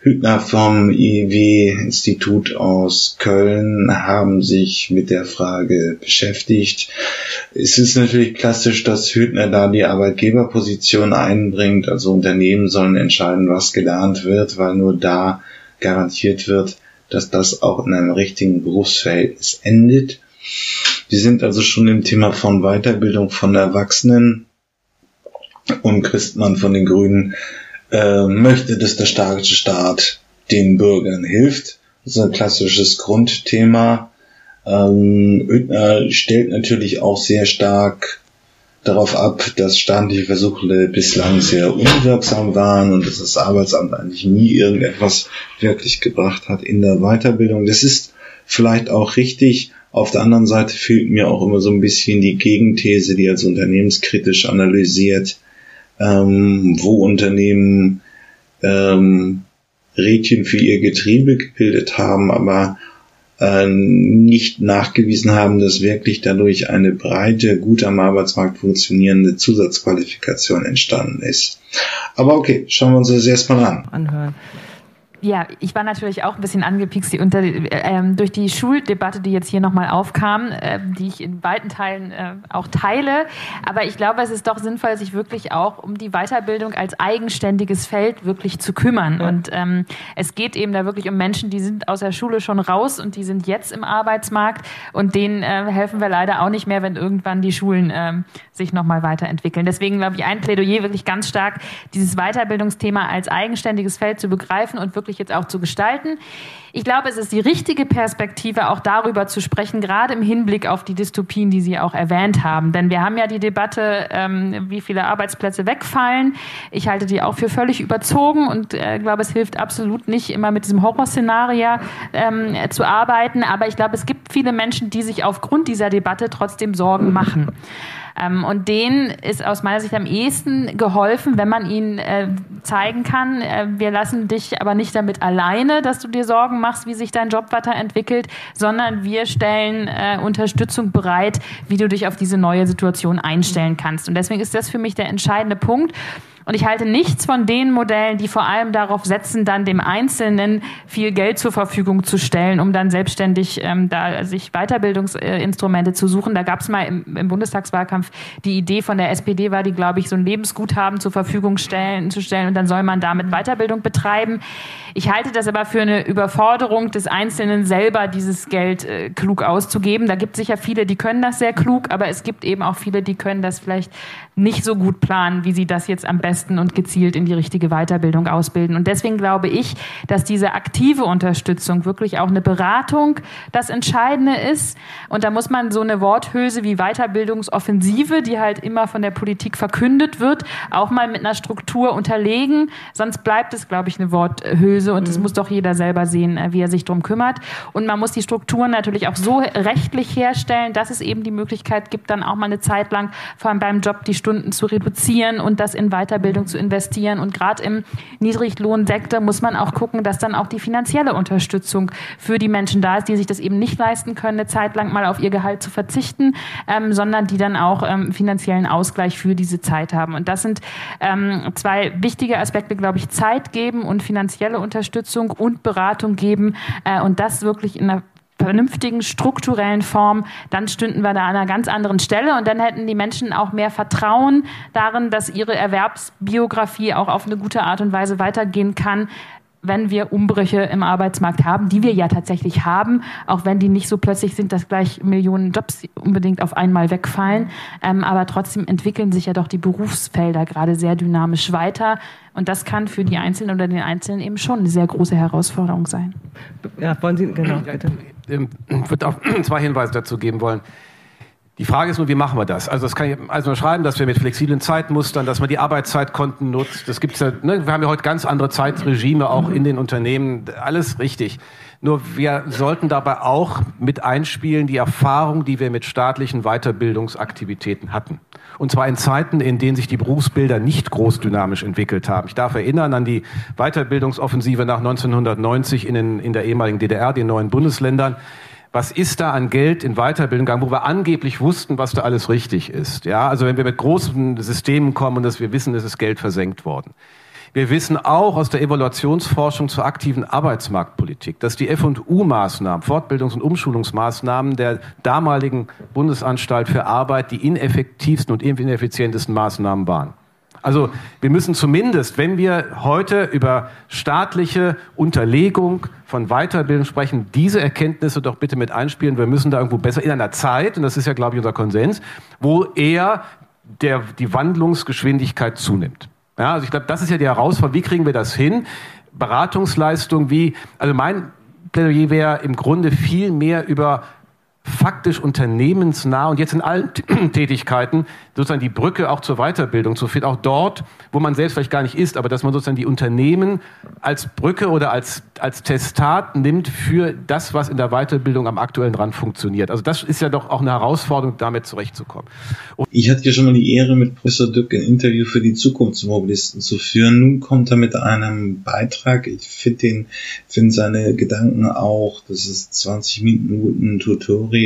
Hübner 0.02 0.40
vom 0.40 0.92
IW-Institut 0.92 2.56
aus 2.56 3.18
Köln 3.20 3.90
haben 3.92 4.42
sich 4.42 4.90
mit 4.90 5.10
der 5.10 5.26
Frage 5.26 5.98
beschäftigt. 6.00 6.90
Es 7.54 7.78
ist 7.78 7.98
natürlich 7.98 8.36
klassisch, 8.36 8.84
dass 8.84 9.14
Hübner 9.14 9.48
da 9.48 9.68
die 9.68 9.84
Arbeitgeberposition 9.84 11.12
einbringt. 11.12 11.90
Also 11.90 12.14
Unternehmen 12.14 12.70
sollen 12.70 12.96
entscheiden, 12.96 13.50
was 13.50 13.74
gelernt 13.74 14.24
wird, 14.24 14.58
weil 14.58 14.76
nur 14.76 14.96
da 14.96 15.44
garantiert 15.80 16.48
wird, 16.48 16.78
dass 17.10 17.30
das 17.30 17.62
auch 17.62 17.86
in 17.86 17.94
einem 17.94 18.12
richtigen 18.12 18.64
Berufsverhältnis 18.64 19.60
endet. 19.64 20.20
Wir 21.10 21.20
sind 21.20 21.44
also 21.44 21.62
schon 21.62 21.88
im 21.88 22.04
Thema 22.04 22.32
von 22.32 22.62
Weiterbildung 22.62 23.30
von 23.30 23.56
Erwachsenen 23.56 24.46
und 25.82 26.04
Christmann 26.04 26.58
von 26.58 26.74
den 26.74 26.86
Grünen 26.86 27.36
äh, 27.92 28.26
möchte, 28.26 28.78
dass 28.78 28.98
der 28.98 29.06
staatliche 29.06 29.56
Staat 29.56 30.20
den 30.52 30.78
Bürgern 30.78 31.24
hilft. 31.24 31.80
Das 32.04 32.16
ist 32.16 32.22
ein 32.22 32.32
klassisches 32.32 32.98
Grundthema. 32.98 34.12
Ähm, 34.66 35.48
Oethner 35.50 36.12
stellt 36.12 36.50
natürlich 36.50 37.02
auch 37.02 37.18
sehr 37.18 37.46
stark 37.46 38.22
darauf 38.88 39.16
ab, 39.16 39.52
dass 39.58 39.78
staatliche 39.78 40.26
Versuche 40.26 40.88
bislang 40.88 41.42
sehr 41.42 41.74
unwirksam 41.74 42.56
waren 42.56 42.94
und 42.94 43.06
dass 43.06 43.20
das 43.20 43.38
Arbeitsamt 43.38 43.94
eigentlich 43.94 44.26
nie 44.26 44.52
irgendetwas 44.54 45.30
wirklich 45.60 46.02
gebracht 46.02 46.48
hat 46.50 46.64
in 46.64 46.82
der 46.82 46.98
Weiterbildung. 46.98 47.66
Das 47.66 47.84
ist 47.84 48.14
vielleicht 48.46 48.90
auch 48.90 49.18
richtig. 49.18 49.72
Auf 49.92 50.12
der 50.12 50.22
anderen 50.22 50.48
Seite 50.48 50.76
fehlt 50.76 51.10
mir 51.10 51.28
auch 51.28 51.46
immer 51.46 51.60
so 51.60 51.72
ein 51.72 51.82
bisschen 51.82 52.22
die 52.22 52.38
Gegenthese, 52.38 53.16
die 53.16 53.30
als 53.30 53.44
unternehmenskritisch 53.44 54.48
analysiert, 54.48 55.38
ähm, 56.00 56.78
wo 56.80 57.04
Unternehmen 57.06 58.02
ähm, 58.62 59.42
Rädchen 59.98 60.46
für 60.46 60.58
ihr 60.58 60.80
Getriebe 60.80 61.38
gebildet 61.38 61.98
haben, 61.98 62.32
aber 62.32 62.78
äh, 63.40 63.68
nicht 63.68 64.62
nachgewiesen 64.62 65.32
haben, 65.32 65.60
dass 65.60 65.82
wirklich 65.82 66.22
dadurch 66.22 66.70
eine 66.70 66.92
breite, 66.92 67.60
gut 67.60 67.84
am 67.84 68.00
Arbeitsmarkt 68.00 68.58
funktionierende 68.58 69.36
Zusatzqualifikation 69.36 70.66
entstanden 70.66 71.22
ist. 71.22 71.60
Aber 72.16 72.36
okay, 72.36 72.66
schauen 72.68 72.94
wir 72.94 72.98
uns 72.98 73.10
das 73.10 73.28
erstmal 73.28 73.64
an. 73.64 73.88
Anhören. 73.92 74.36
Ja, 75.22 75.48
ich 75.60 75.74
war 75.74 75.84
natürlich 75.84 76.24
auch 76.24 76.36
ein 76.36 76.42
bisschen 76.42 76.64
angepikst 76.64 77.12
die 77.12 77.20
unter, 77.20 77.40
äh, 77.42 78.02
durch 78.14 78.32
die 78.32 78.50
Schuldebatte, 78.50 79.20
die 79.20 79.32
jetzt 79.32 79.50
hier 79.50 79.62
nochmal 79.62 79.90
aufkam, 79.90 80.52
äh, 80.52 80.80
die 80.80 81.08
ich 81.08 81.22
in 81.22 81.44
weiten 81.44 81.70
Teilen 81.70 82.12
äh, 82.12 82.36
auch 82.50 82.68
teile. 82.68 83.26
Aber 83.68 83.84
ich 83.86 83.98
glaube, 83.98 84.22
es 84.22 84.30
ist 84.30 84.48
doch 84.48 84.60
sinnvoll, 84.60 84.96
sich 84.98 85.14
wirklich 85.14 85.52
auch 85.52 85.80
um 85.80 85.98
die 85.98 86.10
Weiterbildung 86.10 86.74
als 86.74 87.00
eigenständiges 87.00 87.88
Feld 87.88 88.26
wirklich 88.26 88.60
zu 88.60 88.74
kümmern. 88.74 89.20
Ja. 89.20 89.28
Und 89.28 89.50
ähm, 89.52 89.86
es 90.16 90.36
geht 90.36 90.56
eben 90.56 90.72
da 90.72 90.86
wirklich 90.86 91.10
um 91.10 91.18
Menschen, 91.18 91.50
die 91.50 91.60
sind 91.60 91.88
aus 91.88 92.02
der 92.02 92.12
Schule 92.12 92.40
schon 92.40 92.60
raus 92.60 93.00
und 93.00 93.16
die 93.16 93.24
sind 93.24 93.48
jetzt 93.48 93.72
im 93.72 93.84
Arbeitsmarkt 93.84 94.68
und 94.94 95.16
denen 95.16 95.42
äh, 95.42 95.66
helfen 95.72 96.00
wir 96.00 96.10
leider 96.10 96.44
auch 96.44 96.50
nicht 96.50 96.68
mehr, 96.68 96.84
wenn 96.84 96.96
irgendwann 96.96 97.42
die 97.42 97.52
Schulen 97.52 97.90
äh, 97.90 98.14
sich 98.52 98.72
nochmal 98.72 99.02
weiterentwickeln. 99.02 99.66
Deswegen 99.66 99.98
glaube 99.98 100.16
ich, 100.16 100.26
ein 100.26 100.42
Plädoyer 100.42 100.84
wirklich 100.84 101.06
ganz 101.06 101.28
stark, 101.28 101.60
dieses 101.94 102.16
Weiterbildungsthema 102.16 103.08
als 103.08 103.28
eigenständiges 103.28 103.98
Feld 103.98 104.20
zu 104.20 104.28
begreifen 104.28 104.78
und 104.78 104.96
wirklich 104.96 105.07
wirklich 105.08 105.20
jetzt 105.20 105.34
auch 105.34 105.46
zu 105.46 105.60
gestalten. 105.60 106.20
Ich 106.74 106.84
glaube, 106.84 107.10
es 107.10 107.18
ist 107.18 107.32
die 107.32 107.40
richtige 107.40 107.86
Perspektive, 107.86 108.70
auch 108.70 108.80
darüber 108.80 109.26
zu 109.26 109.42
sprechen, 109.42 109.82
gerade 109.82 110.14
im 110.14 110.22
Hinblick 110.22 110.68
auf 110.68 110.84
die 110.84 110.94
Dystopien, 110.94 111.50
die 111.50 111.62
Sie 111.62 111.80
auch 111.80 111.94
erwähnt 111.94 112.44
haben. 112.44 112.72
Denn 112.72 112.90
wir 112.90 113.02
haben 113.02 113.18
ja 113.18 113.26
die 113.26 113.40
Debatte, 113.40 114.08
ähm, 114.12 114.70
wie 114.70 114.82
viele 114.82 115.06
Arbeitsplätze 115.06 115.66
wegfallen. 115.66 116.36
Ich 116.70 116.88
halte 116.88 117.06
die 117.06 117.22
auch 117.22 117.36
für 117.36 117.50
völlig 117.50 117.80
überzogen 117.80 118.48
und 118.48 118.74
äh, 118.74 119.00
glaube, 119.00 119.22
es 119.22 119.32
hilft 119.32 119.60
absolut 119.60 120.08
nicht, 120.08 120.30
immer 120.30 120.52
mit 120.52 120.66
diesem 120.66 120.84
Horrorszenario 120.84 121.78
ähm, 122.14 122.56
zu 122.70 122.86
arbeiten. 122.86 123.44
Aber 123.44 123.68
ich 123.68 123.76
glaube, 123.76 123.96
es 123.96 124.06
gibt 124.06 124.32
viele 124.32 124.52
Menschen, 124.52 124.90
die 124.90 125.02
sich 125.02 125.24
aufgrund 125.24 125.68
dieser 125.68 125.90
Debatte 125.90 126.30
trotzdem 126.30 126.74
Sorgen 126.74 127.12
machen. 127.14 127.54
Ähm, 128.20 128.44
und 128.44 128.68
denen 128.68 129.10
ist 129.10 129.46
aus 129.46 129.64
meiner 129.64 129.80
Sicht 129.80 129.94
am 129.94 130.06
ehesten 130.06 130.78
geholfen, 130.78 131.38
wenn 131.38 131.50
man 131.50 131.70
ihnen 131.70 132.00
äh, 132.00 132.30
zeigen 132.64 133.04
kann, 133.04 133.42
äh, 133.42 133.68
wir 133.78 133.92
lassen 133.92 134.28
dich 134.28 134.62
aber 134.62 134.76
nicht 134.76 134.96
damit 134.96 135.22
alleine, 135.22 135.82
dass 135.82 136.00
du 136.00 136.08
dir 136.08 136.24
Sorgen 136.24 136.60
machst, 136.60 136.86
wie 136.86 136.94
sich 136.94 137.12
dein 137.12 137.30
Job 137.30 137.52
weiterentwickelt, 137.52 138.28
sondern 138.54 139.04
wir 139.04 139.26
stellen 139.26 139.88
äh, 139.88 140.20
Unterstützung 140.22 140.92
bereit, 140.92 141.40
wie 141.68 141.78
du 141.78 141.88
dich 141.88 142.08
auf 142.08 142.16
diese 142.16 142.38
neue 142.38 142.68
Situation 142.68 143.20
einstellen 143.20 143.78
kannst. 143.78 144.08
Und 144.08 144.16
deswegen 144.16 144.42
ist 144.42 144.56
das 144.56 144.70
für 144.70 144.78
mich 144.78 144.96
der 144.96 145.08
entscheidende 145.08 145.56
Punkt. 145.56 145.94
Und 146.48 146.54
ich 146.54 146.66
halte 146.66 146.86
nichts 146.86 147.26
von 147.26 147.46
den 147.46 147.72
Modellen, 147.72 148.18
die 148.18 148.30
vor 148.30 148.48
allem 148.48 148.72
darauf 148.72 149.04
setzen, 149.04 149.44
dann 149.44 149.66
dem 149.66 149.82
Einzelnen 149.82 150.64
viel 150.86 151.12
Geld 151.12 151.40
zur 151.40 151.52
Verfügung 151.52 152.06
zu 152.06 152.18
stellen, 152.18 152.62
um 152.62 152.72
dann 152.72 152.90
selbstständig 152.90 153.60
ähm, 153.62 153.90
da 153.90 154.24
sich 154.24 154.54
Weiterbildungsinstrumente 154.54 155.92
zu 155.92 156.08
suchen. 156.08 156.34
Da 156.34 156.44
gab 156.44 156.62
es 156.62 156.70
mal 156.70 156.84
im, 156.84 157.18
im, 157.18 157.28
Bundestagswahlkampf 157.28 158.12
die 158.46 158.58
Idee 158.58 158.82
von 158.82 158.98
der 158.98 159.12
SPD, 159.12 159.52
war 159.52 159.62
die, 159.62 159.74
glaube 159.74 160.00
ich, 160.00 160.08
so 160.08 160.16
ein 160.16 160.26
Lebensguthaben 160.26 161.02
zur 161.02 161.12
Verfügung 161.12 161.58
stellen, 161.58 162.12
zu 162.12 162.22
stellen 162.22 162.48
und 162.48 162.54
dann 162.54 162.66
soll 162.66 162.82
man 162.82 163.02
damit 163.02 163.30
Weiterbildung 163.30 163.82
betreiben. 163.82 164.40
Ich 164.94 165.12
halte 165.12 165.34
das 165.34 165.50
aber 165.50 165.66
für 165.66 165.82
eine 165.82 166.08
Überforderung 166.08 166.92
des 166.92 167.08
Einzelnen 167.08 167.66
selber, 167.66 168.08
dieses 168.08 168.48
Geld 168.48 168.86
äh, 168.86 169.10
klug 169.10 169.44
auszugeben. 169.44 170.08
Da 170.08 170.16
gibt 170.16 170.38
es 170.38 170.46
sicher 170.46 170.56
viele, 170.56 170.86
die 170.86 170.96
können 170.96 171.22
das 171.22 171.40
sehr 171.40 171.52
klug, 171.52 171.92
aber 171.94 172.08
es 172.08 172.24
gibt 172.24 172.46
eben 172.46 172.64
auch 172.64 172.78
viele, 172.78 173.02
die 173.02 173.16
können 173.16 173.42
das 173.42 173.60
vielleicht 173.60 173.92
nicht 174.38 174.64
so 174.64 174.78
gut 174.78 175.02
planen, 175.02 175.44
wie 175.44 175.52
sie 175.52 175.66
das 175.66 175.88
jetzt 175.88 176.08
am 176.08 176.20
besten 176.20 176.37
und 176.46 176.76
gezielt 176.76 177.16
in 177.16 177.26
die 177.26 177.34
richtige 177.34 177.70
Weiterbildung 177.70 178.28
ausbilden. 178.28 178.76
Und 178.76 178.88
deswegen 178.88 179.18
glaube 179.18 179.48
ich, 179.48 179.76
dass 180.08 180.24
diese 180.24 180.54
aktive 180.54 181.04
Unterstützung 181.06 181.86
wirklich 181.86 182.20
auch 182.20 182.28
eine 182.28 182.42
Beratung 182.42 183.20
das 183.52 183.70
Entscheidende 183.70 184.36
ist. 184.36 184.78
Und 185.10 185.24
da 185.24 185.32
muss 185.32 185.50
man 185.50 185.72
so 185.72 185.82
eine 185.82 186.02
Worthülse 186.02 186.64
wie 186.64 186.76
Weiterbildungsoffensive, 186.76 188.22
die 188.22 188.40
halt 188.40 188.60
immer 188.60 188.88
von 188.88 189.02
der 189.02 189.12
Politik 189.12 189.58
verkündet 189.58 190.20
wird, 190.20 190.44
auch 190.72 190.90
mal 190.92 191.08
mit 191.08 191.20
einer 191.20 191.34
Struktur 191.34 191.94
unterlegen. 191.94 192.70
Sonst 192.94 193.24
bleibt 193.24 193.54
es, 193.54 193.68
glaube 193.68 193.90
ich, 193.90 194.00
eine 194.00 194.12
Worthülse 194.12 194.94
und 194.94 195.08
es 195.08 195.18
mhm. 195.18 195.24
muss 195.24 195.34
doch 195.34 195.50
jeder 195.50 195.74
selber 195.74 196.06
sehen, 196.06 196.38
äh, 196.38 196.54
wie 196.54 196.62
er 196.62 196.68
sich 196.68 196.86
drum 196.86 197.04
kümmert. 197.04 197.40
Und 197.74 197.86
man 197.86 198.00
muss 198.00 198.12
die 198.12 198.22
Strukturen 198.22 198.72
natürlich 198.72 199.08
auch 199.08 199.16
so 199.16 199.40
rechtlich 199.40 200.16
herstellen, 200.16 200.74
dass 200.74 200.90
es 200.90 201.02
eben 201.02 201.24
die 201.24 201.32
Möglichkeit 201.32 201.90
gibt, 201.90 202.10
dann 202.10 202.24
auch 202.24 202.36
mal 202.36 202.46
eine 202.46 202.60
Zeit 202.60 202.92
lang, 202.92 203.12
vor 203.38 203.50
allem 203.50 203.60
beim 203.60 203.82
Job, 203.82 204.04
die 204.06 204.14
Stunden 204.14 204.52
zu 204.52 204.66
reduzieren 204.66 205.40
und 205.40 205.60
das 205.60 205.74
in 205.74 205.90
Weiterbildung 205.90 206.17
zu 206.46 206.58
investieren. 206.58 207.20
Und 207.20 207.34
gerade 207.34 207.64
im 207.64 207.84
Niedriglohnsektor 208.20 209.20
muss 209.20 209.42
man 209.42 209.56
auch 209.56 209.74
gucken, 209.74 210.04
dass 210.04 210.18
dann 210.18 210.36
auch 210.36 210.48
die 210.48 210.60
finanzielle 210.60 211.14
Unterstützung 211.14 211.92
für 212.18 212.40
die 212.40 212.48
Menschen 212.48 212.82
da 212.82 212.98
ist, 212.98 213.08
die 213.08 213.18
sich 213.18 213.26
das 213.26 213.40
eben 213.40 213.60
nicht 213.60 213.78
leisten 213.78 214.16
können, 214.16 214.40
eine 214.40 214.48
Zeit 214.48 214.76
lang 214.76 214.92
mal 214.92 215.06
auf 215.06 215.20
ihr 215.20 215.30
Gehalt 215.30 215.64
zu 215.64 215.70
verzichten, 215.70 216.36
ähm, 216.68 216.94
sondern 216.94 217.28
die 217.28 217.38
dann 217.38 217.56
auch 217.56 217.84
ähm, 217.88 218.12
finanziellen 218.12 218.66
Ausgleich 218.66 219.18
für 219.18 219.36
diese 219.36 219.62
Zeit 219.62 219.94
haben. 219.94 220.16
Und 220.16 220.28
das 220.28 220.42
sind 220.42 220.62
ähm, 221.00 221.52
zwei 221.56 221.94
wichtige 221.98 222.38
Aspekte, 222.38 222.76
glaube 222.76 222.98
ich, 222.98 223.10
Zeit 223.10 223.52
geben 223.52 223.84
und 223.84 224.04
finanzielle 224.04 224.60
Unterstützung 224.60 225.32
und 225.32 225.64
Beratung 225.64 226.16
geben 226.16 226.56
äh, 226.84 227.02
und 227.02 227.20
das 227.20 227.42
wirklich 227.42 227.80
in 227.80 227.90
einer 227.90 228.04
vernünftigen 228.40 229.02
strukturellen 229.02 229.82
Form, 229.82 230.26
dann 230.50 230.68
stünden 230.68 231.02
wir 231.02 231.14
da 231.14 231.22
an 231.22 231.36
einer 231.36 231.46
ganz 231.46 231.68
anderen 231.68 232.00
Stelle 232.00 232.38
und 232.38 232.48
dann 232.48 232.60
hätten 232.60 232.88
die 232.88 232.96
Menschen 232.96 233.34
auch 233.34 233.52
mehr 233.52 233.72
Vertrauen 233.72 234.44
darin, 234.74 235.10
dass 235.10 235.30
ihre 235.30 235.56
Erwerbsbiografie 235.56 236.94
auch 236.94 237.08
auf 237.08 237.26
eine 237.26 237.38
gute 237.38 237.64
Art 237.64 237.82
und 237.82 237.92
Weise 237.92 238.20
weitergehen 238.20 238.76
kann, 238.76 239.10
wenn 239.62 239.90
wir 239.90 240.14
Umbrüche 240.14 240.62
im 240.62 240.84
Arbeitsmarkt 240.84 241.44
haben, 241.44 241.70
die 241.70 241.84
wir 241.84 241.94
ja 241.94 242.08
tatsächlich 242.08 242.66
haben, 242.66 243.04
auch 243.26 243.46
wenn 243.46 243.60
die 243.60 243.70
nicht 243.70 243.88
so 243.88 243.98
plötzlich 243.98 244.36
sind, 244.36 244.52
dass 244.52 244.68
gleich 244.68 245.04
Millionen 245.04 245.52
Jobs 245.52 245.84
unbedingt 245.96 246.42
auf 246.42 246.56
einmal 246.56 246.90
wegfallen. 246.90 247.50
Ähm, 247.82 248.04
aber 248.04 248.26
trotzdem 248.26 248.66
entwickeln 248.68 249.12
sich 249.12 249.26
ja 249.26 249.34
doch 249.34 249.48
die 249.48 249.58
Berufsfelder 249.58 250.46
gerade 250.46 250.76
sehr 250.76 250.96
dynamisch 250.96 251.52
weiter. 251.52 252.00
Und 252.34 252.50
das 252.50 252.66
kann 252.66 252.88
für 252.88 253.04
die 253.04 253.18
Einzelnen 253.18 253.56
oder 253.56 253.68
den 253.68 253.82
Einzelnen 253.82 254.22
eben 254.22 254.38
schon 254.38 254.60
eine 254.60 254.70
sehr 254.70 254.88
große 254.88 255.16
Herausforderung 255.16 255.88
sein. 255.88 256.14
Ja, 256.80 256.96
wollen 257.02 257.18
Sie, 257.18 257.26
genau, 257.26 257.60
bitte. 257.60 257.92
Ähm, 258.30 258.50
würde 258.68 259.08
auch 259.08 259.16
zwei 259.44 259.62
Hinweise 259.62 259.92
dazu 259.92 260.18
geben 260.18 260.42
wollen. 260.42 260.62
Die 261.58 261.66
Frage 261.66 261.90
ist 261.90 261.98
nur, 261.98 262.08
wie 262.08 262.14
machen 262.14 262.38
wir 262.38 262.46
das? 262.46 262.70
Also 262.70 262.86
das 262.86 262.96
kann 262.96 263.10
ich 263.10 263.18
also 263.30 263.56
schreiben, 263.56 263.84
dass 263.84 263.98
wir 263.98 264.06
mit 264.06 264.20
flexiblen 264.20 264.62
Zeitmustern, 264.62 265.26
dass 265.26 265.40
man 265.40 265.50
die 265.50 265.58
Arbeitszeitkonten 265.58 266.52
nutzt. 266.52 266.88
Das 266.88 267.00
gibt's 267.00 267.20
ja, 267.20 267.32
ne? 267.42 267.66
Wir 267.66 267.74
haben 267.74 267.82
ja 267.82 267.90
heute 267.90 268.04
ganz 268.04 268.26
andere 268.26 268.50
Zeitregime 268.50 269.28
auch 269.28 269.50
in 269.50 269.64
den 269.64 269.80
Unternehmen. 269.80 270.46
Alles 270.62 271.00
richtig. 271.00 271.40
Nur 271.82 272.02
wir 272.16 272.44
sollten 272.50 272.90
dabei 272.90 273.22
auch 273.22 273.62
mit 273.80 274.04
einspielen 274.04 274.68
die 274.68 274.78
Erfahrung, 274.78 275.46
die 275.46 275.60
wir 275.60 275.72
mit 275.72 275.84
staatlichen 275.86 276.44
Weiterbildungsaktivitäten 276.44 277.92
hatten. 277.92 278.20
Und 278.58 278.72
zwar 278.72 278.88
in 278.88 278.96
Zeiten, 278.96 279.40
in 279.40 279.58
denen 279.58 279.76
sich 279.76 279.88
die 279.88 279.98
Berufsbilder 279.98 280.60
nicht 280.60 280.90
groß 280.90 281.20
dynamisch 281.20 281.64
entwickelt 281.64 282.10
haben. 282.10 282.28
Ich 282.28 282.36
darf 282.36 282.56
erinnern 282.56 282.94
an 282.94 283.06
die 283.06 283.24
Weiterbildungsoffensive 283.56 284.66
nach 284.66 284.80
1990 284.80 285.88
in, 285.88 285.94
den, 285.94 286.20
in 286.20 286.34
der 286.34 286.46
ehemaligen 286.46 286.80
DDR, 286.80 287.14
den 287.14 287.28
neuen 287.28 287.50
Bundesländern 287.50 288.16
was 288.74 288.92
ist 288.92 289.22
da 289.22 289.32
an 289.32 289.50
Geld 289.50 289.84
in 289.84 289.96
Weiterbildung 289.96 290.46
gegangen, 290.46 290.62
wo 290.62 290.70
wir 290.70 290.84
angeblich 290.84 291.40
wussten, 291.40 291.78
was 291.78 291.94
da 291.94 292.02
alles 292.02 292.30
richtig 292.30 292.70
ist. 292.70 293.06
Ja, 293.06 293.28
also 293.28 293.46
wenn 293.46 293.58
wir 293.58 293.64
mit 293.64 293.78
großen 293.78 294.38
Systemen 294.38 294.94
kommen 294.94 295.18
und 295.18 295.24
dass 295.24 295.40
wir 295.40 295.52
wissen, 295.52 295.74
es 295.74 295.84
ist 295.84 295.98
Geld 295.98 296.20
versenkt 296.20 296.66
worden. 296.66 296.94
Wir 297.58 297.72
wissen 297.72 297.98
auch 297.98 298.36
aus 298.36 298.52
der 298.52 298.62
Evaluationsforschung 298.62 299.68
zur 299.68 299.84
aktiven 299.84 300.24
Arbeitsmarktpolitik, 300.24 301.40
dass 301.40 301.56
die 301.56 301.70
F&U-Maßnahmen, 301.70 302.84
Fortbildungs- 302.84 303.34
und 303.34 303.42
Umschulungsmaßnahmen 303.42 304.56
der 304.56 304.80
damaligen 305.02 305.66
Bundesanstalt 305.92 306.70
für 306.70 306.86
Arbeit 306.86 307.32
die 307.32 307.48
ineffektivsten 307.48 308.32
und 308.32 308.44
ineffizientesten 308.44 309.34
Maßnahmen 309.34 309.88
waren. 309.88 310.14
Also 310.62 310.92
wir 311.20 311.32
müssen 311.32 311.56
zumindest, 311.56 312.20
wenn 312.20 312.38
wir 312.38 312.84
heute 312.84 313.24
über 313.24 313.72
staatliche 313.88 314.78
Unterlegung 314.96 315.88
von 316.06 316.28
Weiterbildung 316.28 316.86
sprechen, 316.86 317.26
diese 317.34 317.60
Erkenntnisse 317.60 318.22
doch 318.22 318.36
bitte 318.36 318.56
mit 318.56 318.70
einspielen. 318.70 319.18
Wir 319.18 319.26
müssen 319.26 319.50
da 319.50 319.58
irgendwo 319.58 319.80
besser 319.80 320.04
in 320.04 320.12
einer 320.12 320.30
Zeit, 320.30 320.78
und 320.78 320.84
das 320.84 320.96
ist 320.96 321.08
ja, 321.08 321.14
glaube 321.14 321.36
ich, 321.36 321.40
unser 321.40 321.54
Konsens, 321.54 322.04
wo 322.40 322.66
eher 322.76 323.24
der, 323.82 324.04
die 324.20 324.32
Wandlungsgeschwindigkeit 324.32 325.58
zunimmt. 325.58 326.08
Ja, 326.38 326.54
also 326.54 326.66
ich 326.66 326.72
glaube, 326.72 326.86
das 326.86 327.02
ist 327.02 327.10
ja 327.10 327.18
die 327.18 327.26
Herausforderung. 327.26 327.74
Wie 327.74 327.82
kriegen 327.82 328.06
wir 328.06 328.14
das 328.14 328.36
hin? 328.36 328.68
Beratungsleistung, 329.14 330.30
wie, 330.30 330.56
also 330.78 330.94
mein 330.94 331.32
Plädoyer 331.72 332.10
wäre 332.10 332.40
im 332.44 332.56
Grunde 332.56 332.92
viel 332.92 333.32
mehr 333.32 333.68
über 333.68 334.04
faktisch 334.68 335.20
unternehmensnah 335.20 336.28
und 336.28 336.40
jetzt 336.40 336.54
in 336.54 336.62
allen 336.62 336.92
Tätigkeiten 337.32 338.06
sozusagen 338.36 338.60
die 338.60 338.70
Brücke 338.70 339.10
auch 339.10 339.22
zur 339.22 339.38
Weiterbildung 339.38 339.96
zu 339.96 340.08
finden, 340.08 340.28
auch 340.28 340.36
dort, 340.36 340.84
wo 341.12 341.20
man 341.20 341.36
selbst 341.36 341.54
vielleicht 341.54 341.72
gar 341.72 341.84
nicht 341.84 341.96
ist, 341.96 342.18
aber 342.18 342.30
dass 342.30 342.44
man 342.44 342.54
sozusagen 342.54 342.76
die 342.76 342.86
Unternehmen 342.86 343.62
als 344.02 344.28
Brücke 344.36 344.70
oder 344.70 344.92
als, 344.92 345.24
als 345.40 345.64
Testat 345.64 346.36
nimmt 346.36 346.68
für 346.68 347.14
das, 347.14 347.54
was 347.54 347.70
in 347.70 347.78
der 347.78 347.90
Weiterbildung 347.90 348.48
am 348.48 348.58
aktuellen 348.58 348.94
Rand 348.94 349.16
funktioniert. 349.16 349.72
Also 349.72 349.82
das 349.82 350.04
ist 350.04 350.22
ja 350.22 350.30
doch 350.30 350.50
auch 350.50 350.62
eine 350.62 350.72
Herausforderung, 350.72 351.38
damit 351.38 351.66
zurechtzukommen. 351.66 352.30
Und 352.76 352.88
ich 352.92 353.10
hatte 353.10 353.24
ja 353.24 353.32
schon 353.32 353.46
mal 353.46 353.54
die 353.54 353.74
Ehre, 353.74 353.96
mit 353.96 354.16
Professor 354.16 354.52
Dück 354.52 354.74
ein 354.74 354.82
Interview 354.82 355.26
für 355.26 355.42
die 355.42 355.54
Zukunftsmobilisten 355.54 356.62
zu 356.62 356.78
führen. 356.78 357.20
Nun 357.20 357.40
kommt 357.40 357.72
er 357.72 357.78
mit 357.78 357.96
einem 357.96 358.64
Beitrag. 358.64 359.28
Ich 359.28 359.48
finde 359.48 359.80
den, 359.80 360.06
finde 360.48 360.72
seine 360.72 361.16
Gedanken 361.16 361.66
auch, 361.66 362.22
das 362.28 362.46
ist 362.48 362.74
20 362.76 363.24
Minuten 363.24 364.00
Tutorial, 364.00 364.57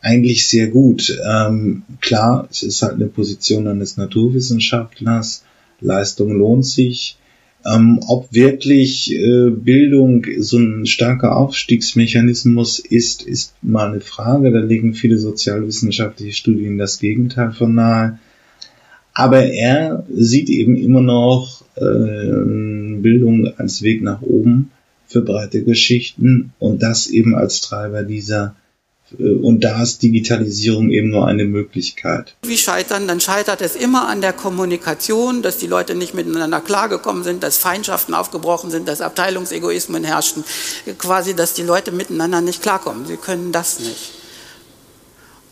eigentlich 0.00 0.48
sehr 0.48 0.68
gut. 0.68 1.18
Ähm, 1.28 1.82
klar, 2.00 2.48
es 2.50 2.62
ist 2.62 2.82
halt 2.82 2.94
eine 2.94 3.06
Position 3.06 3.66
eines 3.66 3.96
Naturwissenschaftlers. 3.96 5.44
Leistung 5.80 6.32
lohnt 6.32 6.64
sich. 6.64 7.18
Ähm, 7.64 7.98
ob 8.06 8.32
wirklich 8.32 9.12
äh, 9.12 9.50
Bildung 9.50 10.24
so 10.38 10.58
ein 10.58 10.86
starker 10.86 11.36
Aufstiegsmechanismus 11.36 12.78
ist, 12.78 13.22
ist 13.22 13.54
mal 13.62 13.90
eine 13.90 14.00
Frage. 14.00 14.52
Da 14.52 14.60
legen 14.60 14.94
viele 14.94 15.18
sozialwissenschaftliche 15.18 16.32
Studien 16.32 16.78
das 16.78 17.00
Gegenteil 17.00 17.52
von 17.52 17.74
nahe. 17.74 18.18
Aber 19.12 19.44
er 19.46 20.06
sieht 20.14 20.48
eben 20.50 20.76
immer 20.76 21.00
noch 21.00 21.64
äh, 21.74 23.00
Bildung 23.00 23.52
als 23.56 23.82
Weg 23.82 24.02
nach 24.02 24.22
oben 24.22 24.70
für 25.08 25.22
breite 25.22 25.64
Geschichten 25.64 26.52
und 26.58 26.82
das 26.82 27.08
eben 27.08 27.34
als 27.34 27.60
Treiber 27.60 28.02
dieser 28.04 28.54
und 29.18 29.60
da 29.60 29.82
ist 29.82 30.02
Digitalisierung 30.02 30.90
eben 30.90 31.10
nur 31.10 31.28
eine 31.28 31.44
Möglichkeit. 31.44 32.34
Wie 32.42 32.58
scheitern? 32.58 33.06
Dann 33.06 33.20
scheitert 33.20 33.60
es 33.60 33.76
immer 33.76 34.08
an 34.08 34.20
der 34.20 34.32
Kommunikation, 34.32 35.42
dass 35.42 35.58
die 35.58 35.68
Leute 35.68 35.94
nicht 35.94 36.12
miteinander 36.12 36.60
klargekommen 36.60 37.22
sind, 37.22 37.44
dass 37.44 37.56
Feindschaften 37.56 38.14
aufgebrochen 38.14 38.70
sind, 38.70 38.88
dass 38.88 39.00
Abteilungsegoismen 39.00 40.02
herrschten, 40.02 40.44
quasi, 40.98 41.34
dass 41.34 41.54
die 41.54 41.62
Leute 41.62 41.92
miteinander 41.92 42.40
nicht 42.40 42.62
klarkommen. 42.62 43.06
Sie 43.06 43.16
können 43.16 43.52
das 43.52 43.78
nicht. 43.78 44.12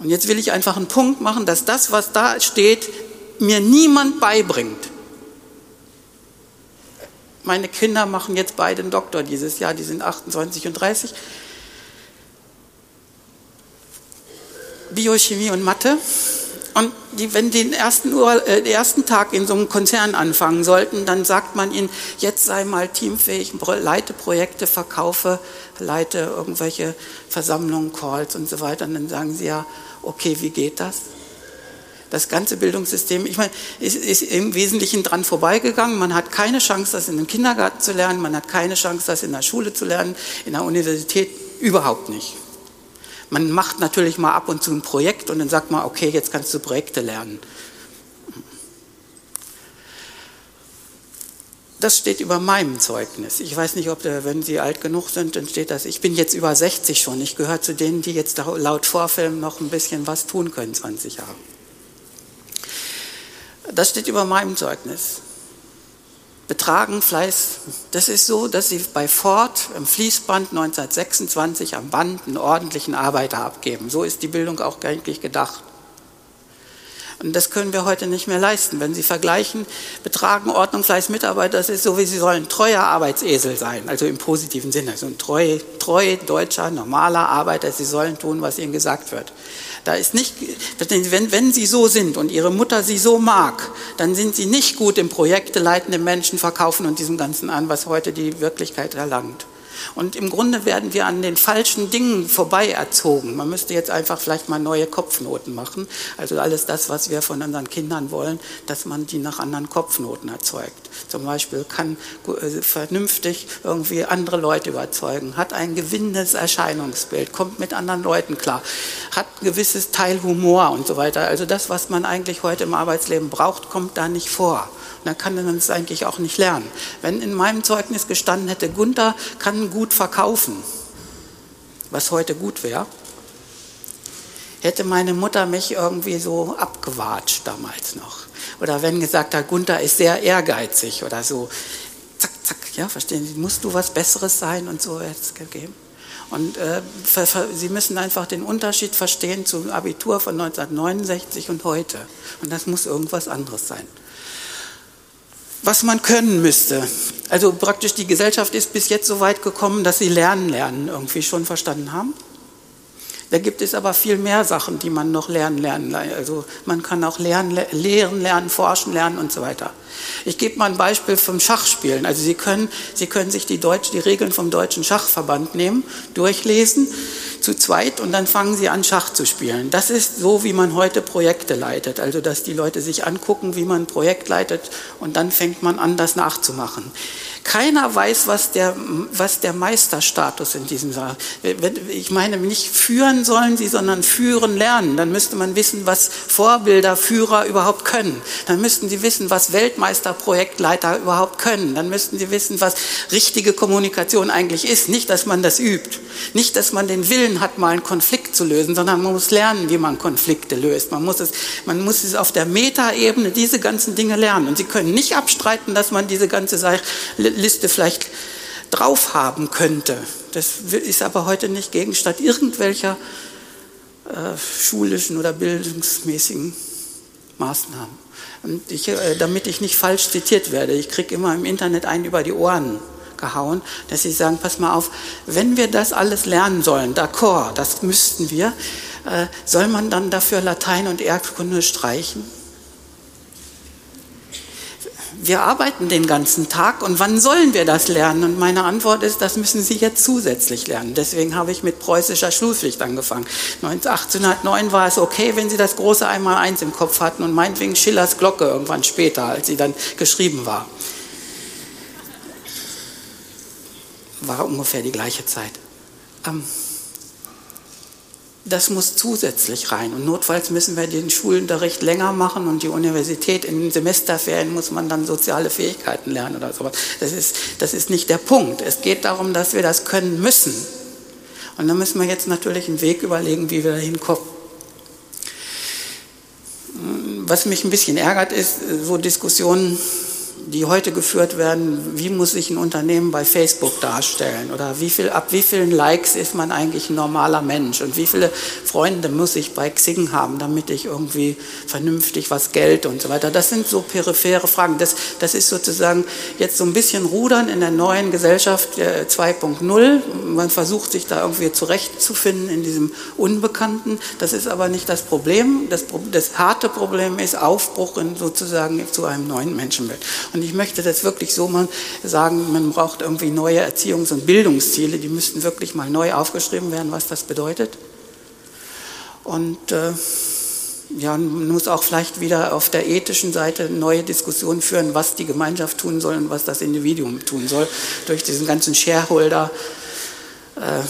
Und 0.00 0.10
jetzt 0.10 0.26
will 0.26 0.38
ich 0.38 0.50
einfach 0.50 0.76
einen 0.76 0.86
Punkt 0.86 1.20
machen, 1.20 1.46
dass 1.46 1.64
das, 1.64 1.92
was 1.92 2.10
da 2.10 2.40
steht, 2.40 2.88
mir 3.38 3.60
niemand 3.60 4.18
beibringt. 4.18 4.90
Meine 7.44 7.68
Kinder 7.68 8.06
machen 8.06 8.36
jetzt 8.36 8.56
beide 8.56 8.82
einen 8.82 8.90
Doktor 8.90 9.22
dieses 9.22 9.60
Jahr, 9.60 9.74
die 9.74 9.84
sind 9.84 10.02
28 10.02 10.66
und 10.66 10.72
30. 10.72 11.14
Biochemie 14.94 15.50
und 15.50 15.62
Mathe. 15.62 15.98
Und 16.74 16.90
die, 17.12 17.32
wenn 17.32 17.52
die 17.52 17.62
den 17.62 17.72
ersten, 17.72 18.12
äh, 18.12 18.62
den 18.62 18.72
ersten 18.72 19.06
Tag 19.06 19.32
in 19.32 19.46
so 19.46 19.54
einem 19.54 19.68
Konzern 19.68 20.16
anfangen 20.16 20.64
sollten, 20.64 21.06
dann 21.06 21.24
sagt 21.24 21.54
man 21.54 21.72
ihnen, 21.72 21.88
jetzt 22.18 22.44
sei 22.44 22.64
mal 22.64 22.88
teamfähig, 22.88 23.52
leite 23.80 24.12
Projekte, 24.12 24.66
verkaufe, 24.66 25.38
leite 25.78 26.32
irgendwelche 26.36 26.94
Versammlungen, 27.28 27.92
Calls 27.92 28.34
und 28.34 28.48
so 28.48 28.58
weiter. 28.60 28.86
Und 28.86 28.94
dann 28.94 29.08
sagen 29.08 29.34
sie 29.34 29.46
ja, 29.46 29.64
okay, 30.02 30.36
wie 30.40 30.50
geht 30.50 30.80
das? 30.80 30.96
Das 32.10 32.28
ganze 32.28 32.56
Bildungssystem, 32.56 33.24
ich 33.26 33.36
meine, 33.36 33.50
ist, 33.78 33.96
ist 33.96 34.22
im 34.22 34.54
Wesentlichen 34.54 35.04
dran 35.04 35.24
vorbeigegangen. 35.24 35.96
Man 35.96 36.14
hat 36.14 36.32
keine 36.32 36.58
Chance, 36.58 36.92
das 36.92 37.08
in 37.08 37.18
einem 37.18 37.26
Kindergarten 37.28 37.80
zu 37.80 37.92
lernen, 37.92 38.20
man 38.20 38.34
hat 38.34 38.48
keine 38.48 38.74
Chance, 38.74 39.04
das 39.06 39.22
in 39.22 39.32
der 39.32 39.42
Schule 39.42 39.72
zu 39.72 39.84
lernen, 39.84 40.16
in 40.44 40.52
der 40.52 40.64
Universität 40.64 41.30
überhaupt 41.60 42.08
nicht. 42.08 42.34
Man 43.34 43.50
macht 43.50 43.80
natürlich 43.80 44.16
mal 44.16 44.32
ab 44.32 44.48
und 44.48 44.62
zu 44.62 44.70
ein 44.70 44.80
Projekt 44.80 45.28
und 45.28 45.40
dann 45.40 45.48
sagt 45.48 45.72
man, 45.72 45.84
okay, 45.84 46.08
jetzt 46.08 46.30
kannst 46.30 46.54
du 46.54 46.60
Projekte 46.60 47.00
lernen. 47.00 47.40
Das 51.80 51.98
steht 51.98 52.20
über 52.20 52.38
meinem 52.38 52.78
Zeugnis. 52.78 53.40
Ich 53.40 53.56
weiß 53.56 53.74
nicht, 53.74 53.90
ob, 53.90 54.00
der, 54.02 54.24
wenn 54.24 54.44
Sie 54.44 54.60
alt 54.60 54.80
genug 54.80 55.08
sind, 55.08 55.34
dann 55.34 55.48
steht 55.48 55.72
das. 55.72 55.84
Ich 55.84 56.00
bin 56.00 56.14
jetzt 56.14 56.34
über 56.34 56.54
60 56.54 57.02
schon. 57.02 57.20
Ich 57.20 57.34
gehöre 57.34 57.60
zu 57.60 57.74
denen, 57.74 58.02
die 58.02 58.12
jetzt 58.12 58.38
laut 58.38 58.86
Vorfilm 58.86 59.40
noch 59.40 59.60
ein 59.60 59.68
bisschen 59.68 60.06
was 60.06 60.28
tun 60.28 60.52
können, 60.52 60.72
20 60.72 61.16
Jahre. 61.16 61.34
Das 63.72 63.90
steht 63.90 64.06
über 64.06 64.24
meinem 64.24 64.56
Zeugnis. 64.56 65.22
Betragen, 66.46 67.00
Fleiß. 67.00 67.60
Das 67.92 68.08
ist 68.08 68.26
so, 68.26 68.48
dass 68.48 68.68
sie 68.68 68.84
bei 68.92 69.08
Ford 69.08 69.68
im 69.76 69.86
Fließband 69.86 70.50
1926 70.50 71.74
am 71.74 71.88
Band 71.88 72.22
einen 72.26 72.36
ordentlichen 72.36 72.94
Arbeiter 72.94 73.38
abgeben. 73.38 73.88
So 73.88 74.04
ist 74.04 74.22
die 74.22 74.28
Bildung 74.28 74.60
auch 74.60 74.82
eigentlich 74.82 75.22
gedacht. 75.22 75.62
Und 77.22 77.34
das 77.34 77.50
können 77.50 77.72
wir 77.72 77.86
heute 77.86 78.06
nicht 78.06 78.26
mehr 78.26 78.38
leisten. 78.38 78.80
Wenn 78.80 78.92
Sie 78.92 79.02
vergleichen, 79.02 79.64
betragen 80.02 80.50
Ordnung, 80.50 80.84
Fleiß, 80.84 81.08
Mitarbeiter, 81.08 81.56
das 81.56 81.70
ist 81.70 81.82
so, 81.82 81.96
wie 81.96 82.04
Sie 82.04 82.18
sollen 82.18 82.48
treuer 82.50 82.82
Arbeitsesel 82.82 83.56
sein, 83.56 83.88
also 83.88 84.04
im 84.04 84.18
positiven 84.18 84.72
Sinne. 84.72 84.96
So 84.96 85.06
ein 85.06 85.16
treu, 85.16 85.58
treu 85.78 86.16
deutscher, 86.26 86.70
normaler 86.70 87.28
Arbeiter, 87.28 87.72
Sie 87.72 87.84
sollen 87.84 88.18
tun, 88.18 88.42
was 88.42 88.58
Ihnen 88.58 88.72
gesagt 88.72 89.12
wird. 89.12 89.32
Da 89.84 89.94
ist 89.94 90.14
nicht, 90.14 90.34
wenn, 90.78 91.30
wenn 91.30 91.52
Sie 91.52 91.66
so 91.66 91.88
sind 91.88 92.16
und 92.16 92.32
Ihre 92.32 92.50
Mutter 92.50 92.82
Sie 92.82 92.98
so 92.98 93.18
mag, 93.18 93.70
dann 93.98 94.14
sind 94.14 94.34
Sie 94.34 94.46
nicht 94.46 94.76
gut 94.76 94.96
im 94.96 95.10
Projekte 95.10 95.58
leitende 95.58 95.98
Menschen 95.98 96.38
verkaufen 96.38 96.86
und 96.86 96.98
diesem 96.98 97.18
Ganzen 97.18 97.50
an, 97.50 97.68
was 97.68 97.86
heute 97.86 98.12
die 98.12 98.40
Wirklichkeit 98.40 98.94
erlangt. 98.94 99.46
Und 99.94 100.16
im 100.16 100.30
Grunde 100.30 100.64
werden 100.64 100.94
wir 100.94 101.06
an 101.06 101.22
den 101.22 101.36
falschen 101.36 101.90
Dingen 101.90 102.28
vorbei 102.28 102.70
erzogen. 102.70 103.36
Man 103.36 103.50
müsste 103.50 103.74
jetzt 103.74 103.90
einfach 103.90 104.18
vielleicht 104.18 104.48
mal 104.48 104.58
neue 104.58 104.86
Kopfnoten 104.86 105.54
machen. 105.54 105.86
Also 106.16 106.38
alles 106.38 106.66
das, 106.66 106.88
was 106.88 107.10
wir 107.10 107.22
von 107.22 107.42
unseren 107.42 107.68
Kindern 107.68 108.10
wollen, 108.10 108.40
dass 108.66 108.86
man 108.86 109.06
die 109.06 109.18
nach 109.18 109.38
anderen 109.38 109.68
Kopfnoten 109.68 110.28
erzeugt. 110.28 110.83
Zum 111.08 111.24
Beispiel 111.24 111.64
kann 111.64 111.96
äh, 112.26 112.62
vernünftig 112.62 113.46
irgendwie 113.62 114.04
andere 114.04 114.36
Leute 114.36 114.70
überzeugen, 114.70 115.36
hat 115.36 115.52
ein 115.52 115.74
gewinnendes 115.74 116.34
Erscheinungsbild, 116.34 117.32
kommt 117.32 117.58
mit 117.58 117.74
anderen 117.74 118.02
Leuten 118.02 118.38
klar, 118.38 118.62
hat 119.12 119.26
ein 119.40 119.46
gewisses 119.46 119.90
Teil 119.90 120.22
Humor 120.22 120.70
und 120.70 120.86
so 120.86 120.96
weiter. 120.96 121.28
Also 121.28 121.46
das, 121.46 121.70
was 121.70 121.90
man 121.90 122.04
eigentlich 122.04 122.42
heute 122.42 122.64
im 122.64 122.74
Arbeitsleben 122.74 123.30
braucht, 123.30 123.70
kommt 123.70 123.96
da 123.96 124.08
nicht 124.08 124.28
vor 124.28 124.68
dann 125.04 125.18
kann 125.18 125.34
man 125.34 125.56
es 125.56 125.70
eigentlich 125.70 126.06
auch 126.06 126.18
nicht 126.18 126.38
lernen. 126.38 126.68
Wenn 127.02 127.20
in 127.20 127.34
meinem 127.34 127.62
Zeugnis 127.62 128.06
gestanden 128.06 128.48
hätte, 128.48 128.68
Gunther 128.68 129.14
kann 129.38 129.70
gut 129.70 129.94
verkaufen, 129.94 130.56
was 131.90 132.10
heute 132.10 132.34
gut 132.34 132.62
wäre, 132.62 132.86
hätte 134.60 134.84
meine 134.84 135.12
Mutter 135.12 135.46
mich 135.46 135.72
irgendwie 135.72 136.18
so 136.18 136.56
abgewatscht 136.56 137.42
damals 137.46 137.96
noch. 137.96 138.23
Oder 138.60 138.82
wenn 138.82 139.00
gesagt 139.00 139.34
hat, 139.34 139.48
Gunther 139.48 139.80
ist 139.80 139.96
sehr 139.96 140.22
ehrgeizig 140.22 141.02
oder 141.04 141.22
so. 141.22 141.48
Zack, 142.18 142.30
zack, 142.42 142.56
ja, 142.76 142.88
verstehen 142.88 143.26
Sie, 143.26 143.34
musst 143.34 143.64
du 143.64 143.72
was 143.72 143.90
Besseres 143.90 144.38
sein 144.38 144.68
und 144.68 144.80
so 144.80 145.00
hätte 145.00 145.20
es 145.20 145.34
gegeben. 145.34 145.74
Und 146.30 146.56
äh, 146.56 146.80
Sie 147.54 147.68
müssen 147.68 147.98
einfach 147.98 148.26
den 148.26 148.42
Unterschied 148.42 148.94
verstehen 148.94 149.46
zum 149.46 149.70
Abitur 149.70 150.20
von 150.20 150.40
1969 150.40 151.50
und 151.50 151.62
heute. 151.64 151.98
Und 152.42 152.52
das 152.52 152.66
muss 152.66 152.86
irgendwas 152.86 153.28
anderes 153.28 153.68
sein 153.68 153.86
was 155.64 155.82
man 155.82 156.02
können 156.02 156.42
müsste. 156.42 156.86
Also 157.30 157.52
praktisch 157.52 157.94
die 157.94 158.06
Gesellschaft 158.06 158.54
ist 158.54 158.72
bis 158.72 158.88
jetzt 158.90 159.06
so 159.06 159.20
weit 159.20 159.42
gekommen, 159.42 159.82
dass 159.82 159.98
sie 159.98 160.08
Lernen 160.08 160.48
lernen 160.48 160.88
irgendwie 160.88 161.22
schon 161.22 161.46
verstanden 161.46 161.92
haben. 161.92 162.14
Da 163.34 163.40
gibt 163.40 163.62
es 163.62 163.74
aber 163.74 163.94
viel 163.94 164.16
mehr 164.16 164.44
Sachen, 164.44 164.78
die 164.78 164.90
man 164.90 165.10
noch 165.10 165.28
lernen 165.28 165.58
lernen. 165.58 165.92
Also 165.96 166.44
man 166.66 166.84
kann 166.84 167.02
auch 167.02 167.18
lernen, 167.18 167.58
lehren 167.72 168.22
lernen, 168.22 168.48
forschen 168.48 168.92
lernen 168.92 169.18
und 169.18 169.32
so 169.32 169.40
weiter. 169.40 169.72
Ich 170.24 170.38
gebe 170.38 170.56
mal 170.56 170.70
ein 170.70 170.76
Beispiel 170.76 171.16
vom 171.16 171.40
Schachspielen. 171.40 172.06
Also 172.06 172.22
Sie 172.22 172.34
können, 172.34 172.68
Sie 172.94 173.08
können 173.08 173.32
sich 173.32 173.44
die, 173.44 173.58
Deutsch, 173.58 173.90
die 173.90 173.98
Regeln 173.98 174.30
vom 174.30 174.52
Deutschen 174.52 174.84
Schachverband 174.84 175.56
nehmen, 175.56 175.82
durchlesen 176.14 176.86
zu 177.40 177.54
zweit 177.56 177.98
und 177.98 178.12
dann 178.12 178.28
fangen 178.28 178.56
Sie 178.56 178.68
an, 178.68 178.84
Schach 178.84 179.12
zu 179.12 179.26
spielen. 179.26 179.68
Das 179.70 179.90
ist 179.90 180.18
so, 180.18 180.44
wie 180.44 180.52
man 180.52 180.76
heute 180.76 181.02
Projekte 181.02 181.56
leitet. 181.56 181.98
Also, 181.98 182.20
dass 182.20 182.44
die 182.44 182.52
Leute 182.52 182.80
sich 182.80 183.04
angucken, 183.04 183.56
wie 183.56 183.64
man 183.64 183.82
ein 183.82 183.86
Projekt 183.86 184.28
leitet 184.28 184.70
und 185.00 185.16
dann 185.16 185.32
fängt 185.32 185.60
man 185.60 185.80
an, 185.80 185.96
das 185.96 186.14
nachzumachen. 186.14 186.92
Keiner 187.44 187.94
weiß, 187.94 188.26
was 188.26 188.52
der, 188.52 188.74
was 189.12 189.38
der 189.38 189.52
Meisterstatus 189.52 190.54
in 190.54 190.66
diesem 190.66 190.92
Saal. 190.94 191.14
Ich 191.88 192.10
meine, 192.10 192.38
nicht 192.38 192.66
führen 192.68 193.24
sollen 193.24 193.58
sie, 193.58 193.68
sondern 193.68 194.02
führen 194.02 194.56
lernen. 194.56 194.96
Dann 194.96 195.12
müsste 195.12 195.36
man 195.36 195.54
wissen, 195.54 195.82
was 195.84 196.08
Vorbilder, 196.08 196.96
Führer 196.96 197.44
überhaupt 197.44 197.84
können. 197.84 198.20
Dann 198.46 198.62
müssten 198.62 198.88
sie 198.88 199.02
wissen, 199.02 199.28
was 199.28 199.52
Weltmeister, 199.52 200.14
Projektleiter 200.14 200.96
überhaupt 200.98 201.38
können. 201.38 201.74
Dann 201.74 201.90
müssten 201.90 202.18
sie 202.18 202.30
wissen, 202.30 202.62
was 202.62 202.74
richtige 203.12 203.52
Kommunikation 203.52 204.30
eigentlich 204.30 204.66
ist. 204.66 204.88
Nicht, 204.88 205.10
dass 205.10 205.26
man 205.26 205.42
das 205.42 205.60
übt. 205.60 205.98
Nicht, 206.32 206.56
dass 206.56 206.72
man 206.72 206.88
den 206.88 207.10
Willen 207.10 207.40
hat, 207.40 207.58
mal 207.58 207.68
einen 207.68 207.82
Konflikt 207.82 208.34
zu 208.34 208.44
lösen, 208.44 208.74
sondern 208.74 209.02
man 209.02 209.12
muss 209.12 209.30
lernen, 209.30 209.68
wie 209.68 209.78
man 209.78 209.98
Konflikte 209.98 210.56
löst. 210.56 210.90
Man 210.92 211.04
muss 211.04 211.20
es, 211.20 211.30
man 211.66 211.84
muss 211.84 212.04
es 212.04 212.14
auf 212.14 212.32
der 212.32 212.46
Metaebene 212.46 213.30
diese 213.30 213.60
ganzen 213.60 213.94
Dinge 213.94 214.16
lernen. 214.16 214.48
Und 214.48 214.56
sie 214.56 214.64
können 214.64 214.94
nicht 214.94 215.14
abstreiten, 215.14 215.74
dass 215.74 215.90
man 215.90 216.08
diese 216.08 216.26
ganze 216.26 216.56
Liste 217.34 217.68
vielleicht 217.68 218.06
drauf 218.70 219.14
haben 219.14 219.50
könnte. 219.50 219.96
Das 220.32 220.60
ist 220.72 221.02
aber 221.02 221.26
heute 221.26 221.48
nicht 221.48 221.72
Gegenstand 221.72 222.20
irgendwelcher 222.20 222.96
äh, 224.08 224.36
schulischen 224.36 225.16
oder 225.16 225.32
bildungsmäßigen 225.32 226.54
Maßnahmen. 227.38 228.04
Und 228.42 228.70
ich, 228.70 228.88
äh, 228.88 229.16
damit 229.16 229.46
ich 229.46 229.60
nicht 229.60 229.76
falsch 229.76 230.10
zitiert 230.10 230.52
werde, 230.52 230.72
ich 230.72 230.88
kriege 230.88 231.14
immer 231.14 231.34
im 231.34 231.44
Internet 231.44 231.86
einen 231.86 232.04
über 232.04 232.22
die 232.22 232.32
Ohren 232.32 232.78
gehauen, 233.16 233.62
dass 233.88 234.02
sie 234.02 234.12
sagen, 234.12 234.38
pass 234.42 234.58
mal 234.58 234.74
auf, 234.74 234.90
wenn 235.26 235.56
wir 235.56 235.68
das 235.68 235.92
alles 235.92 236.26
lernen 236.26 236.62
sollen, 236.62 236.94
d'accord, 236.94 237.54
das 237.54 237.82
müssten 237.82 238.30
wir, 238.30 238.52
äh, 239.06 239.26
soll 239.44 239.68
man 239.68 239.88
dann 239.88 240.10
dafür 240.10 240.40
Latein 240.40 240.86
und 240.86 241.00
Erdkunde 241.00 241.62
streichen? 241.62 242.24
Wir 245.26 245.40
arbeiten 245.40 245.88
den 245.88 246.06
ganzen 246.06 246.48
Tag 246.48 246.82
und 246.82 246.98
wann 246.98 247.18
sollen 247.18 247.54
wir 247.54 247.64
das 247.64 247.88
lernen? 247.88 248.24
Und 248.24 248.38
meine 248.38 248.64
Antwort 248.64 249.02
ist, 249.02 249.22
das 249.22 249.36
müssen 249.36 249.62
Sie 249.62 249.74
jetzt 249.74 250.04
zusätzlich 250.04 250.66
lernen. 250.66 250.94
Deswegen 250.94 251.34
habe 251.34 251.50
ich 251.50 251.62
mit 251.62 251.78
preußischer 251.78 252.30
Schulpflicht 252.30 252.82
angefangen. 252.82 253.26
1809 253.62 254.72
war 254.72 254.86
es 254.86 254.98
okay, 254.98 255.32
wenn 255.34 255.48
Sie 255.48 255.56
das 255.56 255.76
große 255.76 256.06
Einmaleins 256.06 256.62
im 256.62 256.72
Kopf 256.72 257.00
hatten 257.00 257.22
und 257.22 257.32
meinetwegen 257.32 257.74
Schillers 257.74 258.18
Glocke 258.18 258.44
irgendwann 258.44 258.84
später, 258.84 259.24
als 259.24 259.46
sie 259.46 259.56
dann 259.56 259.74
geschrieben 259.96 260.44
war. 260.46 260.66
War 264.22 264.44
ungefähr 264.44 264.82
die 264.82 264.92
gleiche 264.92 265.24
Zeit. 265.26 265.52
Ähm, 266.26 266.44
das 268.44 268.68
muss 268.68 268.96
zusätzlich 268.96 269.72
rein. 269.72 269.94
Und 269.94 270.04
notfalls 270.04 270.50
müssen 270.50 270.76
wir 270.76 270.86
den 270.86 271.08
Schulunterricht 271.08 271.82
länger 271.82 272.12
machen 272.12 272.46
und 272.46 272.62
die 272.62 272.68
Universität 272.68 273.44
in 273.44 273.60
den 273.60 273.70
Semesterferien 273.70 274.52
muss 274.52 274.70
man 274.70 274.88
dann 274.88 275.06
soziale 275.06 275.48
Fähigkeiten 275.48 276.10
lernen 276.10 276.36
oder 276.36 276.52
sowas. 276.52 276.72
Das 277.00 277.12
ist, 277.12 277.36
das 277.58 277.72
ist 277.72 277.88
nicht 277.88 278.10
der 278.10 278.18
Punkt. 278.18 278.60
Es 278.60 278.82
geht 278.82 279.04
darum, 279.04 279.32
dass 279.32 279.54
wir 279.54 279.62
das 279.62 279.84
können 279.84 280.20
müssen. 280.20 280.54
Und 281.56 281.68
da 281.68 281.74
müssen 281.74 282.00
wir 282.00 282.06
jetzt 282.06 282.26
natürlich 282.26 282.68
einen 282.68 282.80
Weg 282.80 283.02
überlegen, 283.02 283.50
wie 283.50 283.64
wir 283.64 283.72
da 283.72 283.78
hinkommen. 283.78 284.22
Was 287.26 287.46
mich 287.46 287.64
ein 287.64 287.70
bisschen 287.70 287.96
ärgert, 287.96 288.32
ist 288.32 288.56
so 288.82 288.98
Diskussionen, 288.98 289.78
die 290.46 290.64
heute 290.64 290.92
geführt 290.92 291.38
werden, 291.38 291.96
wie 291.96 292.10
muss 292.10 292.32
sich 292.32 292.50
ein 292.50 292.58
Unternehmen 292.58 293.10
bei 293.10 293.24
Facebook 293.24 293.80
darstellen 293.80 294.50
oder 294.52 294.80
wie 294.80 294.90
viel, 294.90 295.10
ab 295.10 295.28
wie 295.30 295.42
vielen 295.42 295.70
Likes 295.70 296.16
ist 296.16 296.34
man 296.34 296.52
eigentlich 296.52 296.90
ein 296.90 296.96
normaler 296.96 297.42
Mensch 297.42 297.80
und 297.80 297.96
wie 297.96 298.06
viele 298.06 298.30
Freunde 298.64 299.08
muss 299.08 299.36
ich 299.36 299.54
bei 299.54 299.70
Xing 299.70 300.12
haben, 300.12 300.38
damit 300.38 300.70
ich 300.70 300.86
irgendwie 300.86 301.36
vernünftig 301.66 302.30
was 302.30 302.52
Geld 302.52 302.86
und 302.86 303.00
so 303.02 303.08
weiter. 303.08 303.30
Das 303.30 303.48
sind 303.48 303.66
so 303.66 303.80
periphere 303.80 304.46
Fragen. 304.46 304.78
Das, 304.78 304.94
das 305.18 305.34
ist 305.34 305.48
sozusagen 305.48 306.04
jetzt 306.38 306.56
so 306.56 306.64
ein 306.64 306.72
bisschen 306.72 307.06
Rudern 307.06 307.48
in 307.48 307.60
der 307.60 307.70
neuen 307.70 308.10
Gesellschaft 308.10 308.78
2.0. 308.78 310.00
Man 310.26 310.50
versucht 310.50 310.92
sich 310.92 311.06
da 311.06 311.22
irgendwie 311.22 311.52
zurechtzufinden 311.52 312.48
in 312.48 312.62
diesem 312.62 312.92
Unbekannten. 313.16 313.98
Das 314.18 314.32
ist 314.32 314.48
aber 314.48 314.68
nicht 314.68 314.88
das 314.88 315.02
Problem. 315.02 315.68
Das, 315.70 315.84
das 316.10 316.38
harte 316.38 316.68
Problem 316.68 317.18
ist 317.18 317.36
Aufbruch 317.36 317.96
in 317.98 318.16
sozusagen 318.16 318.86
zu 318.90 319.04
einem 319.04 319.26
neuen 319.26 319.56
Menschenbild. 319.56 320.00
Und 320.34 320.42
ich 320.42 320.52
möchte 320.52 320.82
das 320.82 321.04
wirklich 321.04 321.32
so 321.32 321.46
mal 321.46 321.68
sagen, 322.02 322.52
man 322.52 322.72
braucht 322.72 323.02
irgendwie 323.02 323.30
neue 323.30 323.64
Erziehungs- 323.64 324.12
und 324.12 324.26
Bildungsziele, 324.26 324.98
die 324.98 325.08
müssten 325.08 325.44
wirklich 325.44 325.76
mal 325.76 325.88
neu 325.88 326.12
aufgeschrieben 326.12 326.72
werden, 326.72 326.90
was 326.90 327.06
das 327.06 327.22
bedeutet. 327.22 327.78
Und 329.22 329.70
äh, 329.70 329.92
ja, 330.98 331.16
man 331.16 331.46
muss 331.46 331.68
auch 331.68 331.84
vielleicht 331.84 332.20
wieder 332.20 332.52
auf 332.52 332.68
der 332.68 332.88
ethischen 332.88 333.32
Seite 333.32 333.70
neue 333.70 334.02
Diskussionen 334.02 334.60
führen, 334.60 334.92
was 334.92 335.14
die 335.14 335.24
Gemeinschaft 335.24 335.78
tun 335.78 336.00
soll 336.00 336.16
und 336.16 336.30
was 336.30 336.44
das 336.44 336.62
Individuum 336.62 337.24
tun 337.24 337.46
soll. 337.46 337.68
Durch 338.06 338.24
diesen 338.24 338.44
ganzen 338.44 338.74
Shareholder. 338.74 339.52
Äh, 340.56 340.82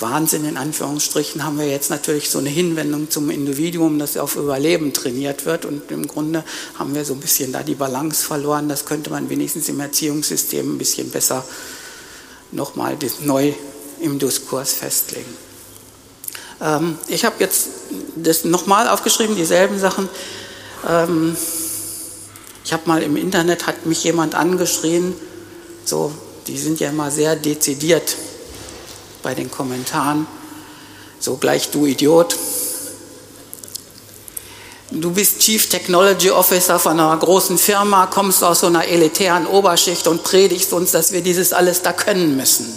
Wahnsinn 0.00 0.44
in 0.44 0.56
Anführungsstrichen 0.56 1.44
haben 1.44 1.58
wir 1.58 1.68
jetzt 1.68 1.90
natürlich 1.90 2.28
so 2.28 2.38
eine 2.38 2.48
Hinwendung 2.48 3.10
zum 3.10 3.30
Individuum, 3.30 3.98
das 3.98 4.16
auf 4.16 4.36
Überleben 4.36 4.92
trainiert 4.92 5.46
wird. 5.46 5.64
Und 5.64 5.90
im 5.90 6.06
Grunde 6.08 6.44
haben 6.78 6.94
wir 6.94 7.04
so 7.04 7.14
ein 7.14 7.20
bisschen 7.20 7.52
da 7.52 7.62
die 7.62 7.76
Balance 7.76 8.24
verloren. 8.24 8.68
Das 8.68 8.86
könnte 8.86 9.10
man 9.10 9.30
wenigstens 9.30 9.68
im 9.68 9.78
Erziehungssystem 9.78 10.74
ein 10.74 10.78
bisschen 10.78 11.10
besser 11.10 11.44
nochmal 12.50 12.96
neu 13.20 13.52
im 14.00 14.18
Diskurs 14.18 14.72
festlegen. 14.72 15.36
Ähm, 16.60 16.98
ich 17.08 17.24
habe 17.24 17.36
jetzt 17.38 17.68
das 18.16 18.44
nochmal 18.44 18.88
aufgeschrieben, 18.88 19.36
dieselben 19.36 19.78
Sachen. 19.78 20.08
Ähm, 20.88 21.36
ich 22.64 22.72
habe 22.72 22.82
mal 22.86 23.02
im 23.02 23.16
Internet, 23.16 23.66
hat 23.66 23.86
mich 23.86 24.02
jemand 24.04 24.34
angeschrien, 24.34 25.14
so, 25.84 26.12
die 26.46 26.58
sind 26.58 26.80
ja 26.80 26.88
immer 26.88 27.10
sehr 27.10 27.36
dezidiert 27.36 28.16
bei 29.24 29.34
den 29.34 29.50
Kommentaren. 29.50 30.28
So 31.18 31.36
gleich 31.36 31.70
du 31.70 31.86
Idiot. 31.86 32.36
Du 34.92 35.10
bist 35.10 35.40
Chief 35.40 35.68
Technology 35.68 36.30
Officer 36.30 36.78
von 36.78 36.92
einer 37.00 37.16
großen 37.16 37.58
Firma, 37.58 38.06
kommst 38.06 38.44
aus 38.44 38.60
so 38.60 38.68
einer 38.68 38.86
elitären 38.86 39.46
Oberschicht 39.46 40.06
und 40.06 40.22
predigst 40.22 40.72
uns, 40.72 40.92
dass 40.92 41.10
wir 41.10 41.22
dieses 41.22 41.52
alles 41.52 41.82
da 41.82 41.92
können 41.92 42.36
müssen. 42.36 42.72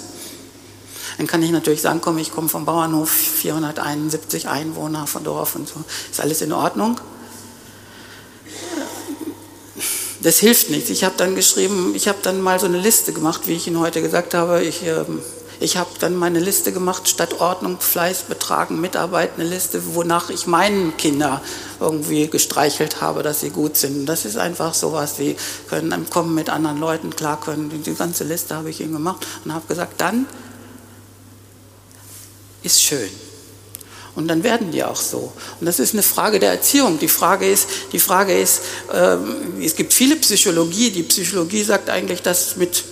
Dann 1.17 1.27
kann 1.27 1.43
ich 1.43 1.51
natürlich 1.51 1.81
sagen, 1.81 1.99
komm, 2.01 2.17
ich 2.17 2.31
komme 2.31 2.47
vom 2.47 2.65
Bauernhof, 2.65 3.09
471 3.09 4.47
Einwohner 4.47 5.05
von 5.05 5.23
Dorf 5.23 5.55
und 5.55 5.67
so. 5.67 5.75
Ist 6.09 6.19
alles 6.19 6.41
in 6.41 6.53
Ordnung? 6.53 6.99
Das 10.21 10.39
hilft 10.39 10.69
nichts. 10.69 10.89
Ich 10.89 11.03
habe 11.03 11.15
dann 11.17 11.35
geschrieben, 11.35 11.93
ich 11.95 12.07
habe 12.07 12.19
dann 12.23 12.41
mal 12.41 12.59
so 12.59 12.65
eine 12.65 12.79
Liste 12.79 13.13
gemacht, 13.13 13.41
wie 13.45 13.53
ich 13.53 13.67
Ihnen 13.67 13.79
heute 13.79 14.01
gesagt 14.01 14.33
habe. 14.33 14.63
Ich 14.63 14.83
äh, 14.83 15.05
ich 15.59 15.77
habe 15.77 15.89
dann 15.99 16.15
meine 16.15 16.39
Liste 16.39 16.71
gemacht, 16.71 17.07
statt 17.09 17.39
Ordnung, 17.39 17.79
Fleiß, 17.79 18.23
Betragen, 18.23 18.79
Mitarbeit, 18.79 19.31
eine 19.37 19.47
Liste, 19.47 19.95
wonach 19.95 20.29
ich 20.29 20.45
meinen 20.45 20.95
Kinder 20.97 21.41
irgendwie 21.79 22.27
gestreichelt 22.27 23.01
habe, 23.01 23.23
dass 23.23 23.41
sie 23.41 23.49
gut 23.49 23.75
sind. 23.75 24.05
Das 24.05 24.25
ist 24.25 24.37
einfach 24.37 24.73
sowas 24.73 25.19
wie 25.19 25.35
können 25.67 26.09
kommen 26.09 26.35
mit 26.35 26.49
anderen 26.49 26.79
Leuten 26.79 27.15
klar 27.15 27.39
können. 27.39 27.83
Die 27.83 27.95
ganze 27.95 28.23
Liste 28.23 28.55
habe 28.55 28.69
ich 28.69 28.81
ihnen 28.81 28.93
gemacht 28.93 29.25
und 29.45 29.53
habe 29.53 29.65
gesagt, 29.67 29.99
dann 29.99 30.27
ist 32.63 32.81
schön. 32.83 33.09
Und 34.15 34.27
dann 34.27 34.43
werden 34.43 34.71
die 34.71 34.83
auch 34.83 34.95
so. 34.95 35.31
Und 35.59 35.67
das 35.67 35.79
ist 35.79 35.93
eine 35.93 36.01
Frage 36.01 36.39
der 36.39 36.51
Erziehung. 36.51 36.97
Die 36.97 37.07
Frage 37.07 37.47
ist, 37.47 37.67
die 37.91 37.99
Frage 37.99 38.35
ist, 38.35 38.61
äh, 38.91 39.15
es 39.63 39.75
gibt 39.75 39.93
viele 39.93 40.15
Psychologie. 40.15 40.89
Die 40.89 41.03
Psychologie 41.03 41.61
sagt 41.61 41.91
eigentlich, 41.91 42.23
dass 42.23 42.55
mit 42.55 42.83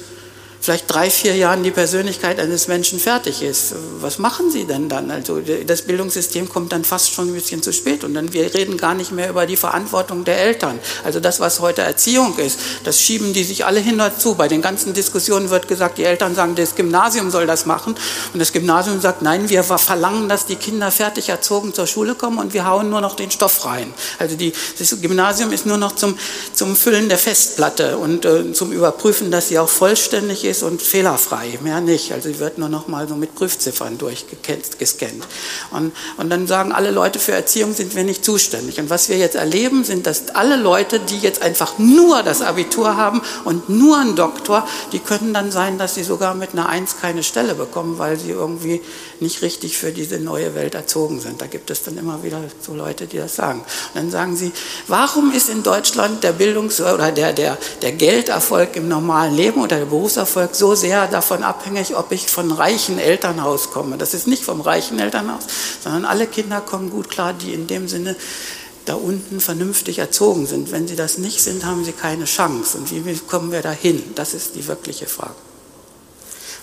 vielleicht 0.66 0.91
drei, 0.91 1.11
vier 1.11 1.36
Jahren 1.36 1.61
die 1.61 1.70
Persönlichkeit 1.70 2.39
eines 2.39 2.68
Menschen 2.68 2.99
fertig 2.99 3.43
ist. 3.43 3.76
Was 4.01 4.18
machen 4.18 4.49
Sie 4.49 4.66
denn 4.66 4.89
dann? 4.89 5.11
Also 5.11 5.39
das 5.39 5.84
Bildungssystem 5.84 6.49
kommt 6.49 6.72
dann 6.72 6.84
fast 6.84 7.13
schon 7.13 7.30
ein 7.30 7.34
bisschen 7.36 7.61
zu 7.61 7.72
spät 7.72 8.03
und 8.03 8.16
dann 8.16 8.34
wir 8.34 8.51
reden 8.51 8.76
gar 8.76 8.95
nicht 8.95 9.11
mehr 9.11 9.30
über 9.30 9.45
die 9.45 9.57
Verantwortung 9.57 10.26
der 10.26 10.39
Eltern. 10.39 10.80
Also 11.03 11.20
das, 11.20 11.39
was 11.39 11.59
heute 11.59 11.84
Erziehung 11.84 12.39
ist, 12.39 12.59
das 12.84 12.99
schieben 12.99 13.32
die 13.34 13.43
sich 13.43 13.63
alle 13.63 13.80
hin 13.80 14.01
zu. 14.18 14.34
Bei 14.34 14.47
den 14.47 14.63
ganzen 14.63 14.95
Diskussionen 14.95 15.51
wird 15.51 15.68
gesagt, 15.68 15.99
die 15.99 16.03
Eltern 16.03 16.34
sagen, 16.34 16.55
das 16.55 16.74
Gymnasium 16.74 17.30
soll 17.30 17.45
das 17.45 17.68
machen 17.68 17.93
und 18.34 18.39
das 18.39 18.51
Gymnasium 18.51 18.99
sagt, 18.99 19.22
nein, 19.22 19.49
wir 19.49 19.63
verlangen, 19.63 20.30
dass 20.30 20.47
die 20.47 20.55
Kinder 20.55 20.89
fertig 20.89 21.30
erzogen 21.30 21.76
zur 21.76 21.86
Schule 21.86 22.16
kommen 22.16 22.39
und 22.39 22.55
wir 22.55 22.66
hauen 22.66 22.89
nur 22.89 23.01
noch 23.01 23.16
den 23.16 23.30
Stoff 23.30 23.66
rein. 23.66 23.93
Also 24.18 24.36
die, 24.36 24.51
das 24.80 24.99
Gymnasium 24.99 25.51
ist 25.51 25.68
nur 25.68 25.78
noch 25.78 25.95
zum, 25.95 26.18
zum 26.53 26.76
Füllen 26.76 27.07
der 27.07 27.20
Festplatte 27.20 27.99
und 27.99 28.26
äh, 28.26 28.51
zum 28.53 28.72
Überprüfen, 28.72 29.30
dass 29.30 29.49
sie 29.49 29.59
auch 29.59 29.70
vollständig 29.70 30.43
ist 30.43 30.54
ist 30.55 30.63
und 30.63 30.81
fehlerfrei, 30.81 31.59
mehr 31.61 31.81
nicht. 31.81 32.13
Also 32.13 32.29
sie 32.29 32.39
wird 32.39 32.57
nur 32.57 32.69
noch 32.69 32.87
mal 32.87 33.07
so 33.07 33.15
mit 33.15 33.35
Prüfziffern 33.35 33.97
durchgescannt. 33.97 35.27
Und, 35.71 35.91
und 36.17 36.29
dann 36.29 36.47
sagen 36.47 36.71
alle 36.71 36.91
Leute, 36.91 37.19
für 37.19 37.33
Erziehung 37.33 37.73
sind 37.73 37.95
wir 37.95 38.03
nicht 38.03 38.23
zuständig. 38.23 38.79
Und 38.79 38.89
was 38.89 39.09
wir 39.09 39.17
jetzt 39.17 39.35
erleben, 39.35 39.83
sind, 39.83 40.07
dass 40.07 40.29
alle 40.29 40.55
Leute, 40.55 40.99
die 40.99 41.17
jetzt 41.17 41.41
einfach 41.41 41.77
nur 41.77 42.23
das 42.23 42.41
Abitur 42.41 42.95
haben 42.95 43.21
und 43.43 43.69
nur 43.69 43.97
einen 43.99 44.15
Doktor, 44.15 44.67
die 44.91 44.99
können 44.99 45.33
dann 45.33 45.51
sein, 45.51 45.77
dass 45.77 45.95
sie 45.95 46.03
sogar 46.03 46.35
mit 46.35 46.53
einer 46.53 46.69
Eins 46.69 46.95
keine 47.01 47.23
Stelle 47.23 47.55
bekommen, 47.55 47.97
weil 47.97 48.17
sie 48.17 48.31
irgendwie 48.31 48.81
nicht 49.22 49.41
richtig 49.41 49.78
für 49.78 49.91
diese 49.91 50.20
neue 50.20 50.55
Welt 50.55 50.76
erzogen 50.76 51.20
sind. 51.20 51.41
Da 51.41 51.47
gibt 51.47 51.70
es 51.70 51.84
dann 51.84 51.97
immer 51.97 52.24
wieder 52.24 52.41
so 52.61 52.74
Leute, 52.74 53.07
die 53.07 53.18
das 53.18 53.36
sagen. 53.36 53.59
Und 53.59 53.95
dann 53.95 54.11
sagen 54.11 54.36
sie, 54.36 54.51
warum 54.88 55.32
ist 55.32 55.49
in 55.49 55.63
Deutschland 55.63 56.24
der 56.24 56.34
Bildungs- 56.34 56.82
oder 56.82 57.11
der, 57.11 57.34
der, 57.34 57.57
der 57.82 57.91
Gelderfolg 57.91 58.76
im 58.76 58.88
normalen 58.88 59.36
Leben 59.36 59.61
oder 59.61 59.78
der 59.78 59.86
Berufserfolg 59.86 60.55
so 60.55 60.76
sehr 60.76 61.07
davon 61.07 61.43
abhängig, 61.43 61.95
ob 61.95 62.11
ich 62.11 62.28
von 62.28 62.51
reichen 62.51 62.99
Elternhaus 62.99 63.72
komme. 63.72 63.97
Das 63.97 64.13
ist 64.13 64.28
nicht 64.28 64.43
vom 64.43 64.61
reichen 64.61 64.99
Elternhaus, 64.99 65.43
sondern 65.84 66.05
alle 66.05 66.28
Kinder 66.28 66.61
kommen 66.61 66.89
gut 66.89 67.09
klar, 67.09 67.34
die 67.34 67.53
in 67.53 67.68
dem 67.68 67.88
Sinne 67.88 68.16
da 68.86 68.95
unten 68.95 69.39
vernünftig 69.39 69.99
erzogen 69.99 70.45
sind. 70.45 70.72
Wenn 70.72 70.88
sie 70.88 70.95
das 70.95 71.18
nicht 71.18 71.41
sind, 71.41 71.66
haben 71.66 71.84
sie 71.84 71.91
keine 71.91 72.26
Chance. 72.26 72.78
Und 72.78 72.91
wie 72.91 73.16
kommen 73.28 73.51
wir 73.51 73.61
dahin? 73.61 74.03
Das 74.16 74.34
ist 74.34 74.55
die 74.55 74.68
wirkliche 74.68 75.07
Frage. 75.07 75.36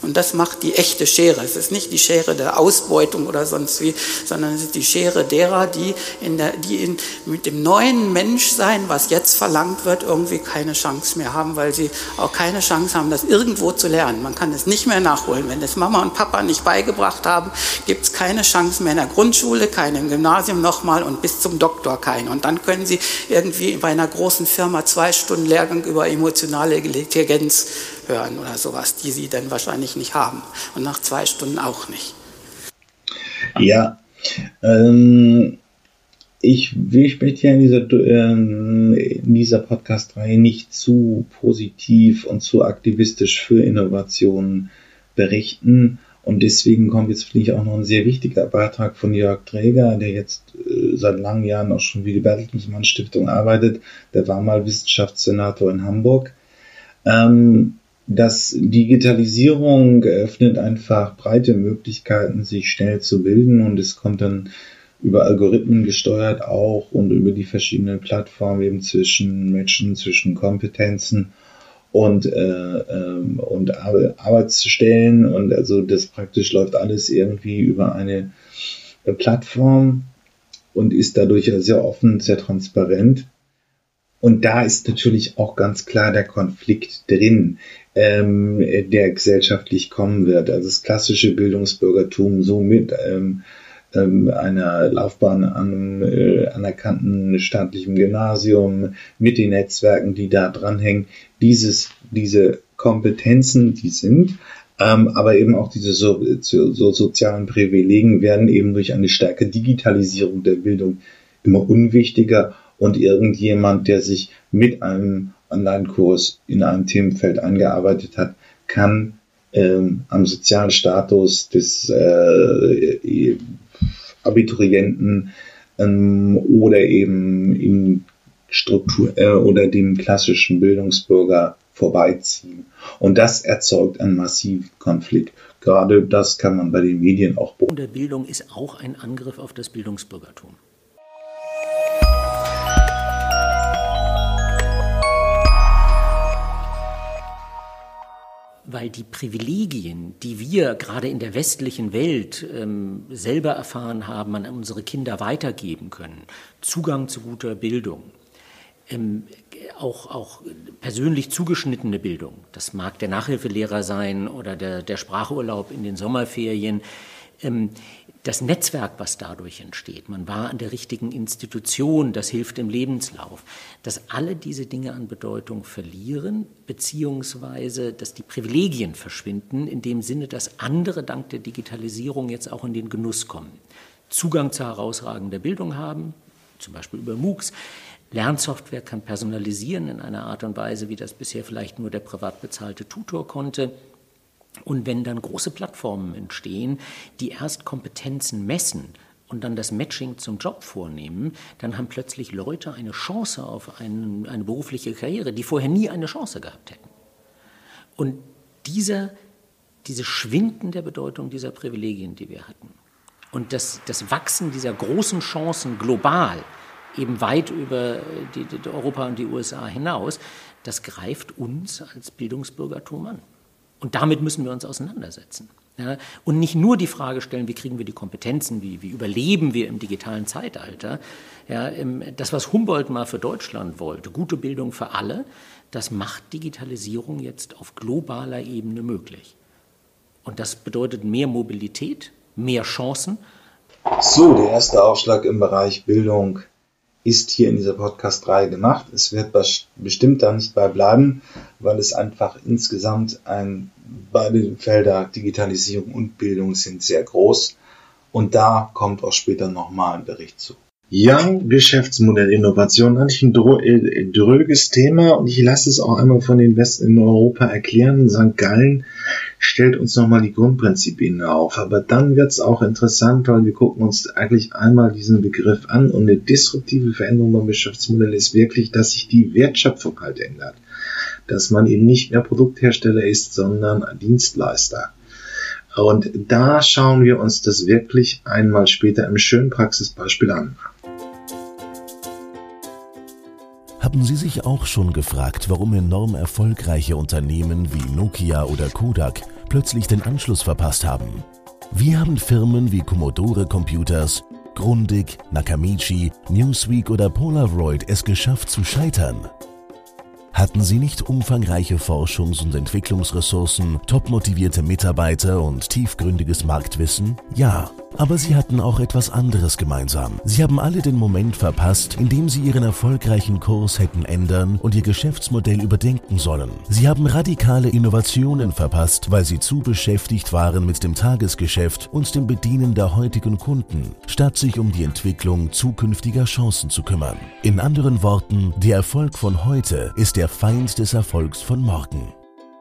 Und 0.03 0.17
das 0.17 0.35
macht 0.35 0.63
die 0.63 0.75
echte 0.75 1.07
Schere. 1.07 1.43
Es 1.43 1.57
ist 1.57 1.71
nicht 1.71 1.93
die 1.93 1.99
Schere 1.99 2.35
der 2.35 2.59
Ausbeutung 2.59 3.27
oder 3.27 3.47
sonst 3.47 3.81
wie, 3.81 3.95
sondern 4.25 4.55
es 4.55 4.63
ist 4.63 4.75
die 4.75 4.83
Schere 4.83 5.25
derer, 5.25 5.67
die, 5.67 5.95
in 6.21 6.37
der, 6.39 6.57
die 6.57 6.83
in, 6.83 6.97
mit 7.25 7.47
dem 7.47 7.63
neuen 7.63 8.13
Menschsein, 8.13 8.89
was 8.89 9.11
jetzt 9.11 9.37
verlangt 9.37 9.85
wird, 9.85 10.03
irgendwie 10.03 10.39
keine 10.39 10.73
Chance 10.73 11.19
mehr 11.19 11.33
haben, 11.33 11.57
weil 11.57 11.73
sie 11.73 11.91
auch 12.17 12.33
keine 12.33 12.61
Chance 12.61 12.99
haben, 12.99 13.11
das 13.11 13.25
irgendwo 13.25 13.73
zu 13.73 13.89
lernen. 13.89 14.23
Man 14.23 14.35
kann 14.35 14.53
es 14.53 14.67
nicht 14.67 14.87
mehr 14.87 15.01
nachholen. 15.01 15.49
Wenn 15.49 15.61
das 15.61 15.77
Mama 15.77 16.03
und 16.03 16.15
Papa 16.15 16.43
nicht 16.43 16.65
beigebracht 16.65 17.25
haben, 17.25 17.51
gibt 17.87 18.05
es 18.05 18.13
keine 18.13 18.43
Chance 18.43 18.83
mehr 18.83 18.93
in 18.93 18.99
der 18.99 19.07
Grundschule, 19.07 19.69
keine 19.69 20.01
im 20.01 20.09
Gymnasium 20.09 20.61
nochmal 20.61 21.03
und 21.03 21.23
bis 21.23 21.41
zum 21.41 21.59
Doktor 21.59 22.01
keine. 22.01 22.31
Und 22.31 22.45
dann 22.45 22.63
können 22.63 22.87
sie 22.87 22.99
irgendwie 23.29 23.77
bei 23.77 23.89
einer 23.89 24.09
großen 24.09 24.47
Firma 24.47 24.85
zwei 24.85 25.13
Stunden 25.13 25.47
Lehrgang 25.47 25.85
über 25.85 26.09
emotionale 26.09 26.77
Intelligenz 26.77 27.67
hören 28.13 28.39
oder 28.39 28.57
sowas, 28.57 28.97
die 28.97 29.11
sie 29.11 29.29
dann 29.29 29.51
wahrscheinlich 29.51 29.97
nicht 29.97 30.15
haben 30.15 30.43
und 30.75 30.83
nach 30.83 31.01
zwei 31.01 31.27
Stunden 31.27 31.59
auch 31.59 31.89
nicht. 31.89 32.15
Ja, 33.59 33.99
ähm, 34.63 35.59
ich, 36.41 36.77
ich 36.93 37.21
möchte 37.21 37.47
ja 37.47 37.55
in 37.55 37.61
dieser, 37.61 37.91
ähm, 37.93 38.97
dieser 39.23 39.61
Podcast-Reihe 39.61 40.39
nicht 40.39 40.75
zu 40.75 41.25
positiv 41.41 42.25
und 42.25 42.41
zu 42.41 42.65
aktivistisch 42.65 43.43
für 43.43 43.63
Innovationen 43.63 44.71
berichten. 45.15 45.99
Und 46.25 46.43
deswegen 46.43 46.89
kommt 46.89 47.11
jetzt 47.11 47.25
finde 47.25 47.43
ich 47.43 47.53
auch 47.53 47.65
noch 47.65 47.75
ein 47.75 47.85
sehr 47.85 48.05
wichtiger 48.05 48.47
Beitrag 48.47 48.97
von 48.97 49.13
Jörg 49.13 49.45
Träger, 49.45 49.97
der 49.97 50.11
jetzt 50.11 50.55
äh, 50.55 50.97
seit 50.97 51.19
langen 51.19 51.45
Jahren 51.45 51.73
auch 51.73 51.81
schon 51.81 52.05
wie 52.05 52.13
die 52.13 52.21
Bertelsmann 52.21 52.85
Stiftung 52.85 53.29
arbeitet. 53.29 53.81
Der 54.15 54.27
war 54.29 54.41
mal 54.41 54.65
Wissenschaftssenator 54.65 55.71
in 55.71 55.85
Hamburg. 55.85 56.35
Ähm, 57.05 57.79
dass 58.07 58.57
Digitalisierung 58.59 60.03
eröffnet 60.03 60.59
einfach 60.59 61.17
breite 61.17 61.55
Möglichkeiten, 61.55 62.45
sich 62.45 62.71
schnell 62.71 63.01
zu 63.01 63.23
bilden. 63.23 63.63
Und 63.63 63.79
es 63.79 63.97
kommt 63.97 64.21
dann 64.21 64.51
über 65.03 65.25
Algorithmen 65.25 65.85
gesteuert 65.85 66.43
auch 66.43 66.93
und 66.93 67.11
über 67.11 67.33
die 67.33 67.45
verschiedenen 67.45 68.01
Plattformen 68.01 68.63
eben 68.63 68.81
zwischen 68.81 69.51
Menschen, 69.51 69.97
zwischen 69.97 70.35
Kompetenzen 70.35 71.33
und, 71.91 72.27
äh, 72.27 72.79
ähm, 72.79 73.39
und 73.39 73.77
Arbeitsstellen. 73.77 75.27
Und 75.27 75.53
also 75.53 75.83
das 75.83 76.07
praktisch 76.07 76.53
läuft 76.53 76.77
alles 76.77 77.11
irgendwie 77.11 77.61
über 77.61 77.95
eine 77.95 78.33
äh, 79.05 79.13
Plattform 79.13 80.05
und 80.75 80.93
ist 80.93 81.17
dadurch 81.17 81.53
sehr 81.59 81.85
offen, 81.85 82.21
sehr 82.21 82.39
transparent. 82.39 83.27
Und 84.21 84.45
da 84.45 84.63
ist 84.63 84.89
natürlich 84.89 85.37
auch 85.37 85.57
ganz 85.57 85.85
klar 85.85 86.13
der 86.13 86.25
Konflikt 86.25 87.11
drin, 87.11 87.59
ähm, 87.95 88.59
der 88.91 89.11
gesellschaftlich 89.11 89.91
kommen 89.91 90.27
wird. 90.27 90.51
Also 90.51 90.69
das 90.69 90.83
klassische 90.83 91.35
Bildungsbürgertum 91.35 92.43
so 92.43 92.61
mit 92.61 92.93
ähm, 93.07 93.43
ähm, 93.95 94.31
einer 94.31 94.91
Laufbahn 94.91 95.45
an 95.45 95.73
einem 95.73 96.03
äh, 96.03 96.47
anerkannten 96.49 97.39
staatlichen 97.39 97.95
Gymnasium, 97.95 98.95
mit 99.19 99.39
den 99.39 99.51
Netzwerken, 99.51 100.15
die 100.15 100.29
da 100.29 100.49
dranhängen. 100.49 101.07
Dieses, 101.41 101.91
diese 102.11 102.61
Kompetenzen, 102.77 103.75
die 103.75 103.91
sind, 103.91 104.39
ähm, 104.81 105.09
aber 105.09 105.37
eben 105.37 105.55
auch 105.55 105.71
diese 105.71 105.93
so, 105.93 106.25
so, 106.41 106.73
so 106.73 106.93
sozialen 106.93 107.47
Privilegien 107.47 108.23
werden 108.23 108.49
eben 108.49 108.75
durch 108.75 108.95
eine 108.95 109.09
starke 109.09 109.47
Digitalisierung 109.47 110.43
der 110.43 110.55
Bildung 110.55 110.99
immer 111.43 111.69
unwichtiger 111.69 112.55
und 112.79 112.97
irgendjemand, 112.97 113.87
der 113.89 114.01
sich 114.01 114.31
mit 114.51 114.83
einem 114.83 115.35
Online-Kurs 115.53 116.41
in 116.47 116.63
einem 116.63 116.87
Themenfeld 116.87 117.39
eingearbeitet 117.39 118.17
hat, 118.19 118.35
kann 118.67 119.15
ähm, 119.53 120.03
am 120.09 120.27
sozialen 120.27 120.71
Status 120.71 121.49
des 121.49 121.91
äh, 121.91 123.37
Abiturienten 124.23 125.31
ähm, 125.79 126.39
oder 126.39 126.79
eben 126.81 127.55
im 127.57 128.05
Struktur 128.49 129.17
äh, 129.17 129.29
oder 129.29 129.67
dem 129.67 129.97
klassischen 129.97 130.61
Bildungsbürger 130.61 131.57
vorbeiziehen. 131.73 132.67
Und 132.99 133.17
das 133.17 133.43
erzeugt 133.43 134.01
einen 134.01 134.17
massiven 134.17 134.71
Konflikt. 134.79 135.33
Gerade 135.61 136.03
das 136.03 136.39
kann 136.39 136.57
man 136.57 136.73
bei 136.73 136.81
den 136.81 137.01
Medien 137.01 137.39
auch 137.39 137.55
beobachten. 137.55 137.77
Der 137.77 137.87
Bildung 137.87 138.27
ist 138.27 138.47
auch 138.55 138.81
ein 138.81 138.97
Angriff 138.97 139.39
auf 139.39 139.53
das 139.53 139.69
Bildungsbürgertum. 139.71 140.55
Weil 148.73 148.91
die 148.91 149.05
Privilegien, 149.05 150.15
die 150.23 150.39
wir 150.39 150.75
gerade 150.75 151.09
in 151.09 151.19
der 151.19 151.35
westlichen 151.35 151.93
Welt 151.93 152.47
ähm, 152.55 153.07
selber 153.11 153.51
erfahren 153.51 154.07
haben, 154.07 154.35
an 154.35 154.47
unsere 154.47 154.83
Kinder 154.83 155.21
weitergeben 155.21 155.91
können, 155.91 156.23
Zugang 156.61 157.09
zu 157.09 157.21
guter 157.21 157.55
Bildung, 157.55 158.03
ähm, 158.89 159.25
auch, 159.79 160.07
auch 160.07 160.43
persönlich 160.81 161.31
zugeschnittene 161.31 161.99
Bildung, 161.99 162.35
das 162.53 162.73
mag 162.73 162.99
der 162.99 163.09
Nachhilfelehrer 163.09 163.83
sein 163.83 164.29
oder 164.29 164.57
der, 164.57 164.83
der 164.83 164.97
Sprachurlaub 164.97 165.71
in 165.71 165.83
den 165.83 165.97
Sommerferien, 165.97 166.83
ähm, 167.43 167.71
das 168.25 168.41
Netzwerk, 168.41 168.93
was 168.99 169.19
dadurch 169.19 169.61
entsteht, 169.61 170.09
man 170.09 170.29
war 170.29 170.51
an 170.51 170.59
der 170.59 170.71
richtigen 170.71 171.11
Institution, 171.11 172.13
das 172.13 172.29
hilft 172.29 172.59
im 172.59 172.69
Lebenslauf, 172.69 173.43
dass 173.83 174.11
alle 174.11 174.37
diese 174.37 174.67
Dinge 174.67 174.93
an 174.93 175.09
Bedeutung 175.09 175.65
verlieren, 175.65 176.47
beziehungsweise 176.67 177.93
dass 177.93 178.15
die 178.15 178.23
Privilegien 178.23 178.95
verschwinden, 178.95 179.67
in 179.67 179.83
dem 179.83 180.03
Sinne, 180.03 180.29
dass 180.29 180.61
andere 180.61 181.03
dank 181.03 181.31
der 181.31 181.41
Digitalisierung 181.41 182.29
jetzt 182.29 182.53
auch 182.53 182.65
in 182.65 182.75
den 182.75 182.89
Genuss 182.89 183.27
kommen. 183.27 183.51
Zugang 184.09 184.53
zu 184.53 184.65
herausragender 184.65 185.41
Bildung 185.41 185.77
haben, 185.77 186.15
zum 186.61 186.75
Beispiel 186.75 187.01
über 187.01 187.17
MOOCs. 187.17 187.53
Lernsoftware 188.13 188.83
kann 188.83 189.01
personalisieren 189.01 189.89
in 189.89 190.01
einer 190.01 190.27
Art 190.27 190.45
und 190.45 190.57
Weise, 190.57 190.89
wie 190.89 190.97
das 190.97 191.15
bisher 191.15 191.45
vielleicht 191.45 191.79
nur 191.79 191.91
der 191.91 192.01
privat 192.01 192.41
bezahlte 192.41 192.87
Tutor 192.89 193.27
konnte. 193.27 193.73
Und 194.65 194.87
wenn 194.87 195.05
dann 195.05 195.21
große 195.21 195.51
Plattformen 195.51 196.15
entstehen, 196.15 196.79
die 197.21 197.31
erst 197.31 197.65
Kompetenzen 197.65 198.47
messen 198.47 198.95
und 199.29 199.45
dann 199.45 199.57
das 199.57 199.73
Matching 199.73 200.19
zum 200.19 200.39
Job 200.39 200.63
vornehmen, 200.63 201.33
dann 201.59 201.79
haben 201.79 201.89
plötzlich 201.89 202.33
Leute 202.33 202.75
eine 202.75 202.91
Chance 202.91 203.45
auf 203.45 203.81
einen, 203.81 204.27
eine 204.27 204.45
berufliche 204.45 204.93
Karriere, 204.93 205.33
die 205.33 205.43
vorher 205.43 205.71
nie 205.71 205.89
eine 205.89 206.07
Chance 206.07 206.41
gehabt 206.41 206.71
hätten. 206.71 206.89
Und 207.97 208.23
dieser, 208.67 209.11
diese 209.87 210.05
Schwinden 210.05 210.71
der 210.71 210.83
Bedeutung 210.83 211.31
dieser 211.31 211.51
Privilegien, 211.51 212.15
die 212.15 212.29
wir 212.29 212.47
hatten, 212.47 212.75
und 213.33 213.55
das, 213.55 213.81
das 213.87 214.11
Wachsen 214.11 214.53
dieser 214.53 214.75
großen 214.75 215.21
Chancen 215.21 215.79
global, 215.79 216.45
eben 216.99 217.23
weit 217.23 217.51
über 217.51 218.01
die, 218.35 218.45
die 218.45 218.69
Europa 218.69 219.07
und 219.07 219.19
die 219.19 219.25
USA 219.25 219.67
hinaus, 219.67 220.21
das 220.65 220.83
greift 220.83 221.39
uns 221.39 221.81
als 221.81 222.11
Bildungsbürgertum 222.11 223.07
an. 223.07 223.23
Und 223.83 223.97
damit 223.97 224.23
müssen 224.23 224.45
wir 224.45 224.53
uns 224.53 224.65
auseinandersetzen. 224.65 225.51
Ja, 225.77 225.97
und 226.25 226.39
nicht 226.39 226.55
nur 226.55 226.77
die 226.77 226.87
Frage 226.87 227.21
stellen, 227.21 227.49
wie 227.49 227.55
kriegen 227.55 227.79
wir 227.79 227.85
die 227.85 227.93
Kompetenzen, 227.93 228.63
wie, 228.63 228.81
wie 228.81 228.91
überleben 228.91 229.55
wir 229.55 229.67
im 229.67 229.81
digitalen 229.81 230.27
Zeitalter. 230.27 231.01
Ja, 231.49 231.69
das, 232.17 232.33
was 232.33 232.53
Humboldt 232.53 232.91
mal 232.91 233.07
für 233.07 233.19
Deutschland 233.19 233.81
wollte, 233.81 234.11
gute 234.11 234.37
Bildung 234.37 234.71
für 234.71 234.93
alle, 234.93 235.25
das 235.73 235.91
macht 235.91 236.33
Digitalisierung 236.33 237.19
jetzt 237.19 237.59
auf 237.59 237.75
globaler 237.75 238.41
Ebene 238.41 238.83
möglich. 238.83 239.35
Und 240.23 240.39
das 240.39 240.55
bedeutet 240.55 241.03
mehr 241.03 241.27
Mobilität, 241.27 242.13
mehr 242.37 242.63
Chancen. 242.63 243.19
So, 244.01 244.35
der 244.35 244.51
erste 244.51 244.85
Aufschlag 244.85 245.25
im 245.25 245.41
Bereich 245.41 245.87
Bildung 245.87 246.41
ist 247.05 247.31
hier 247.31 247.49
in 247.49 247.57
dieser 247.57 247.75
Podcast-Reihe 247.75 248.51
gemacht. 248.51 248.87
Es 248.93 249.13
wird 249.13 249.33
bestimmt 249.77 250.23
da 250.23 250.33
nicht 250.33 250.55
bei 250.55 250.69
bleiben, 250.69 251.23
weil 251.59 251.79
es 251.79 251.93
einfach 251.93 252.39
insgesamt 252.47 253.21
ein, 253.25 253.71
beide 254.13 254.55
Felder 254.57 255.11
Digitalisierung 255.15 255.93
und 255.93 256.19
Bildung 256.19 256.55
sind 256.55 256.83
sehr 256.83 257.03
groß. 257.03 257.57
Und 258.13 258.35
da 258.35 258.71
kommt 258.75 259.03
auch 259.03 259.13
später 259.13 259.49
nochmal 259.49 259.99
ein 259.99 260.05
Bericht 260.05 260.39
zu. 260.39 260.55
Ja, 260.95 261.27
Geschäftsmodellinnovation, 261.27 262.99
eigentlich 262.99 263.23
ein 263.23 263.35
äh, 263.35 264.05
dröges 264.13 264.69
Thema 264.69 265.13
und 265.13 265.27
ich 265.27 265.41
lasse 265.41 265.71
es 265.71 265.81
auch 265.81 265.97
einmal 265.97 266.21
von 266.21 266.37
den 266.37 266.55
Westen 266.55 266.89
in 266.89 266.99
Europa 266.99 267.47
erklären. 267.47 268.11
St. 268.11 268.37
Gallen 268.37 268.85
stellt 269.45 269.77
uns 269.77 269.97
nochmal 269.97 270.23
die 270.23 270.33
Grundprinzipien 270.33 271.21
auf. 271.23 271.59
Aber 271.59 271.81
dann 271.81 272.15
wird 272.15 272.31
es 272.31 272.41
auch 272.41 272.63
interessant, 272.63 273.27
weil 273.27 273.45
wir 273.45 273.53
gucken 273.53 273.83
uns 273.83 274.09
eigentlich 274.09 274.55
einmal 274.55 274.93
diesen 274.93 275.21
Begriff 275.21 275.67
an 275.67 275.91
und 275.91 276.03
eine 276.03 276.17
disruptive 276.17 276.93
Veränderung 276.93 277.33
beim 277.33 277.49
Geschäftsmodell 277.49 278.15
ist 278.15 278.35
wirklich, 278.35 278.71
dass 278.71 278.93
sich 278.93 279.09
die 279.09 279.35
Wertschöpfung 279.35 280.01
halt 280.01 280.21
ändert. 280.21 280.55
Dass 281.27 281.51
man 281.51 281.67
eben 281.67 281.85
nicht 281.85 282.13
mehr 282.13 282.21
Produkthersteller 282.21 283.05
ist, 283.05 283.35
sondern 283.35 283.85
Dienstleister. 283.99 284.93
Und 285.75 286.11
da 286.29 286.63
schauen 286.63 287.03
wir 287.03 287.19
uns 287.19 287.43
das 287.43 287.67
wirklich 287.67 288.23
einmal 288.25 288.69
später 288.69 289.09
im 289.09 289.19
schönen 289.19 289.51
Praxisbeispiel 289.51 290.31
an. 290.31 290.57
Haben 293.81 294.05
Sie 294.05 294.15
sich 294.15 294.45
auch 294.45 294.67
schon 294.67 294.93
gefragt, 294.93 295.51
warum 295.51 295.75
enorm 295.75 296.15
erfolgreiche 296.15 296.97
Unternehmen 296.97 297.75
wie 297.75 297.93
Nokia 297.93 298.45
oder 298.45 298.69
Kodak 298.69 299.23
plötzlich 299.53 299.87
den 299.87 300.01
Anschluss 300.01 300.41
verpasst 300.41 300.83
haben? 300.83 301.23
Wie 301.73 301.95
haben 301.95 302.17
Firmen 302.17 302.73
wie 302.73 302.81
Commodore 302.81 303.45
Computers, 303.45 304.25
Grundig, 304.55 305.19
Nakamichi, 305.31 306.11
Newsweek 306.31 306.89
oder 306.89 307.11
Polaroid 307.11 307.87
es 307.87 308.03
geschafft 308.03 308.49
zu 308.49 308.65
scheitern? 308.65 309.29
Hatten 310.33 310.63
sie 310.63 310.79
nicht 310.79 311.03
umfangreiche 311.03 311.77
Forschungs- 311.77 312.43
und 312.43 312.55
Entwicklungsressourcen, 312.55 313.79
topmotivierte 313.87 314.63
Mitarbeiter 314.63 315.43
und 315.43 315.69
tiefgründiges 315.69 316.45
Marktwissen? 316.45 317.17
Ja. 317.35 317.71
Aber 317.99 318.19
sie 318.19 318.35
hatten 318.35 318.61
auch 318.61 318.81
etwas 318.81 319.11
anderes 319.11 319.57
gemeinsam. 319.57 320.21
Sie 320.25 320.43
haben 320.43 320.59
alle 320.59 320.83
den 320.83 320.97
Moment 320.97 321.37
verpasst, 321.37 321.95
in 321.95 322.09
dem 322.09 322.29
sie 322.29 322.41
ihren 322.41 322.63
erfolgreichen 322.63 323.41
Kurs 323.41 323.79
hätten 323.79 324.05
ändern 324.05 324.59
und 324.63 324.75
ihr 324.75 324.83
Geschäftsmodell 324.83 325.63
überdenken 325.63 326.19
sollen. 326.19 326.51
Sie 326.69 326.89
haben 326.89 327.07
radikale 327.07 327.69
Innovationen 327.69 328.53
verpasst, 328.53 329.11
weil 329.11 329.25
sie 329.25 329.39
zu 329.39 329.61
beschäftigt 329.61 330.33
waren 330.33 330.67
mit 330.67 330.83
dem 330.83 330.95
Tagesgeschäft 330.95 331.89
und 331.93 332.15
dem 332.15 332.27
Bedienen 332.27 332.75
der 332.75 332.97
heutigen 332.97 333.39
Kunden, 333.39 333.95
statt 334.07 334.37
sich 334.37 334.59
um 334.59 334.73
die 334.73 334.85
Entwicklung 334.85 335.53
zukünftiger 335.53 336.25
Chancen 336.25 336.71
zu 336.71 336.83
kümmern. 336.83 337.17
In 337.43 337.61
anderen 337.61 338.03
Worten, 338.03 338.53
der 338.57 338.77
Erfolg 338.77 339.19
von 339.19 339.45
heute 339.45 339.93
ist 339.97 340.17
der 340.17 340.29
Feind 340.29 340.79
des 340.79 340.95
Erfolgs 340.95 341.41
von 341.41 341.61
morgen. 341.61 342.13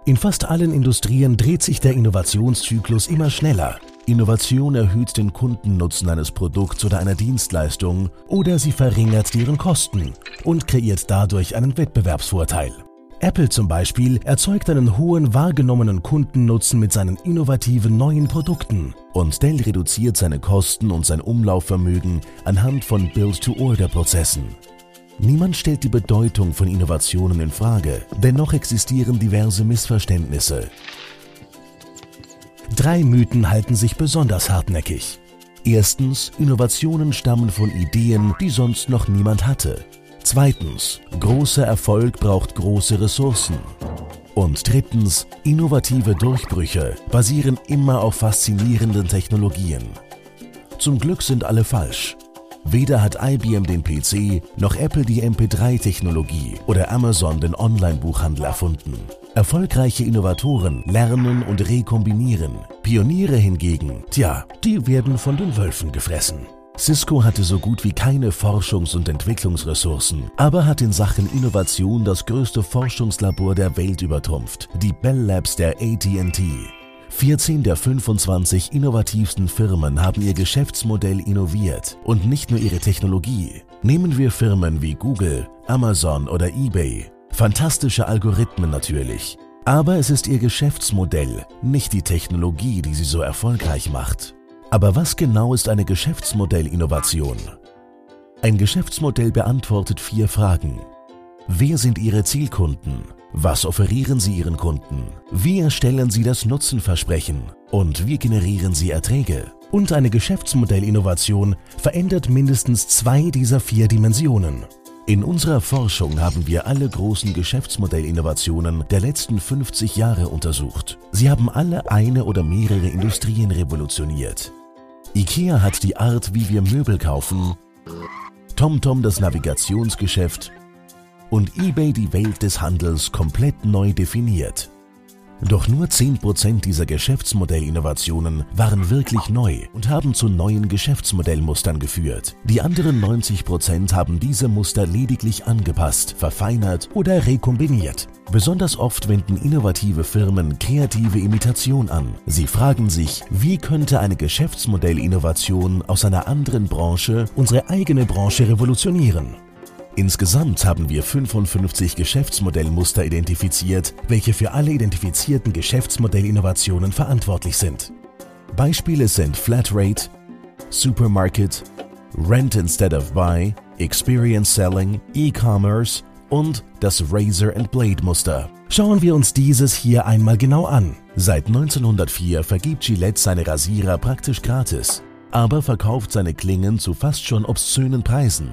In 0.06 0.18
fast 0.18 0.46
allen 0.46 0.74
Industrien 0.74 1.38
dreht 1.38 1.62
sich 1.62 1.80
der 1.80 1.94
Innovationszyklus 1.94 3.08
immer 3.08 3.30
schneller. 3.30 3.80
Innovation 4.08 4.76
erhöht 4.76 5.16
den 5.18 5.32
Kundennutzen 5.32 6.10
eines 6.10 6.32
Produkts 6.32 6.84
oder 6.84 7.00
einer 7.00 7.16
Dienstleistung 7.16 8.10
oder 8.28 8.58
sie 8.58 8.72
verringert 8.72 9.34
deren 9.34 9.58
Kosten 9.58 10.14
und 10.44 10.68
kreiert 10.68 11.10
dadurch 11.10 11.56
einen 11.56 11.78
Wettbewerbsvorteil. 11.78 12.74
Apple 13.20 13.50
zum 13.50 13.68
Beispiel 13.68 14.20
erzeugt 14.24 14.72
einen 14.72 14.98
hohen 14.98 15.36
wahrgenommenen 15.36 16.02
Kundennutzen 16.02 16.80
mit 16.80 16.92
seinen 16.92 17.18
innovativen 17.18 17.96
neuen 17.96 18.28
Produkten 18.28 18.96
und 19.14 19.44
Dell 19.44 19.62
reduziert 19.62 20.18
seine 20.18 20.40
Kosten 20.40 20.90
und 20.90 21.06
sein 21.06 21.22
Umlaufvermögen 21.22 22.22
anhand 22.46 22.84
von 22.84 23.12
Build-to-Order-Prozessen. 23.14 24.56
Niemand 25.20 25.56
stellt 25.56 25.84
die 25.84 25.90
Bedeutung 25.90 26.52
von 26.52 26.68
Innovationen 26.68 27.40
in 27.42 27.52
Frage, 27.52 28.02
dennoch 28.24 28.54
existieren 28.54 29.20
diverse 29.20 29.64
Missverständnisse. 29.64 30.72
Drei 32.76 33.04
Mythen 33.04 33.50
halten 33.50 33.76
sich 33.76 33.98
besonders 33.98 34.50
hartnäckig. 34.50 35.20
Erstens, 35.66 36.32
Innovationen 36.40 37.12
stammen 37.12 37.50
von 37.50 37.70
Ideen, 37.70 38.34
die 38.40 38.50
sonst 38.50 38.90
noch 38.90 39.08
niemand 39.08 39.46
hatte. 39.46 39.84
Zweitens, 40.24 41.02
großer 41.20 41.66
Erfolg 41.66 42.20
braucht 42.20 42.56
große 42.56 43.02
Ressourcen. 43.02 43.60
Und 44.36 44.72
drittens, 44.72 45.28
innovative 45.44 46.16
Durchbrüche 46.16 46.96
basieren 47.12 47.60
immer 47.68 48.02
auf 48.02 48.16
faszinierenden 48.16 49.08
Technologien. 49.08 49.84
Zum 50.80 50.98
Glück 50.98 51.22
sind 51.22 51.44
alle 51.44 51.66
falsch. 51.66 52.16
Weder 52.64 53.02
hat 53.02 53.18
IBM 53.22 53.66
den 53.66 53.84
PC, 53.84 54.42
noch 54.56 54.76
Apple 54.76 55.04
die 55.04 55.24
MP3-Technologie 55.24 56.56
oder 56.68 56.92
Amazon 56.92 57.40
den 57.40 57.54
Online-Buchhandel 57.54 58.46
erfunden. 58.46 58.94
Erfolgreiche 59.34 60.04
Innovatoren 60.04 60.84
lernen 60.88 61.44
und 61.44 61.68
rekombinieren. 61.70 62.52
Pioniere 62.84 63.38
hingegen, 63.38 64.04
tja, 64.10 64.46
die 64.64 64.86
werden 64.88 65.18
von 65.18 65.38
den 65.38 65.56
Wölfen 65.56 65.94
gefressen. 65.94 66.40
Cisco 66.78 67.24
hatte 67.24 67.44
so 67.44 67.58
gut 67.58 67.86
wie 67.86 67.94
keine 67.94 68.32
Forschungs- 68.32 68.94
und 68.96 69.08
Entwicklungsressourcen, 69.08 70.32
aber 70.36 70.66
hat 70.66 70.82
in 70.82 70.92
Sachen 70.92 71.32
Innovation 71.32 72.04
das 72.04 72.26
größte 72.26 72.62
Forschungslabor 72.62 73.56
der 73.56 73.78
Welt 73.78 74.02
übertrumpft, 74.02 74.68
die 74.82 74.92
Bell 74.92 75.20
Labs 75.20 75.56
der 75.56 75.78
AT&T. 75.80 76.52
14 77.10 77.64
der 77.64 77.78
25 77.78 78.74
innovativsten 78.74 79.48
Firmen 79.48 80.02
haben 80.02 80.22
ihr 80.22 80.34
Geschäftsmodell 80.34 81.20
innoviert 81.22 81.98
und 82.04 82.26
nicht 82.26 82.52
nur 82.52 82.60
ihre 82.60 82.80
Technologie. 82.80 83.62
Nehmen 83.82 84.18
wir 84.18 84.32
Firmen 84.32 84.82
wie 84.82 84.96
Google, 84.96 85.48
Amazon 85.68 86.28
oder 86.28 86.48
eBay. 86.48 87.12
Fantastische 87.34 88.08
Algorithmen 88.08 88.70
natürlich. 88.70 89.38
Aber 89.66 89.98
es 89.98 90.10
ist 90.10 90.28
ihr 90.28 90.40
Geschäftsmodell, 90.40 91.46
nicht 91.62 91.94
die 91.94 92.02
Technologie, 92.02 92.82
die 92.82 92.94
sie 92.94 93.04
so 93.04 93.22
erfolgreich 93.22 93.92
macht. 93.92 94.36
Aber 94.70 94.96
was 94.96 95.16
genau 95.16 95.54
ist 95.54 95.70
eine 95.70 95.86
Geschäftsmodellinnovation? 95.86 97.38
Ein 98.42 98.58
Geschäftsmodell 98.58 99.32
beantwortet 99.32 100.00
vier 100.00 100.28
Fragen. 100.28 100.82
Wer 101.48 101.78
sind 101.78 101.98
Ihre 101.98 102.24
Zielkunden? 102.24 103.04
Was 103.34 103.66
offerieren 103.66 104.20
Sie 104.20 104.34
Ihren 104.34 104.58
Kunden? 104.58 105.04
Wie 105.32 105.60
erstellen 105.60 106.10
Sie 106.10 106.24
das 106.24 106.46
Nutzenversprechen? 106.46 107.44
Und 107.72 108.08
wie 108.08 108.18
generieren 108.18 108.74
Sie 108.74 108.92
Erträge? 108.92 109.52
Und 109.72 109.92
eine 109.94 110.10
Geschäftsmodellinnovation 110.10 111.56
verändert 111.78 112.30
mindestens 112.30 112.88
zwei 112.88 113.30
dieser 113.30 113.60
vier 113.60 113.88
Dimensionen. 113.88 114.66
In 115.12 115.26
unserer 115.26 115.60
Forschung 115.60 116.22
haben 116.22 116.48
wir 116.48 116.68
alle 116.68 116.88
großen 116.88 117.34
Geschäftsmodellinnovationen 117.34 118.86
der 118.90 119.02
letzten 119.02 119.42
50 119.42 119.98
Jahre 119.98 120.30
untersucht. 120.30 120.98
Sie 121.12 121.30
haben 121.30 121.50
alle 121.50 121.92
eine 121.92 122.24
oder 122.24 122.44
mehrere 122.44 122.88
Industrien 122.88 123.52
revolutioniert. 123.52 124.54
IKEA 125.14 125.62
hat 125.62 125.84
die 125.84 125.98
Art, 125.98 126.34
wie 126.34 126.48
wir 126.48 126.62
Möbel 126.62 126.98
kaufen, 126.98 127.56
TomTom 128.56 129.02
das 129.02 129.20
Navigationsgeschäft 129.20 130.54
und 131.30 131.58
eBay 131.58 131.92
die 131.92 132.14
Welt 132.14 132.42
des 132.42 132.62
Handels 132.62 133.12
komplett 133.12 133.66
neu 133.66 133.92
definiert. 133.92 134.70
Doch 135.48 135.68
nur 135.68 135.88
10% 135.88 136.62
dieser 136.62 136.86
Geschäftsmodellinnovationen 136.86 138.46
waren 138.54 138.90
wirklich 138.90 139.30
neu 139.30 139.62
und 139.74 139.90
haben 139.90 140.14
zu 140.14 140.30
neuen 140.30 140.68
Geschäftsmodellmustern 140.68 141.80
geführt. 141.80 142.36
Die 142.44 142.62
anderen 142.62 143.02
90% 143.02 143.94
haben 143.94 144.20
diese 144.20 144.48
Muster 144.48 144.86
lediglich 144.86 145.46
angepasst, 145.46 146.16
verfeinert 146.18 146.90
oder 146.94 147.26
rekombiniert. 147.26 148.08
Besonders 148.32 148.78
oft 148.78 149.10
wenden 149.10 149.36
innovative 149.38 150.04
Firmen 150.04 150.60
kreative 150.60 151.20
Imitation 151.20 151.90
an. 151.90 152.14
Sie 152.28 152.48
fragen 152.48 152.90
sich, 152.90 153.24
wie 153.30 153.58
könnte 153.58 154.00
eine 154.00 154.16
Geschäftsmodellinnovation 154.16 155.82
aus 155.82 156.06
einer 156.06 156.28
anderen 156.28 156.68
Branche 156.68 157.26
unsere 157.36 157.70
eigene 157.70 158.06
Branche 158.06 158.48
revolutionieren? 158.48 159.36
Insgesamt 159.96 160.64
haben 160.64 160.88
wir 160.90 161.04
55 161.04 161.98
Geschäftsmodellmuster 161.98 163.04
identifiziert, 163.04 163.94
welche 164.08 164.34
für 164.34 164.52
alle 164.54 164.72
identifizierten 164.72 165.52
Geschäftsmodellinnovationen 165.52 166.94
verantwortlich 166.94 167.58
sind. 167.58 167.92
Beispiele 168.56 169.08
sind 169.08 169.36
Flatrate, 169.36 170.10
Supermarket, 170.70 171.64
Rent 172.18 172.56
instead 172.56 172.94
of 172.94 173.12
Buy, 173.14 173.54
Experience 173.80 174.56
Selling, 174.56 175.02
E-Commerce 175.14 176.04
und 176.30 176.64
das 176.80 177.04
Razor 177.12 177.54
and 177.56 177.70
Blade 177.72 178.04
Muster. 178.04 178.50
Schauen 178.70 179.02
wir 179.02 179.14
uns 179.14 179.34
dieses 179.34 179.76
hier 179.76 180.06
einmal 180.06 180.38
genau 180.38 180.66
an. 180.66 180.96
Seit 181.18 181.48
1904 181.48 182.46
vergibt 182.46 182.86
Gillette 182.86 183.20
seine 183.20 183.46
Rasierer 183.46 183.98
praktisch 183.98 184.42
gratis, 184.42 185.04
aber 185.32 185.62
verkauft 185.62 186.14
seine 186.14 186.34
Klingen 186.34 186.80
zu 186.80 186.94
fast 186.94 187.26
schon 187.26 187.44
obszönen 187.44 188.04
Preisen. 188.04 188.52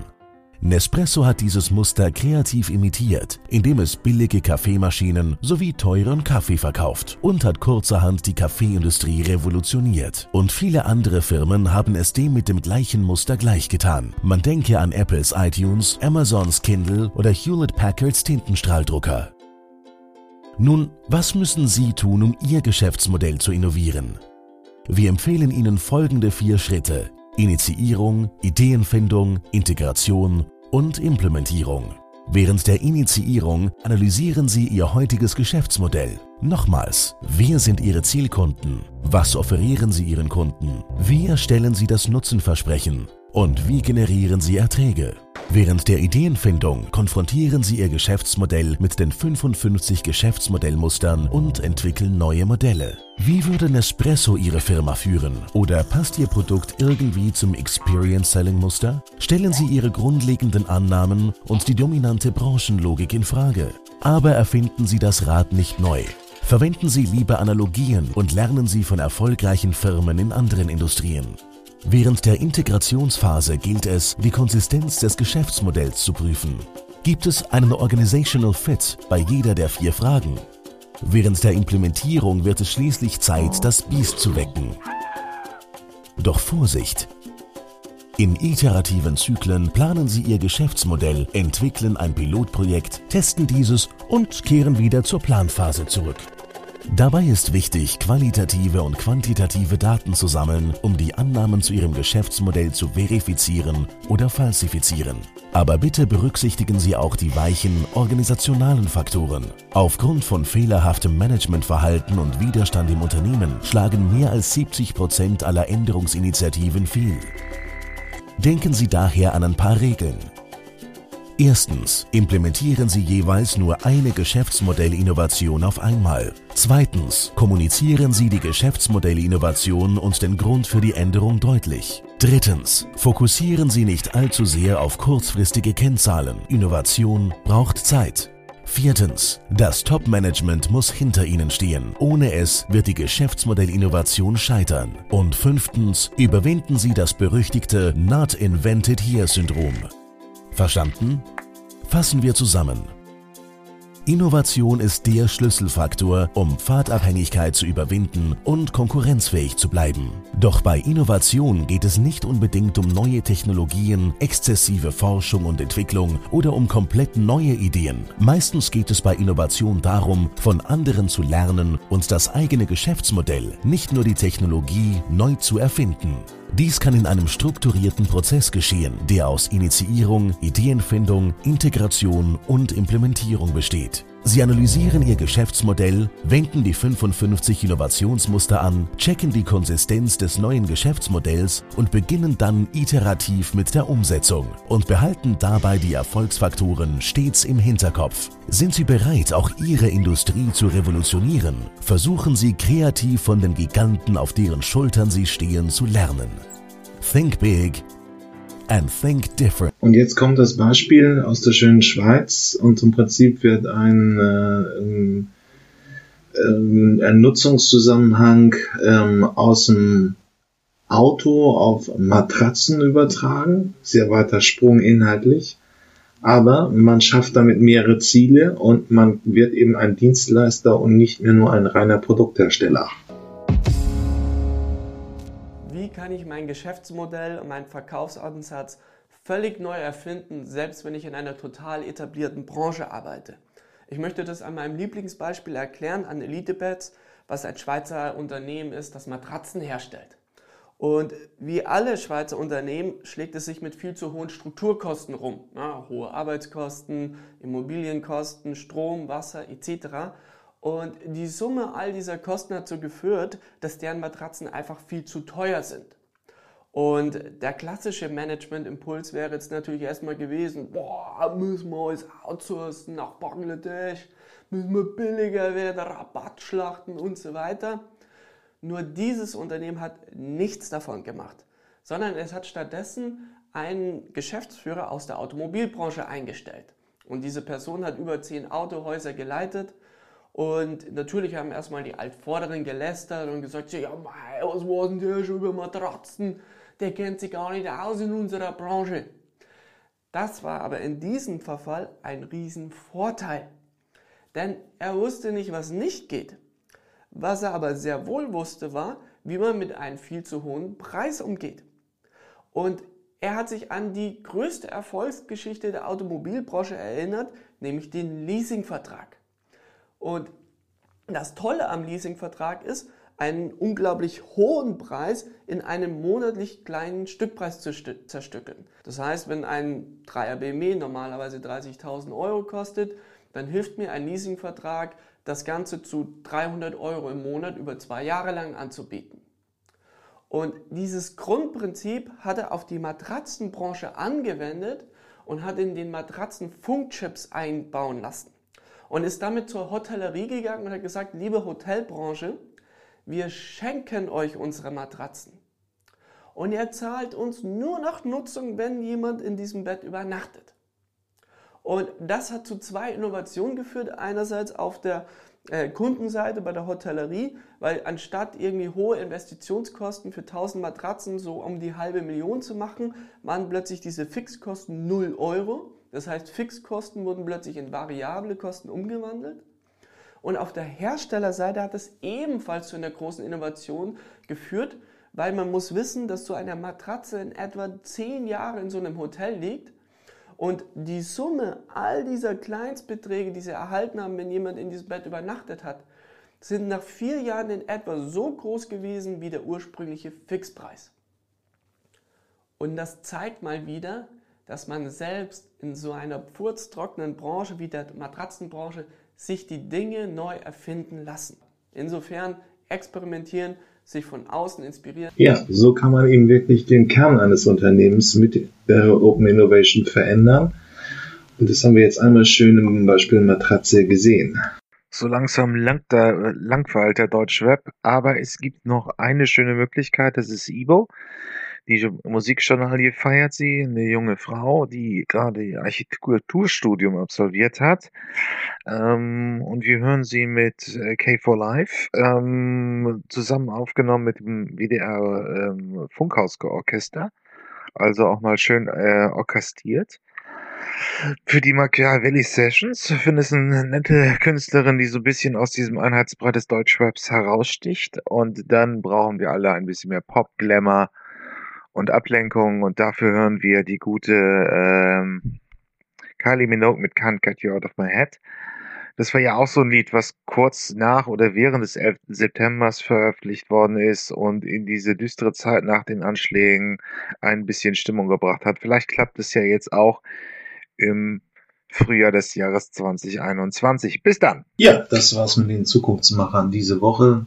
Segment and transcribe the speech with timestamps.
[0.60, 7.44] Nespresso hat dieses Muster kreativ imitiert, indem es billige Kaffeemaschinen sowie teuren Kaffee verkauft und
[7.44, 10.28] hat kurzerhand die Kaffeeindustrie revolutioniert.
[10.32, 14.14] Und viele andere Firmen haben es dem mit dem gleichen Muster gleichgetan.
[14.22, 19.32] Man denke an Apples iTunes, Amazons Kindle oder Hewlett Packards Tintenstrahldrucker.
[20.58, 24.18] Nun, was müssen Sie tun, um Ihr Geschäftsmodell zu innovieren?
[24.88, 31.94] Wir empfehlen Ihnen folgende vier Schritte, Initiierung, Ideenfindung, Integration und Implementierung.
[32.32, 36.18] Während der Initiierung analysieren Sie Ihr heutiges Geschäftsmodell.
[36.40, 38.80] Nochmals, wer sind Ihre Zielkunden?
[39.04, 40.82] Was offerieren Sie Ihren Kunden?
[40.98, 43.06] Wie erstellen Sie das Nutzenversprechen?
[43.32, 45.14] Und wie generieren Sie Erträge?
[45.50, 52.98] Während der Ideenfindung konfrontieren Sie Ihr Geschäftsmodell mit den 55 Geschäftsmodellmustern und entwickeln neue Modelle.
[53.16, 55.38] Wie würde Nespresso Ihre Firma führen?
[55.54, 59.02] Oder passt Ihr Produkt irgendwie zum Experience Selling Muster?
[59.18, 63.70] Stellen Sie Ihre grundlegenden Annahmen und die dominante Branchenlogik in Frage.
[64.02, 66.04] Aber erfinden Sie das Rad nicht neu.
[66.42, 71.26] Verwenden Sie lieber Analogien und lernen Sie von erfolgreichen Firmen in anderen Industrien.
[71.84, 76.58] Während der Integrationsphase gilt es, die Konsistenz des Geschäftsmodells zu prüfen.
[77.02, 80.38] Gibt es einen Organizational Fit bei jeder der vier Fragen?
[81.00, 84.76] Während der Implementierung wird es schließlich Zeit, das Biest zu wecken.
[86.16, 87.08] Doch Vorsicht!
[88.16, 95.04] In iterativen Zyklen planen Sie Ihr Geschäftsmodell, entwickeln ein Pilotprojekt, testen dieses und kehren wieder
[95.04, 96.16] zur Planphase zurück.
[96.96, 102.72] Dabei ist wichtig, qualitative und quantitative Daten zu sammeln, um die Annahmen zu Ihrem Geschäftsmodell
[102.72, 105.18] zu verifizieren oder falsifizieren.
[105.52, 109.46] Aber bitte berücksichtigen Sie auch die weichen organisationalen Faktoren.
[109.74, 116.86] Aufgrund von fehlerhaftem Managementverhalten und Widerstand im Unternehmen schlagen mehr als 70 Prozent aller Änderungsinitiativen
[116.86, 117.18] fehl.
[118.38, 120.18] Denken Sie daher an ein paar Regeln.
[121.40, 126.32] Erstens, implementieren Sie jeweils nur eine Geschäftsmodellinnovation auf einmal.
[126.54, 132.02] Zweitens, kommunizieren Sie die Geschäftsmodellinnovation und den Grund für die Änderung deutlich.
[132.18, 132.88] Drittens.
[132.96, 136.38] Fokussieren Sie nicht allzu sehr auf kurzfristige Kennzahlen.
[136.48, 138.30] Innovation braucht Zeit.
[138.64, 139.40] Viertens.
[139.48, 141.94] Das Top-Management muss hinter Ihnen stehen.
[142.00, 144.98] Ohne es wird die Geschäftsmodellinnovation scheitern.
[145.08, 146.10] Und fünftens.
[146.16, 149.74] Überwinden Sie das berüchtigte Not Invented Here-Syndrom.
[150.58, 151.22] Verstanden?
[151.86, 152.82] Fassen wir zusammen.
[154.06, 160.10] Innovation ist der Schlüsselfaktor, um Pfadabhängigkeit zu überwinden und konkurrenzfähig zu bleiben.
[160.40, 166.52] Doch bei Innovation geht es nicht unbedingt um neue Technologien, exzessive Forschung und Entwicklung oder
[166.52, 168.06] um komplett neue Ideen.
[168.18, 173.92] Meistens geht es bei Innovation darum, von anderen zu lernen und das eigene Geschäftsmodell, nicht
[173.92, 176.16] nur die Technologie, neu zu erfinden.
[176.52, 184.04] Dies kann in einem strukturierten Prozess geschehen, der aus Initiierung, Ideenfindung, Integration und Implementierung besteht.
[184.28, 191.64] Sie analysieren Ihr Geschäftsmodell, wenden die 55 Innovationsmuster an, checken die Konsistenz des neuen Geschäftsmodells
[191.76, 198.28] und beginnen dann iterativ mit der Umsetzung und behalten dabei die Erfolgsfaktoren stets im Hinterkopf.
[198.48, 201.56] Sind Sie bereit, auch Ihre Industrie zu revolutionieren?
[201.80, 206.28] Versuchen Sie kreativ von den Giganten, auf deren Schultern Sie stehen, zu lernen.
[207.00, 207.82] Think big
[208.68, 209.74] and think different.
[209.80, 214.62] Und jetzt kommt das Beispiel aus der schönen Schweiz und im Prinzip wird ein, äh,
[216.40, 218.54] ähm, ein Nutzungszusammenhang
[218.84, 220.16] ähm, aus dem
[220.88, 223.74] Auto auf Matratzen übertragen.
[223.82, 225.58] Sehr weiter Sprung inhaltlich.
[226.20, 231.32] Aber man schafft damit mehrere Ziele und man wird eben ein Dienstleister und nicht mehr
[231.32, 232.88] nur ein reiner Produkthersteller
[236.08, 238.78] kann ich mein Geschäftsmodell und meinen Verkaufsansatz
[239.24, 243.36] völlig neu erfinden, selbst wenn ich in einer total etablierten Branche arbeite.
[243.88, 246.94] Ich möchte das an meinem Lieblingsbeispiel erklären, an Elitebeds,
[247.26, 250.16] was ein Schweizer Unternehmen ist, das Matratzen herstellt.
[250.78, 255.44] Und wie alle Schweizer Unternehmen schlägt es sich mit viel zu hohen Strukturkosten rum.
[255.52, 260.14] Na, hohe Arbeitskosten, Immobilienkosten, Strom, Wasser etc.
[260.60, 265.20] Und die Summe all dieser Kosten hat dazu geführt, dass deren Matratzen einfach viel zu
[265.20, 265.97] teuer sind.
[266.70, 273.12] Und der klassische Management-Impuls wäre jetzt natürlich erstmal gewesen, boah, müssen wir uns outsourcen nach
[273.12, 274.06] Bangladesch,
[274.50, 277.80] müssen wir billiger werden, Rabattschlachten und so weiter.
[278.60, 281.44] Nur dieses Unternehmen hat nichts davon gemacht,
[281.82, 286.74] sondern es hat stattdessen einen Geschäftsführer aus der Automobilbranche eingestellt.
[287.06, 289.74] Und diese Person hat über zehn Autohäuser geleitet
[290.32, 295.24] und natürlich haben erstmal die Altvorderen gelästert und gesagt, ja, mei, was war denn der
[295.24, 296.40] schon über Matratzen?
[296.80, 299.06] Der kennt sich gar nicht aus in unserer Branche.
[300.12, 303.48] Das war aber in diesem Verfall ein Riesenvorteil.
[304.34, 306.36] Denn er wusste nicht, was nicht geht.
[307.10, 311.20] Was er aber sehr wohl wusste, war, wie man mit einem viel zu hohen Preis
[311.20, 311.64] umgeht.
[312.52, 312.82] Und
[313.20, 319.16] er hat sich an die größte Erfolgsgeschichte der Automobilbranche erinnert, nämlich den Leasingvertrag.
[319.98, 320.30] Und
[321.06, 322.88] das Tolle am Leasingvertrag ist,
[323.18, 328.64] einen unglaublich hohen Preis in einem monatlich kleinen Stückpreis zu zerstückeln.
[328.84, 332.96] Das heißt, wenn ein 3er BMW normalerweise 30.000 Euro kostet,
[333.32, 338.32] dann hilft mir ein Leasingvertrag, das Ganze zu 300 Euro im Monat über zwei Jahre
[338.32, 339.20] lang anzubieten.
[340.28, 344.86] Und dieses Grundprinzip hat er auf die Matratzenbranche angewendet
[345.24, 348.30] und hat in den Matratzen Funkchips einbauen lassen
[348.88, 352.38] und ist damit zur Hotellerie gegangen und hat gesagt, liebe Hotelbranche,
[353.08, 355.32] wir schenken euch unsere Matratzen.
[356.34, 360.54] Und ihr zahlt uns nur nach Nutzung, wenn jemand in diesem Bett übernachtet.
[361.62, 363.98] Und das hat zu zwei Innovationen geführt.
[363.98, 365.06] Einerseits auf der
[365.50, 371.60] äh, Kundenseite bei der Hotellerie, weil anstatt irgendwie hohe Investitionskosten für 1000 Matratzen so um
[371.60, 375.72] die halbe Million zu machen, waren plötzlich diese Fixkosten 0 Euro.
[375.92, 379.42] Das heißt, Fixkosten wurden plötzlich in variable Kosten umgewandelt.
[380.28, 383.96] Und auf der Herstellerseite hat es ebenfalls zu einer großen Innovation
[384.26, 384.76] geführt,
[385.14, 388.98] weil man muss wissen, dass so eine Matratze in etwa zehn Jahre in so einem
[388.98, 389.72] Hotel liegt
[390.36, 395.06] und die Summe all dieser Kleinstbeträge, die sie erhalten haben, wenn jemand in diesem Bett
[395.06, 395.82] übernachtet hat,
[396.40, 400.92] sind nach vier Jahren in etwa so groß gewesen wie der ursprüngliche Fixpreis.
[402.58, 404.08] Und das zeigt mal wieder,
[404.44, 408.84] dass man selbst in so einer furztrockenen Branche wie der Matratzenbranche
[409.18, 411.36] sich die Dinge neu erfinden lassen.
[411.74, 412.36] Insofern
[412.68, 415.12] experimentieren, sich von außen inspirieren.
[415.16, 420.54] Ja, so kann man eben wirklich den Kern eines Unternehmens mit der Open Innovation verändern.
[421.38, 424.40] Und das haben wir jetzt einmal schön im Beispiel Matratze gesehen.
[424.90, 430.16] So langsam langt der, langweilt der Deutsche Web, aber es gibt noch eine schöne Möglichkeit,
[430.16, 430.88] das ist Evo.
[431.68, 437.92] Die Musikjournalie feiert sie, eine junge Frau, die gerade ihr Architekturstudium absolviert hat.
[438.66, 445.50] Ähm, und wir hören sie mit äh, K4 Live, ähm, zusammen aufgenommen mit dem WDR
[445.50, 447.10] ähm, Funkhausorchester.
[447.74, 450.00] Also auch mal schön äh, orchestriert.
[451.26, 455.78] Für die Machiavelli Sessions finde ich eine nette Künstlerin, die so ein bisschen aus diesem
[455.78, 457.98] Einheitsbrei des Deutschraps heraussticht.
[458.06, 460.90] Und dann brauchen wir alle ein bisschen mehr Pop-Glamour
[461.78, 465.40] und Ablenkung und dafür hören wir die gute ähm,
[466.18, 468.20] Kylie Minogue mit Can't Get You Out of My Head.
[468.96, 471.98] Das war ja auch so ein Lied, was kurz nach oder während des 11.
[472.08, 476.78] Septembers veröffentlicht worden ist und in diese düstere Zeit nach den Anschlägen
[477.20, 478.58] ein bisschen Stimmung gebracht hat.
[478.58, 480.02] Vielleicht klappt es ja jetzt auch
[480.76, 481.22] im
[481.70, 484.02] Frühjahr des Jahres 2021.
[484.02, 484.44] Bis dann.
[484.56, 487.26] Ja, das war's mit den Zukunftsmachern diese Woche.